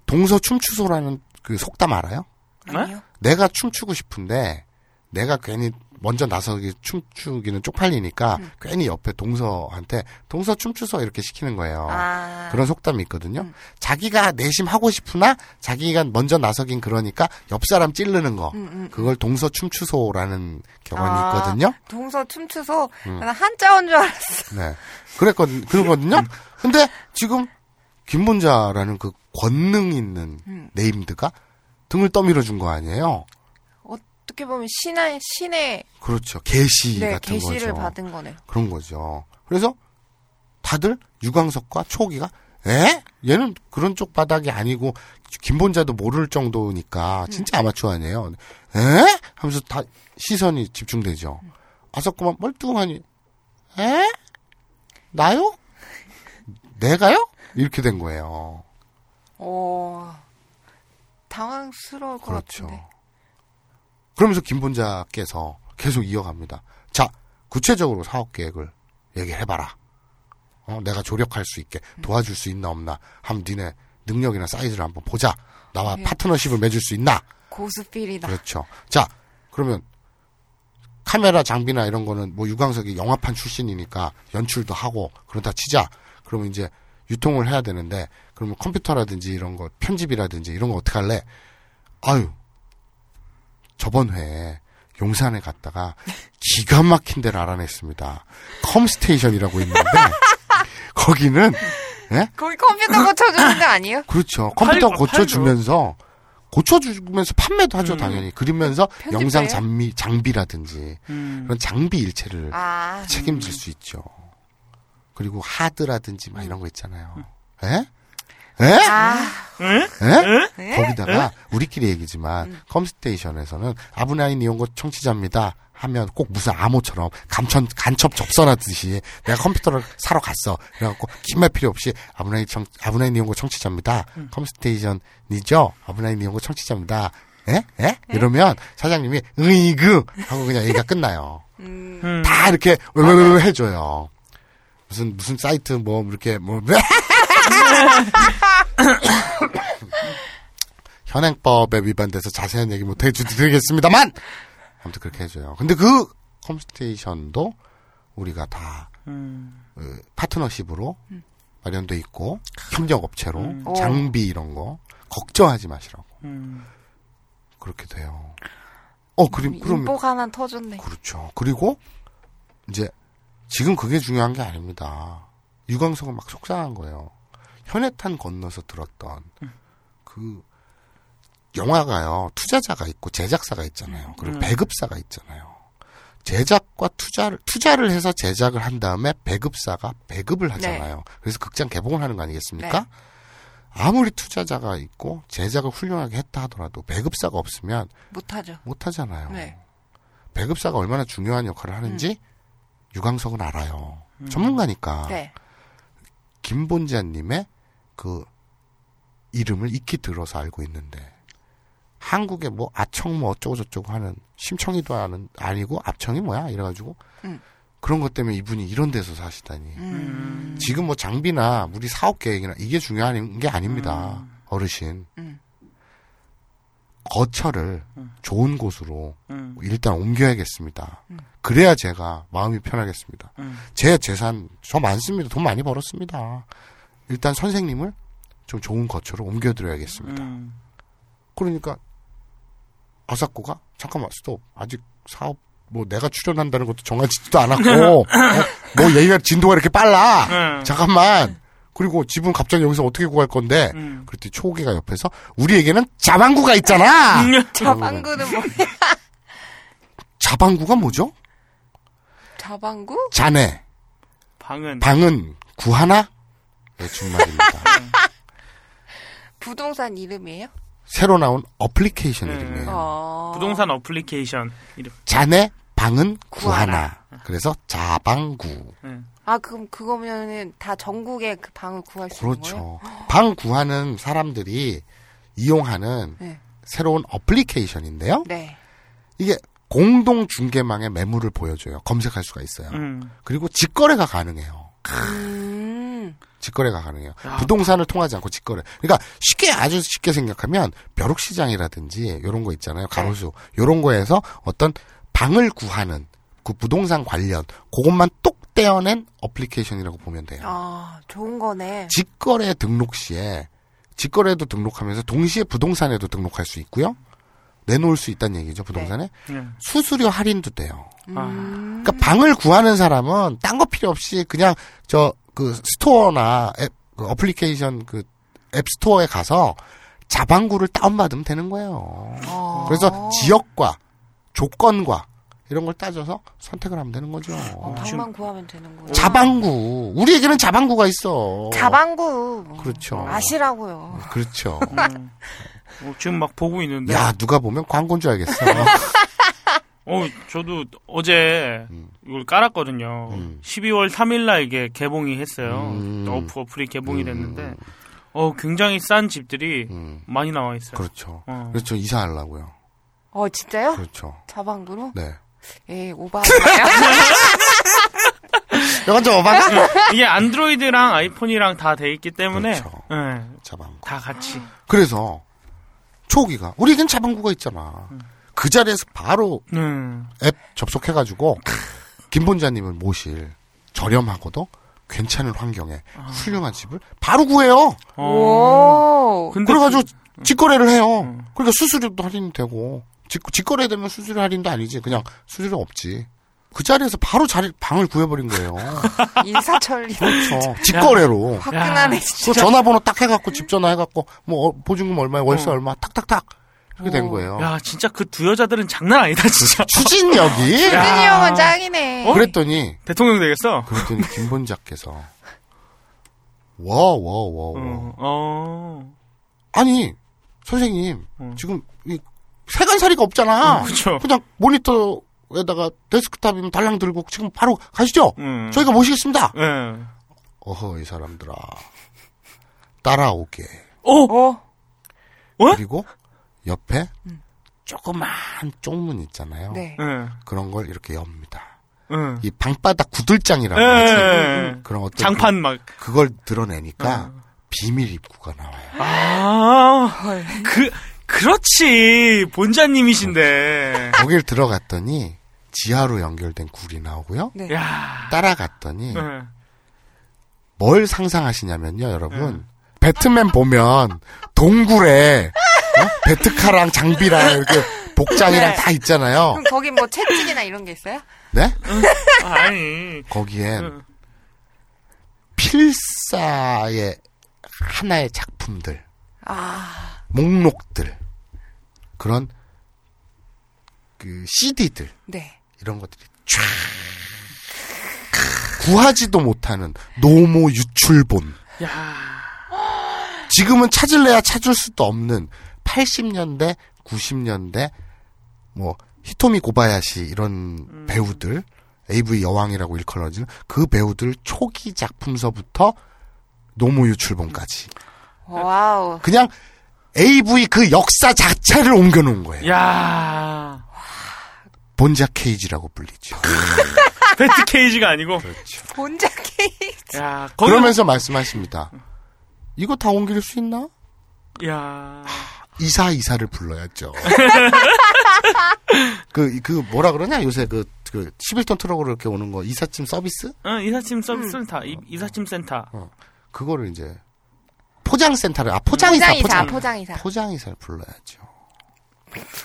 [0.06, 2.26] 동서 춤추소라는 그 속담 알아요?
[2.70, 3.02] 아니요.
[3.20, 4.66] 내가 춤추고 싶은데
[5.10, 8.52] 내가 괜히 먼저 나서기 춤추기는 쪽팔리니까 음.
[8.62, 11.88] 괜히 옆에 동서한테 동서 춤추서 이렇게 시키는 거예요.
[11.90, 12.50] 아.
[12.52, 13.48] 그런 속담이 있거든요.
[13.80, 18.52] 자기가 내심 하고 싶으나 자기가 먼저 나서긴 그러니까 옆 사람 찌르는 거.
[18.54, 18.90] 음, 음.
[18.92, 21.74] 그걸 동서 춤추소라는 경험이 아, 있거든요.
[21.88, 22.90] 동서 춤추소.
[23.08, 23.20] 음.
[23.20, 24.56] 난 한자어인 줄 알았어.
[24.56, 24.76] 네.
[25.18, 26.24] 그랬거든, 그러거든요.
[26.62, 27.48] 근데 지금
[28.06, 30.70] 김본자라는 그 권능 있는 음.
[30.74, 31.32] 네임드가
[31.90, 33.26] 등을 떠밀어 준 거 아니에요?
[34.28, 36.42] 어떻게 보면 신의, 신의, 그렇죠.
[36.42, 37.76] 계시 네, 같은 계시를 거죠.
[37.76, 38.36] 받은 거네.
[38.46, 39.24] 그런 거죠.
[39.48, 39.74] 그래서
[40.62, 42.30] 다들 유광석과 초기가
[42.68, 43.02] 에?
[43.26, 44.94] 얘는 그런 쪽 바닥이 아니고
[45.42, 47.32] 김본자도 모를 정도니까 음.
[47.32, 48.34] 진짜 아마추어 아니에요.
[48.76, 48.80] 에?
[49.36, 49.82] 하면서 다
[50.18, 51.40] 시선이 집중되죠.
[51.94, 53.02] 아석구만 멀뚱하니
[53.80, 54.12] 에?
[55.12, 55.56] 나요?
[56.80, 57.30] 내가요?
[57.56, 58.64] 이렇게 된 거예요.
[59.38, 60.06] 오,
[61.30, 62.66] 당황스러울 것 그렇죠.
[62.66, 62.84] 같은데.
[64.18, 66.64] 그러면서 김본자께서 계속 이어갑니다.
[66.92, 67.08] 자,
[67.50, 68.70] 구체적으로 사업 계획을
[69.16, 69.78] 얘기해봐라.
[70.66, 73.00] 어, 내가 조력할 수 있게 도와줄 수 있나 없나.
[73.22, 73.74] 한번 니네
[74.06, 75.36] 능력이나 사이즈를 한번 보자.
[75.72, 76.04] 나와 네.
[76.04, 77.22] 파트너십을 맺을 수 있나.
[77.50, 78.28] 고수필이다.
[78.28, 78.66] 그렇죠.
[78.90, 79.08] 자,
[79.52, 79.82] 그러면
[81.04, 85.88] 카메라 장비나 이런 거는 뭐 유광석이 영화판 출신이니까 연출도 하고 그러다 치자.
[86.26, 86.70] 그러면 이제
[87.12, 91.24] 유통을 해야 되는데 그러면 컴퓨터라든지 이런 거 편집이라든지 이런 거 어떻게 할래?
[92.02, 92.32] 아유.
[93.78, 94.60] 저번 회에
[95.02, 95.96] 용산에 갔다가
[96.40, 98.26] 기가 막힌 데를 알아냈습니다.
[98.64, 99.82] 컴스테이션이라고 있는데
[100.96, 101.54] 거기는
[102.14, 102.30] 예?
[102.36, 104.04] 거기 컴퓨터 고쳐주는 데 아니에요?
[104.08, 104.50] 그렇죠.
[104.52, 105.96] 컴퓨터 팔- 고쳐주면서
[106.52, 107.98] 고쳐주면서 판매도 하죠 음.
[107.98, 109.48] 당연히 그러면서 편집도 영상?
[109.48, 111.42] 장비 장비라든지 음.
[111.46, 114.02] 그런 장비 일체를 아, 책임질 수 있죠.
[115.14, 117.24] 그리고 하드라든지 막 이런 거 있잖아요.
[117.64, 117.86] 에?
[118.60, 118.74] 에?
[118.74, 119.16] 아,
[119.62, 119.88] 응?
[120.02, 120.48] 에?
[120.58, 120.76] 네?
[120.76, 129.42] 거기다가 우리끼리 얘기지만 컴스테이션에서는 아브나인 이용고 청취자입니다 하면 꼭 무슨 암호처럼 감천 간첩 접선하듯이 내가
[129.42, 130.58] 컴퓨터를 사러 갔어.
[130.78, 134.06] 그래갖고 긴말 필요 없이 아브나인 청 아브나인 이용고 청취자입니다.
[134.32, 135.74] 컴스테이션이죠?
[135.86, 137.12] 아브나인 이용고 청취자입니다.
[137.50, 137.64] 에?
[137.80, 137.98] 에?
[138.10, 141.44] 이러면 사장님이 으이그 하고 그냥 얘기가 끝나요.
[141.60, 142.24] 음, 음.
[142.24, 144.10] 다 이렇게 으르르 해줘요.
[144.90, 146.62] 무슨 무슨 사이트 뭐 이렇게 뭐
[151.06, 154.12] 현행법에 위반돼서 자세한 얘기 못 해드리겠습니다만
[154.84, 155.56] 아무튼 그렇게 해줘요.
[155.58, 156.08] 근데 그
[156.46, 157.54] 컴스테이션도
[158.16, 159.66] 우리가 다 음.
[159.76, 161.24] 그 파트너십으로 음.
[161.64, 162.40] 마련돼 있고
[162.72, 163.66] 협력업체로 음.
[163.76, 164.80] 장비 이런 거
[165.10, 166.66] 걱정하지 마시라고 음.
[167.60, 168.36] 그렇게 돼요.
[169.16, 170.78] 어 그럼 그럼 인복 하나 터졌네.
[170.78, 171.32] 그렇죠.
[171.34, 171.80] 그리고
[172.70, 172.90] 이제
[173.48, 175.28] 지금 그게 중요한 게 아닙니다.
[175.70, 177.10] 유광석은 막 속상한 거예요.
[177.68, 179.24] 현해탄 건너서 들었던
[180.04, 180.44] 그
[181.56, 182.32] 영화가요.
[182.34, 184.16] 투자자가 있고 제작사가 있잖아요.
[184.18, 184.40] 그리고 음.
[184.40, 185.56] 배급사가 있잖아요.
[186.24, 191.04] 제작과 투자를 투자를 해서 제작을 한 다음에 배급사가 배급을 하잖아요.
[191.22, 192.80] 그래서 극장 개봉을 하는 거 아니겠습니까?
[192.82, 192.86] 네.
[193.72, 198.58] 아무리 투자자가 있고 제작을 훌륭하게 했다 하더라도 배급사가 없으면 못하죠.
[198.64, 199.30] 못 하잖아요.
[199.32, 199.58] 네.
[200.34, 202.20] 배급사가 얼마나 중요한 역할을 하는지
[202.96, 204.02] 유광석은 알아요.
[204.30, 205.08] 전문가니까.
[205.08, 205.32] 네.
[206.42, 207.46] 김본자님의
[207.98, 208.24] 그
[209.34, 211.14] 이름을 익히 들어서 알고 있는데
[212.00, 216.96] 한국에 뭐 아청 뭐 어쩌고 저쩌고 하는 심청이도 하는 아니고 압청이 뭐야 이래가지고
[217.26, 217.42] 음.
[217.82, 220.56] 그런 것 때문에 이분이 이런 데서 사시다니 음.
[220.60, 225.40] 지금 뭐 장비나 우리 사업 계획이나 이게 중요한 게 아닙니다 어르신 음.
[227.10, 227.84] 거처를
[228.22, 229.56] 좋은 곳으로 음.
[229.62, 231.04] 일단 옮겨야겠습니다.
[231.12, 231.18] 음.
[231.42, 233.32] 그래야 제가 마음이 편하겠습니다.
[233.40, 233.58] 음.
[233.74, 235.30] 제 재산 저 많습니다.
[235.30, 236.46] 돈 많이 벌었습니다.
[237.10, 237.94] 일단 선생님을
[238.46, 240.24] 좀 좋은 거처로 옮겨드려야겠습니다.
[240.24, 240.54] 음.
[241.36, 241.78] 그러니까
[243.08, 245.38] 아사코가 잠깐만 스톱 아직 사업
[245.70, 247.70] 뭐 내가 출연한다는 것도 정하지도 않았고
[248.02, 248.04] 어,
[248.76, 250.26] 뭐 얘기가 진도가 이렇게 빨라
[250.60, 250.64] 음.
[250.64, 251.40] 잠깐만
[251.74, 254.04] 그리고 집은 갑자기 여기서 어떻게 구할 건데 음.
[254.06, 257.24] 그랬더니 초기가 옆에서 우리에게는 자방구가 있잖아
[257.54, 258.44] 자방구는 뭐야?
[260.20, 261.12] 자방구가 뭐죠?
[262.38, 263.10] 자방구?
[263.12, 263.62] 자네
[264.40, 266.10] 방은 방은 구하나?
[266.78, 267.46] 네, 준말입니다.
[269.40, 270.48] 부동산 이름이에요?
[270.86, 272.36] 새로 나온 어플리케이션 네.
[272.36, 272.66] 이름이에요.
[272.70, 273.32] 어.
[273.34, 274.92] 부동산 어플리케이션 이름.
[275.06, 276.98] 자네 방은 구하나.
[277.10, 277.24] 구하나.
[277.24, 278.48] 그래서 자방구.
[278.84, 278.98] 네.
[279.26, 282.80] 아 그럼 그거면은 다 전국에 그 방을 구할 수 있는 거예요?
[282.80, 283.06] 그렇죠.
[283.10, 284.82] 방 구하는 사람들이
[285.36, 286.40] 이용하는 네.
[286.64, 288.24] 새로운 어플리케이션인데요.
[288.28, 288.58] 네.
[289.18, 289.36] 이게
[289.68, 291.82] 공동 중개망의 매물을 보여줘요.
[291.82, 292.70] 검색할 수가 있어요.
[292.70, 293.12] 음.
[293.24, 294.70] 그리고 직거래가 가능해요.
[294.90, 295.47] 음.
[296.40, 297.14] 직거래가 가능해요.
[297.26, 297.38] 야.
[297.38, 298.62] 부동산을 통하지 않고 직거래.
[298.80, 302.88] 그러니까 쉽게 아주 쉽게 생각하면 벼룩 시장이라든지 이런 거 있잖아요.
[302.88, 304.74] 가로수 이런 거에서 어떤
[305.14, 306.06] 방을 구하는
[306.44, 307.44] 그 부동산 관련
[307.76, 310.42] 그것만 똑 떼어낸 어플리케이션이라고 보면 돼요.
[310.44, 311.88] 아 좋은 거네.
[311.92, 313.48] 직거래 등록 시에
[313.96, 316.96] 직거래도 등록하면서 동시에 부동산에도 등록할 수 있고요.
[317.66, 319.44] 내놓을 수 있다는 얘기죠 부동산에 네.
[319.60, 320.86] 수수료 할인도 돼요.
[321.10, 321.84] 음.
[321.84, 324.56] 그러니까 방을 구하는 사람은 딴 거 필요 없이 그냥
[324.88, 328.02] 저 그 스토어나 앱, 그 어플리케이션 그
[328.56, 329.56] 앱 스토어에 가서
[330.08, 332.16] 자방구를 다운받으면 되는 거예요.
[332.28, 332.66] 어.
[332.68, 333.78] 그래서 지역과
[334.34, 335.06] 조건과
[335.50, 337.34] 이런 걸 따져서 선택을 하면 되는 거죠.
[337.56, 338.92] 어, 방만 구하면 되는 거예요.
[338.94, 341.50] 자방구 우리에게는 자방구가 있어.
[341.54, 342.58] 자방구.
[342.62, 343.06] 그렇죠.
[343.08, 344.00] 아시라고요.
[344.12, 344.60] 그렇죠.
[344.72, 345.12] 음.
[345.84, 346.94] 어, 지금 막 보고 있는데.
[346.94, 348.34] 야 누가 보면 광고인 줄 알겠어.
[349.90, 351.90] 어, 저도 어제 음.
[352.06, 353.10] 이걸 깔았거든요.
[353.14, 353.40] 음.
[353.42, 355.72] 12월 3일날 이게 개봉이 했어요.
[355.76, 356.06] 음.
[356.10, 357.06] 어프 어플이 개봉이 음.
[357.06, 357.54] 됐는데,
[358.14, 360.78] 어, 굉장히 싼 집들이 음, 많이 나와 있어요.
[360.78, 361.24] 그렇죠.
[361.28, 361.50] 어.
[361.54, 362.52] 그래서 저 이사하려고요.
[363.12, 363.76] 어 진짜요?
[363.76, 364.16] 그렇죠.
[364.28, 364.92] 자방구로?
[364.94, 365.10] 네.
[365.70, 366.38] 예 오바인가요?
[368.84, 369.92] 이건 좀 어바가?
[369.94, 372.82] 이게 안드로이드랑 아이폰이랑 다 돼 있기 때문에, 그렇죠.
[372.92, 373.78] 예, 자방구.
[373.84, 374.42] 다 같이.
[374.68, 375.22] 그래서
[376.08, 377.88] 초기가 우리에겐 자방구가 있잖아.
[378.38, 380.08] 그 자리에서 바로 음.
[380.24, 381.40] 앱 접속해가지고
[382.12, 383.32] 김본자님을 모실
[383.74, 384.48] 저렴하고도
[384.88, 385.82] 괜찮은 환경에
[386.12, 387.76] 훌륭한 집을 바로 구해요.
[387.96, 388.04] 어.
[389.28, 389.32] 오.
[389.34, 389.82] 근데 그래가지고
[390.18, 391.02] 그- 직거래를 해요.
[391.02, 391.26] 음.
[391.34, 394.82] 그러니까 수수료도 할인되고 직, 직거래 되면 수수료 할인도 아니지.
[394.82, 396.06] 그냥 수수료 없지.
[396.54, 398.56] 그 자리에서 바로 자리 방을 구해버린 거예요.
[399.26, 399.96] 인사천리.
[399.96, 400.56] 그렇죠.
[400.62, 401.40] 직거래로.
[401.40, 402.42] 화끈하네 그 진짜.
[402.42, 405.54] 전화번호 딱 해갖고 집 전화 해갖고 뭐 어, 보증금 얼마에 월세 어.
[405.54, 406.24] 얼마 탁탁탁
[406.78, 407.40] 이렇게 된 거예요.
[407.42, 409.64] 야, 진짜 그 두 여자들은 장난 아니다, 진짜.
[409.66, 410.36] 추진력이.
[410.58, 412.14] 수진이 형은 짱이네.
[412.14, 413.64] 그랬더니 대통령 되겠어.
[413.66, 414.92] 그랬더니 김본자께서
[416.60, 417.62] 와 와 와 와.
[417.62, 418.94] 어, 어.
[419.54, 419.94] 아니
[420.46, 421.36] 선생님 음.
[421.38, 422.00] 지금 이
[422.48, 423.62] 세간살이가 없잖아.
[423.62, 424.00] 음, 그쵸.
[424.00, 428.14] 그냥 모니터에다가 데스크탑이면 달랑 들고 지금 바로 가시죠.
[428.20, 428.50] 음.
[428.54, 429.34] 저희가 모시겠습니다.
[429.38, 429.76] 예.
[430.40, 431.34] 어허 이 사람들아
[432.82, 433.44] 따라오게.
[433.84, 434.04] 어?
[434.04, 434.42] 어?
[435.56, 435.86] 그리고
[436.48, 436.90] 옆에
[437.66, 438.10] 조그만
[438.62, 439.52] 쪽문 있잖아요.
[439.52, 439.76] 네.
[439.80, 440.10] 예.
[440.26, 441.42] 그런 걸 이렇게 엽니다.
[441.92, 441.96] 예.
[442.22, 443.66] 이 방바닥 구들장이라고 예.
[443.66, 444.62] 하지.
[444.64, 445.60] 그런 어떤 장판 막.
[445.66, 447.22] 그, 그걸 드러내니까 어.
[447.50, 448.62] 비밀 입구가 나와요.
[448.80, 450.14] 아,
[450.44, 450.70] 그,
[451.06, 452.26] 그렇지.
[452.34, 453.92] 본자님이신데.
[453.96, 455.16] 거길 들어갔더니
[455.52, 457.32] 지하로 연결된 굴이 나오고요.
[457.36, 457.52] 네.
[457.54, 458.08] 야.
[458.12, 459.02] 따라갔더니 네.
[460.58, 462.46] 뭘 상상하시냐면요, 여러분.
[462.80, 464.00] 배트맨 보면
[464.36, 465.32] 동굴에
[465.84, 465.90] 어?
[466.06, 467.64] 배트카랑 장비랑 이렇게
[467.96, 468.56] 복장이랑 네.
[468.56, 469.34] 다 있잖아요.
[469.34, 471.02] 그럼 거기 뭐 채찍이나 이런 게 있어요?
[471.32, 471.54] 네?
[472.24, 473.02] 아니.
[473.10, 473.82] 거기엔 응.
[475.36, 476.98] 필사의
[477.60, 478.84] 하나의 작품들,
[479.26, 480.98] 아, 목록들,
[481.98, 482.28] 그런
[483.98, 485.40] 그 CD들 네.
[485.62, 486.42] 이런 것들이 쫙
[488.62, 491.34] 구하지도 못하는 노모 유출본.
[491.64, 491.96] 야.
[493.30, 495.30] 지금은 찾을래야 찾을 수도 없는
[495.68, 497.70] 80년대, 90년대
[498.54, 501.44] 뭐 히토미 고바야시 이런 배우들
[501.92, 505.74] AV 여왕이라고 일컬어지는 그 배우들 초기 작품서부터
[506.56, 507.68] 노모 유출본까지
[508.26, 509.00] wow.
[509.02, 509.28] 그냥
[509.98, 512.50] AV 그 역사 자체를 옮겨놓은 거예요.
[512.52, 513.66] 야.
[514.76, 516.18] 본좌 cave라고 불리죠.
[517.18, 518.20] bat cave가 아니고.
[518.76, 519.98] 본좌 cave.
[519.98, 520.30] 야.
[520.38, 521.72] 거기 그러면서 말씀하십니다.
[522.58, 523.68] 이거 다 옮길 수 있나?
[524.46, 525.04] 야.
[525.60, 526.94] 이사 이사를 불러야죠.
[529.12, 530.22] 그, 그, 뭐라 그러냐?
[530.24, 533.32] 요새 그, 그, 11톤 트럭으로 이렇게 오는 거, 이삿짐 서비스?
[533.44, 534.02] 어, 이삿짐 음.
[534.02, 534.64] 서비스 센터.
[534.64, 535.66] 이- 이삿짐 센터.
[536.32, 536.96] 그거를 이제,
[537.84, 539.48] 포장 센터를, 아, 포장이사, 포장이사, 포장.
[539.48, 539.94] 포장이사.
[539.96, 541.22] 포장이사 를 불러야죠.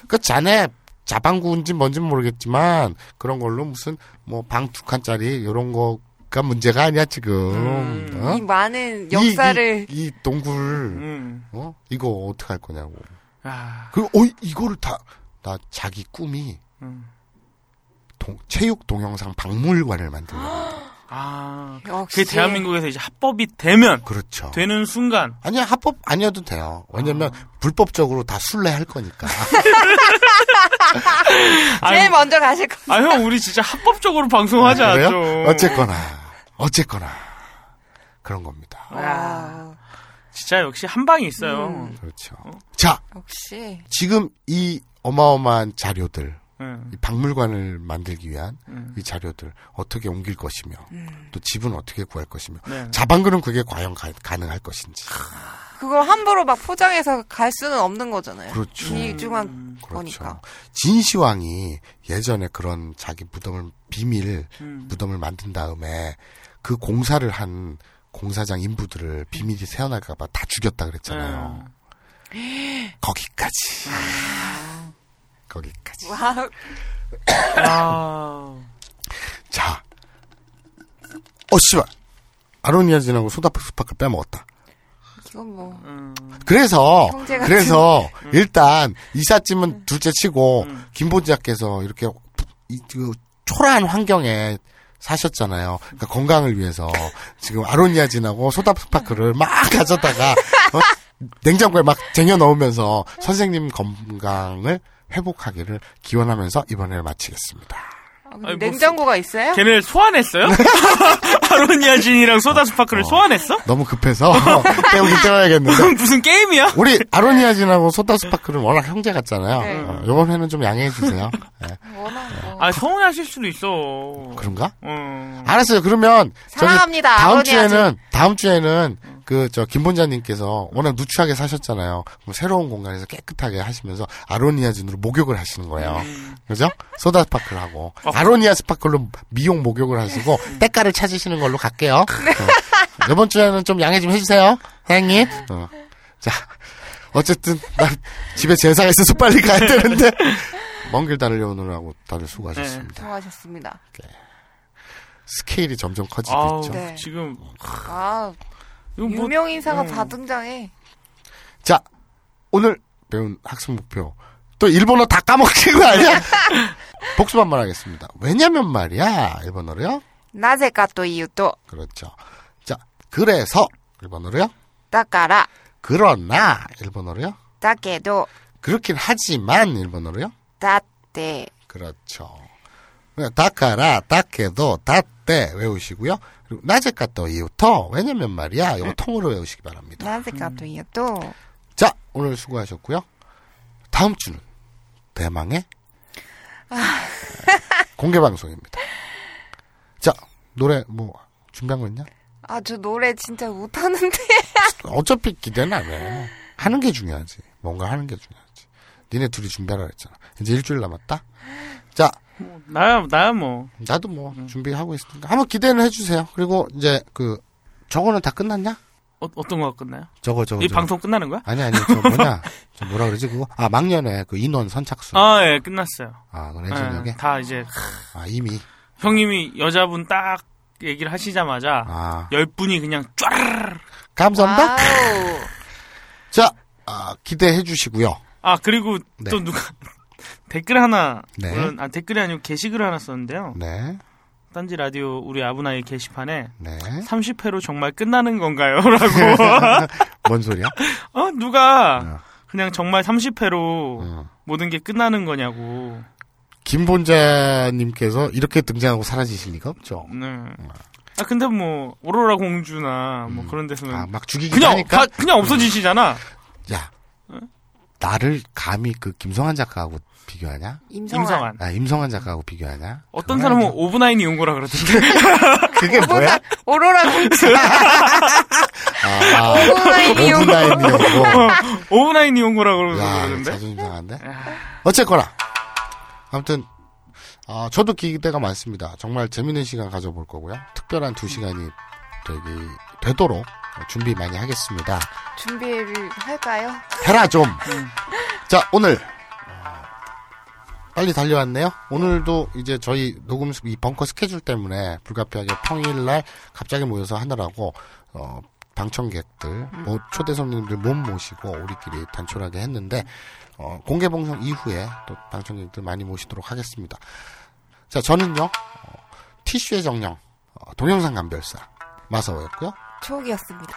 [0.06, 0.68] 그, 자네,
[1.04, 5.98] 자방구인지 뭔지 모르겠지만, 그런 걸로 무슨, 뭐, 방 두 칸짜리, 요런 거
[6.32, 8.08] 가 문제가 아니야, 지금.
[8.22, 8.36] 어?
[8.38, 11.44] 이 많은 이- 역사를 이, 이 동굴, 음.
[11.52, 11.74] 어?
[11.90, 12.94] 이거 어떡할 거냐고.
[13.46, 13.90] 야.
[13.92, 14.08] 그, 어,
[14.40, 14.96] 이거를 다,
[15.42, 17.04] 나 자기 꿈이, 음.
[18.18, 20.92] 동- 체육 동영상 박물관을 만들려고.
[21.14, 21.78] 아.
[21.86, 22.16] 역시.
[22.24, 24.50] 그게 대한민국에서 이제 합법이 되면 그렇죠.
[24.54, 26.86] 되는 순간 아니야, 합법 아니어도 돼요.
[26.88, 27.30] 왜냐면,
[27.60, 29.26] 불법적으로 다 순례할 거니까.
[31.90, 32.76] 제일 먼저 가실 거.
[32.94, 35.10] 아, 형, 우리 진짜 합법적으로 방송하자?
[35.10, 35.44] 좀.
[35.48, 35.92] 어쨌거나,
[36.62, 37.10] 어쨌거나,
[38.22, 38.86] 그런 겁니다.
[38.90, 39.76] 와.
[40.32, 41.66] 진짜 역시 한 방이 있어요.
[41.66, 41.96] 음.
[42.00, 42.36] 그렇죠.
[42.76, 43.82] 자, 역시.
[43.90, 46.90] 지금 이 어마어마한 자료들, 응.
[46.94, 48.94] 이 박물관을 만들기 위한 음.
[48.96, 50.76] 이 자료들 어떻게 옮길 것이며,
[51.32, 52.88] 또 집은 어떻게 구할 것이며, 네.
[52.92, 55.04] 자방글은 그게 과연 가, 능할 것인지.
[55.80, 58.52] 그걸 함부로 막 포장해서 갈 수는 없는 거잖아요.
[58.52, 58.94] 그렇죠.
[58.94, 59.94] 귀중한 그렇죠.
[59.94, 60.40] 거니까.
[60.72, 64.86] 진시황이 예전에 그런 자기 무덤을 비밀 음.
[64.88, 66.16] 무덤을 만든 다음에
[66.62, 67.78] 그 공사를 한
[68.12, 71.64] 공사장 인부들을 비밀이 새어날까봐 다 죽였다 그랬잖아요.
[73.00, 73.90] 거기까지.
[75.48, 76.08] 거기까지.
[76.08, 76.50] wow.
[77.56, 78.56] 아.
[79.50, 79.82] 자,
[81.50, 81.84] 어 씨발
[82.62, 84.46] 아로니아진하고 소다스파크 빼먹었다.
[85.28, 85.80] 이건 뭐.
[85.84, 86.14] 음.
[86.46, 90.86] 그래서 그래서 일단 이삿짐은 둘째 치고 음.
[90.94, 92.06] 김보지아께서 이렇게
[92.68, 93.12] 이, 그
[93.44, 94.58] 초라한 환경에
[95.02, 95.78] 사셨잖아요.
[95.80, 96.90] 그러니까 건강을 위해서
[97.40, 100.80] 지금 아로니아진하고 소다스파크를 막 가져다가 어?
[101.44, 104.80] 냉장고에 막 쟁여 넣으면서 선생님 건강을
[105.12, 107.76] 회복하기를 기원하면서 이번에를 마치겠습니다.
[108.32, 109.52] 아, 아니, 뭐 냉장고가 있어요?
[109.54, 110.48] 걔네 소환했어요?
[111.50, 113.58] 아로니아 진이랑 소다 스파크를 소환했어?
[113.66, 114.32] 너무 급해서
[114.92, 116.72] 때우긴 때워야겠는데 무슨 게임이야?
[116.76, 119.60] 우리 아로니아 진하고 소다 스파크는 워낙 형제 같잖아요.
[119.60, 119.84] 네.
[119.86, 121.30] 어, 이번 회는 좀 양해해 주세요.
[121.60, 121.68] 네.
[121.96, 122.56] 워낙 뭐.
[122.60, 123.68] 아, 서운하실 수도 있어.
[124.36, 124.72] 그런가?
[124.84, 125.42] 음.
[125.46, 125.82] 알았어요.
[125.82, 127.68] 그러면 사랑합니다, 다음 아로니아진.
[127.68, 128.96] 주에는 다음 주에는
[129.32, 132.04] 그 저 김본좌님께서 워낙 누추하게 사셨잖아요.
[132.22, 135.96] 그럼 새로운 공간에서 깨끗하게 하시면서 아로니아진으로 목욕을 하시는 거예요.
[136.04, 136.36] 음.
[136.48, 136.70] 그죠?
[136.98, 138.10] 소다 스파크를 하고 어.
[138.12, 142.04] 아로니아 스파클로 미용 목욕을 하시고 때깔을 찾으시는 걸로 갈게요.
[142.24, 142.30] 네.
[142.30, 143.12] 어.
[143.12, 145.26] 이번 주에는 좀 양해 좀 해주세요, 사장님.
[145.50, 145.68] 어.
[146.20, 146.30] 자,
[147.12, 147.88] 어쨌든 난
[148.36, 150.10] 집에 제사가 있어서 빨리 가야 되는데
[150.92, 152.94] 먼 길 달려오느라고 다들 수고하셨습니다.
[153.00, 153.78] 수고하셨습니다.
[155.24, 156.72] 스케일이 점점 커지고 아우, 있죠.
[156.72, 156.94] 네.
[156.98, 157.36] 지금
[157.88, 158.32] 아,
[158.96, 159.86] 뭐, 유명 인사가 음.
[159.86, 160.70] 다 등장해.
[161.62, 161.80] 자,
[162.50, 162.78] 오늘
[163.10, 164.14] 배운 학습 목표.
[164.58, 166.20] 또 일본어 다 까먹힌 거 아니야?
[167.16, 168.08] 복습한번 하겠습니다.
[168.20, 170.02] 왜냐면 말이야, 일본어로요.
[170.32, 171.52] 나제까 또 이유도.
[171.66, 172.14] 그렇죠.
[172.64, 172.76] 자,
[173.10, 173.66] 그래서
[174.02, 174.48] 일본어로요.
[174.90, 175.46] 따까라.
[175.80, 177.34] 그러나 일본어로요.
[177.58, 178.26] 따게도.
[178.60, 180.32] 그렇긴 하지만 일본어로요.
[180.58, 181.46] 따떼.
[181.66, 182.41] 그렇죠.
[183.34, 186.16] 다 가라, 다케도, 다때 외우시고요.
[186.48, 187.90] 그리고 나제카토 이유토.
[187.92, 188.76] 왜냐면 말이야.
[188.76, 188.94] 이거 네.
[188.96, 190.04] 통으로 외우시기 바랍니다.
[190.04, 190.66] 나제카토 음.
[190.66, 191.34] 이유토.
[191.76, 193.02] 자, 오늘 수고하셨고요.
[193.90, 194.38] 다음 주는
[195.14, 195.64] 대망의
[196.70, 196.76] 아.
[197.96, 198.80] 공개 방송입니다.
[200.00, 200.12] 자,
[200.54, 201.12] 노래 뭐
[201.52, 202.04] 준비한 거 있냐?
[202.42, 204.08] 아, 저 노래 진짜 못하는데.
[204.84, 206.28] 어차피 기대는 안 해.
[206.56, 207.38] 하는 게 중요하지.
[207.60, 208.66] 뭔가 하는 게 중요하지.
[209.12, 210.16] 니네 둘이 준비하라 했잖아.
[210.40, 211.22] 이제 일주일 남았다.
[211.94, 212.10] 자,
[212.66, 216.28] 나야 나야 뭐 나도 뭐 준비하고 있으니까 한번 기대는 해주세요.
[216.34, 217.38] 그리고 이제 그
[217.88, 218.76] 저거는 다 끝났냐?
[219.20, 220.04] 어, 어떤 거가 끝나요?
[220.20, 220.80] 저거 저거 이 저거.
[220.80, 221.40] 방송 끝나는 거야?
[221.44, 222.42] 아니 아니 저 뭐냐?
[222.74, 223.46] 저 뭐라 그러지 그거?
[223.56, 225.16] 아 막년에 그 인원 선착순.
[225.18, 226.12] 아, 예, 끝났어요.
[226.32, 227.64] 아, 그 렌즈역에 예, 다 이제
[228.14, 228.58] 아 이미
[228.98, 230.42] 형님이 여자분 딱
[230.82, 233.78] 얘기를 하시자마자 아 열 분이 그냥 쫙
[234.16, 234.76] 감사합니다.
[236.30, 236.50] 자
[236.86, 238.16] 아, 기대해 주시고요.
[238.40, 239.30] 아 그리고 네.
[239.30, 239.58] 또 누가
[240.52, 241.50] 댓글 하나 네.
[241.50, 243.54] 물론 아 댓글이 아니고 게시글 하나 썼는데요.
[243.56, 243.96] 네,
[244.52, 246.78] 딴지 라디오 우리 아브나이 게시판에 네.
[247.06, 248.76] 30회로 정말 끝나는 건가요?
[248.84, 249.86] 라고
[250.28, 250.66] 뭔 소리야?
[251.14, 252.18] 어 누가 어.
[252.48, 254.28] 그냥 정말 30회로 어.
[254.44, 256.02] 모든 게 끝나는 거냐고.
[256.64, 260.06] 김본자님께서 이렇게 등장하고 사라지실 리가 없죠.
[260.12, 260.26] 네.
[261.18, 264.98] 아 근데 뭐 오로라 공주나 뭐 그런 데서는 아, 막 죽이기 그냥 하니까.
[264.98, 266.14] 다- 그냥 없어지시잖아.
[266.72, 266.90] 야,
[268.02, 270.80] 나를 감히 그 김성한 작가하고 비교하냐?
[270.90, 271.22] 임성환.
[271.24, 271.56] 임성환.
[271.60, 273.02] 아, 임성한 작가하고 비교하냐?
[273.12, 273.78] 어떤 사람은 아니죠.
[273.78, 275.00] 오브나인이 온 거라 그러던데.
[275.78, 276.38] 그게 뭐야?
[276.66, 277.46] 오로라 공주.
[279.04, 281.48] 아, 오브나인이 온 오브나인이었고.
[281.90, 283.44] 오브나인이 온 거라 그러- 야, 그러던데.
[283.52, 284.18] 자존심 상한데?
[284.84, 285.30] 어쨌거나.
[286.30, 286.64] 아무튼,
[287.46, 288.94] 아, 저도 기대가 많습니다.
[288.98, 290.56] 정말 재밌는 시간 가져볼 거고요.
[290.74, 291.68] 특별한 두 시간이
[292.26, 292.40] 되기,
[293.02, 293.44] 되도록
[293.88, 294.98] 준비 많이 하겠습니다.
[295.38, 296.72] 준비를 할까요?
[297.06, 297.44] 해라, 좀!
[298.48, 298.94] 자, 오늘.
[298.96, 299.82] 어,
[300.94, 301.70] 빨리 달려왔네요.
[301.90, 306.22] 오늘도 이제 저희 녹음, 스- 이 벙커 스케줄 때문에 불가피하게 평일날
[306.52, 307.72] 갑자기 모여서 하느라고,
[308.12, 308.40] 어,
[308.74, 313.04] 방청객들, 뭐 초대 손님들 못 모시고 우리끼리 단촐하게 했는데,
[313.58, 316.96] 어, 공개 방송 이후에 또 방청객들 많이 모시도록 하겠습니다.
[317.88, 318.92] 자, 저는요, 어,
[319.44, 320.16] 티슈의 정령,
[320.54, 321.58] 어, 동영상 감별사,
[322.08, 322.72] 마사오였고요.
[323.02, 323.76] 추억이었습니다.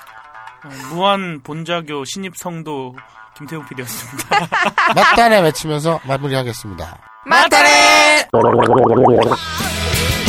[0.65, 2.95] 어, 무한 본자교 신입 성도
[3.37, 4.47] 김태우 PD였습니다.
[4.95, 6.97] 맞다네 외치면서 마무리하겠습니다.
[7.25, 8.27] 맞다네!
[8.31, 8.37] 아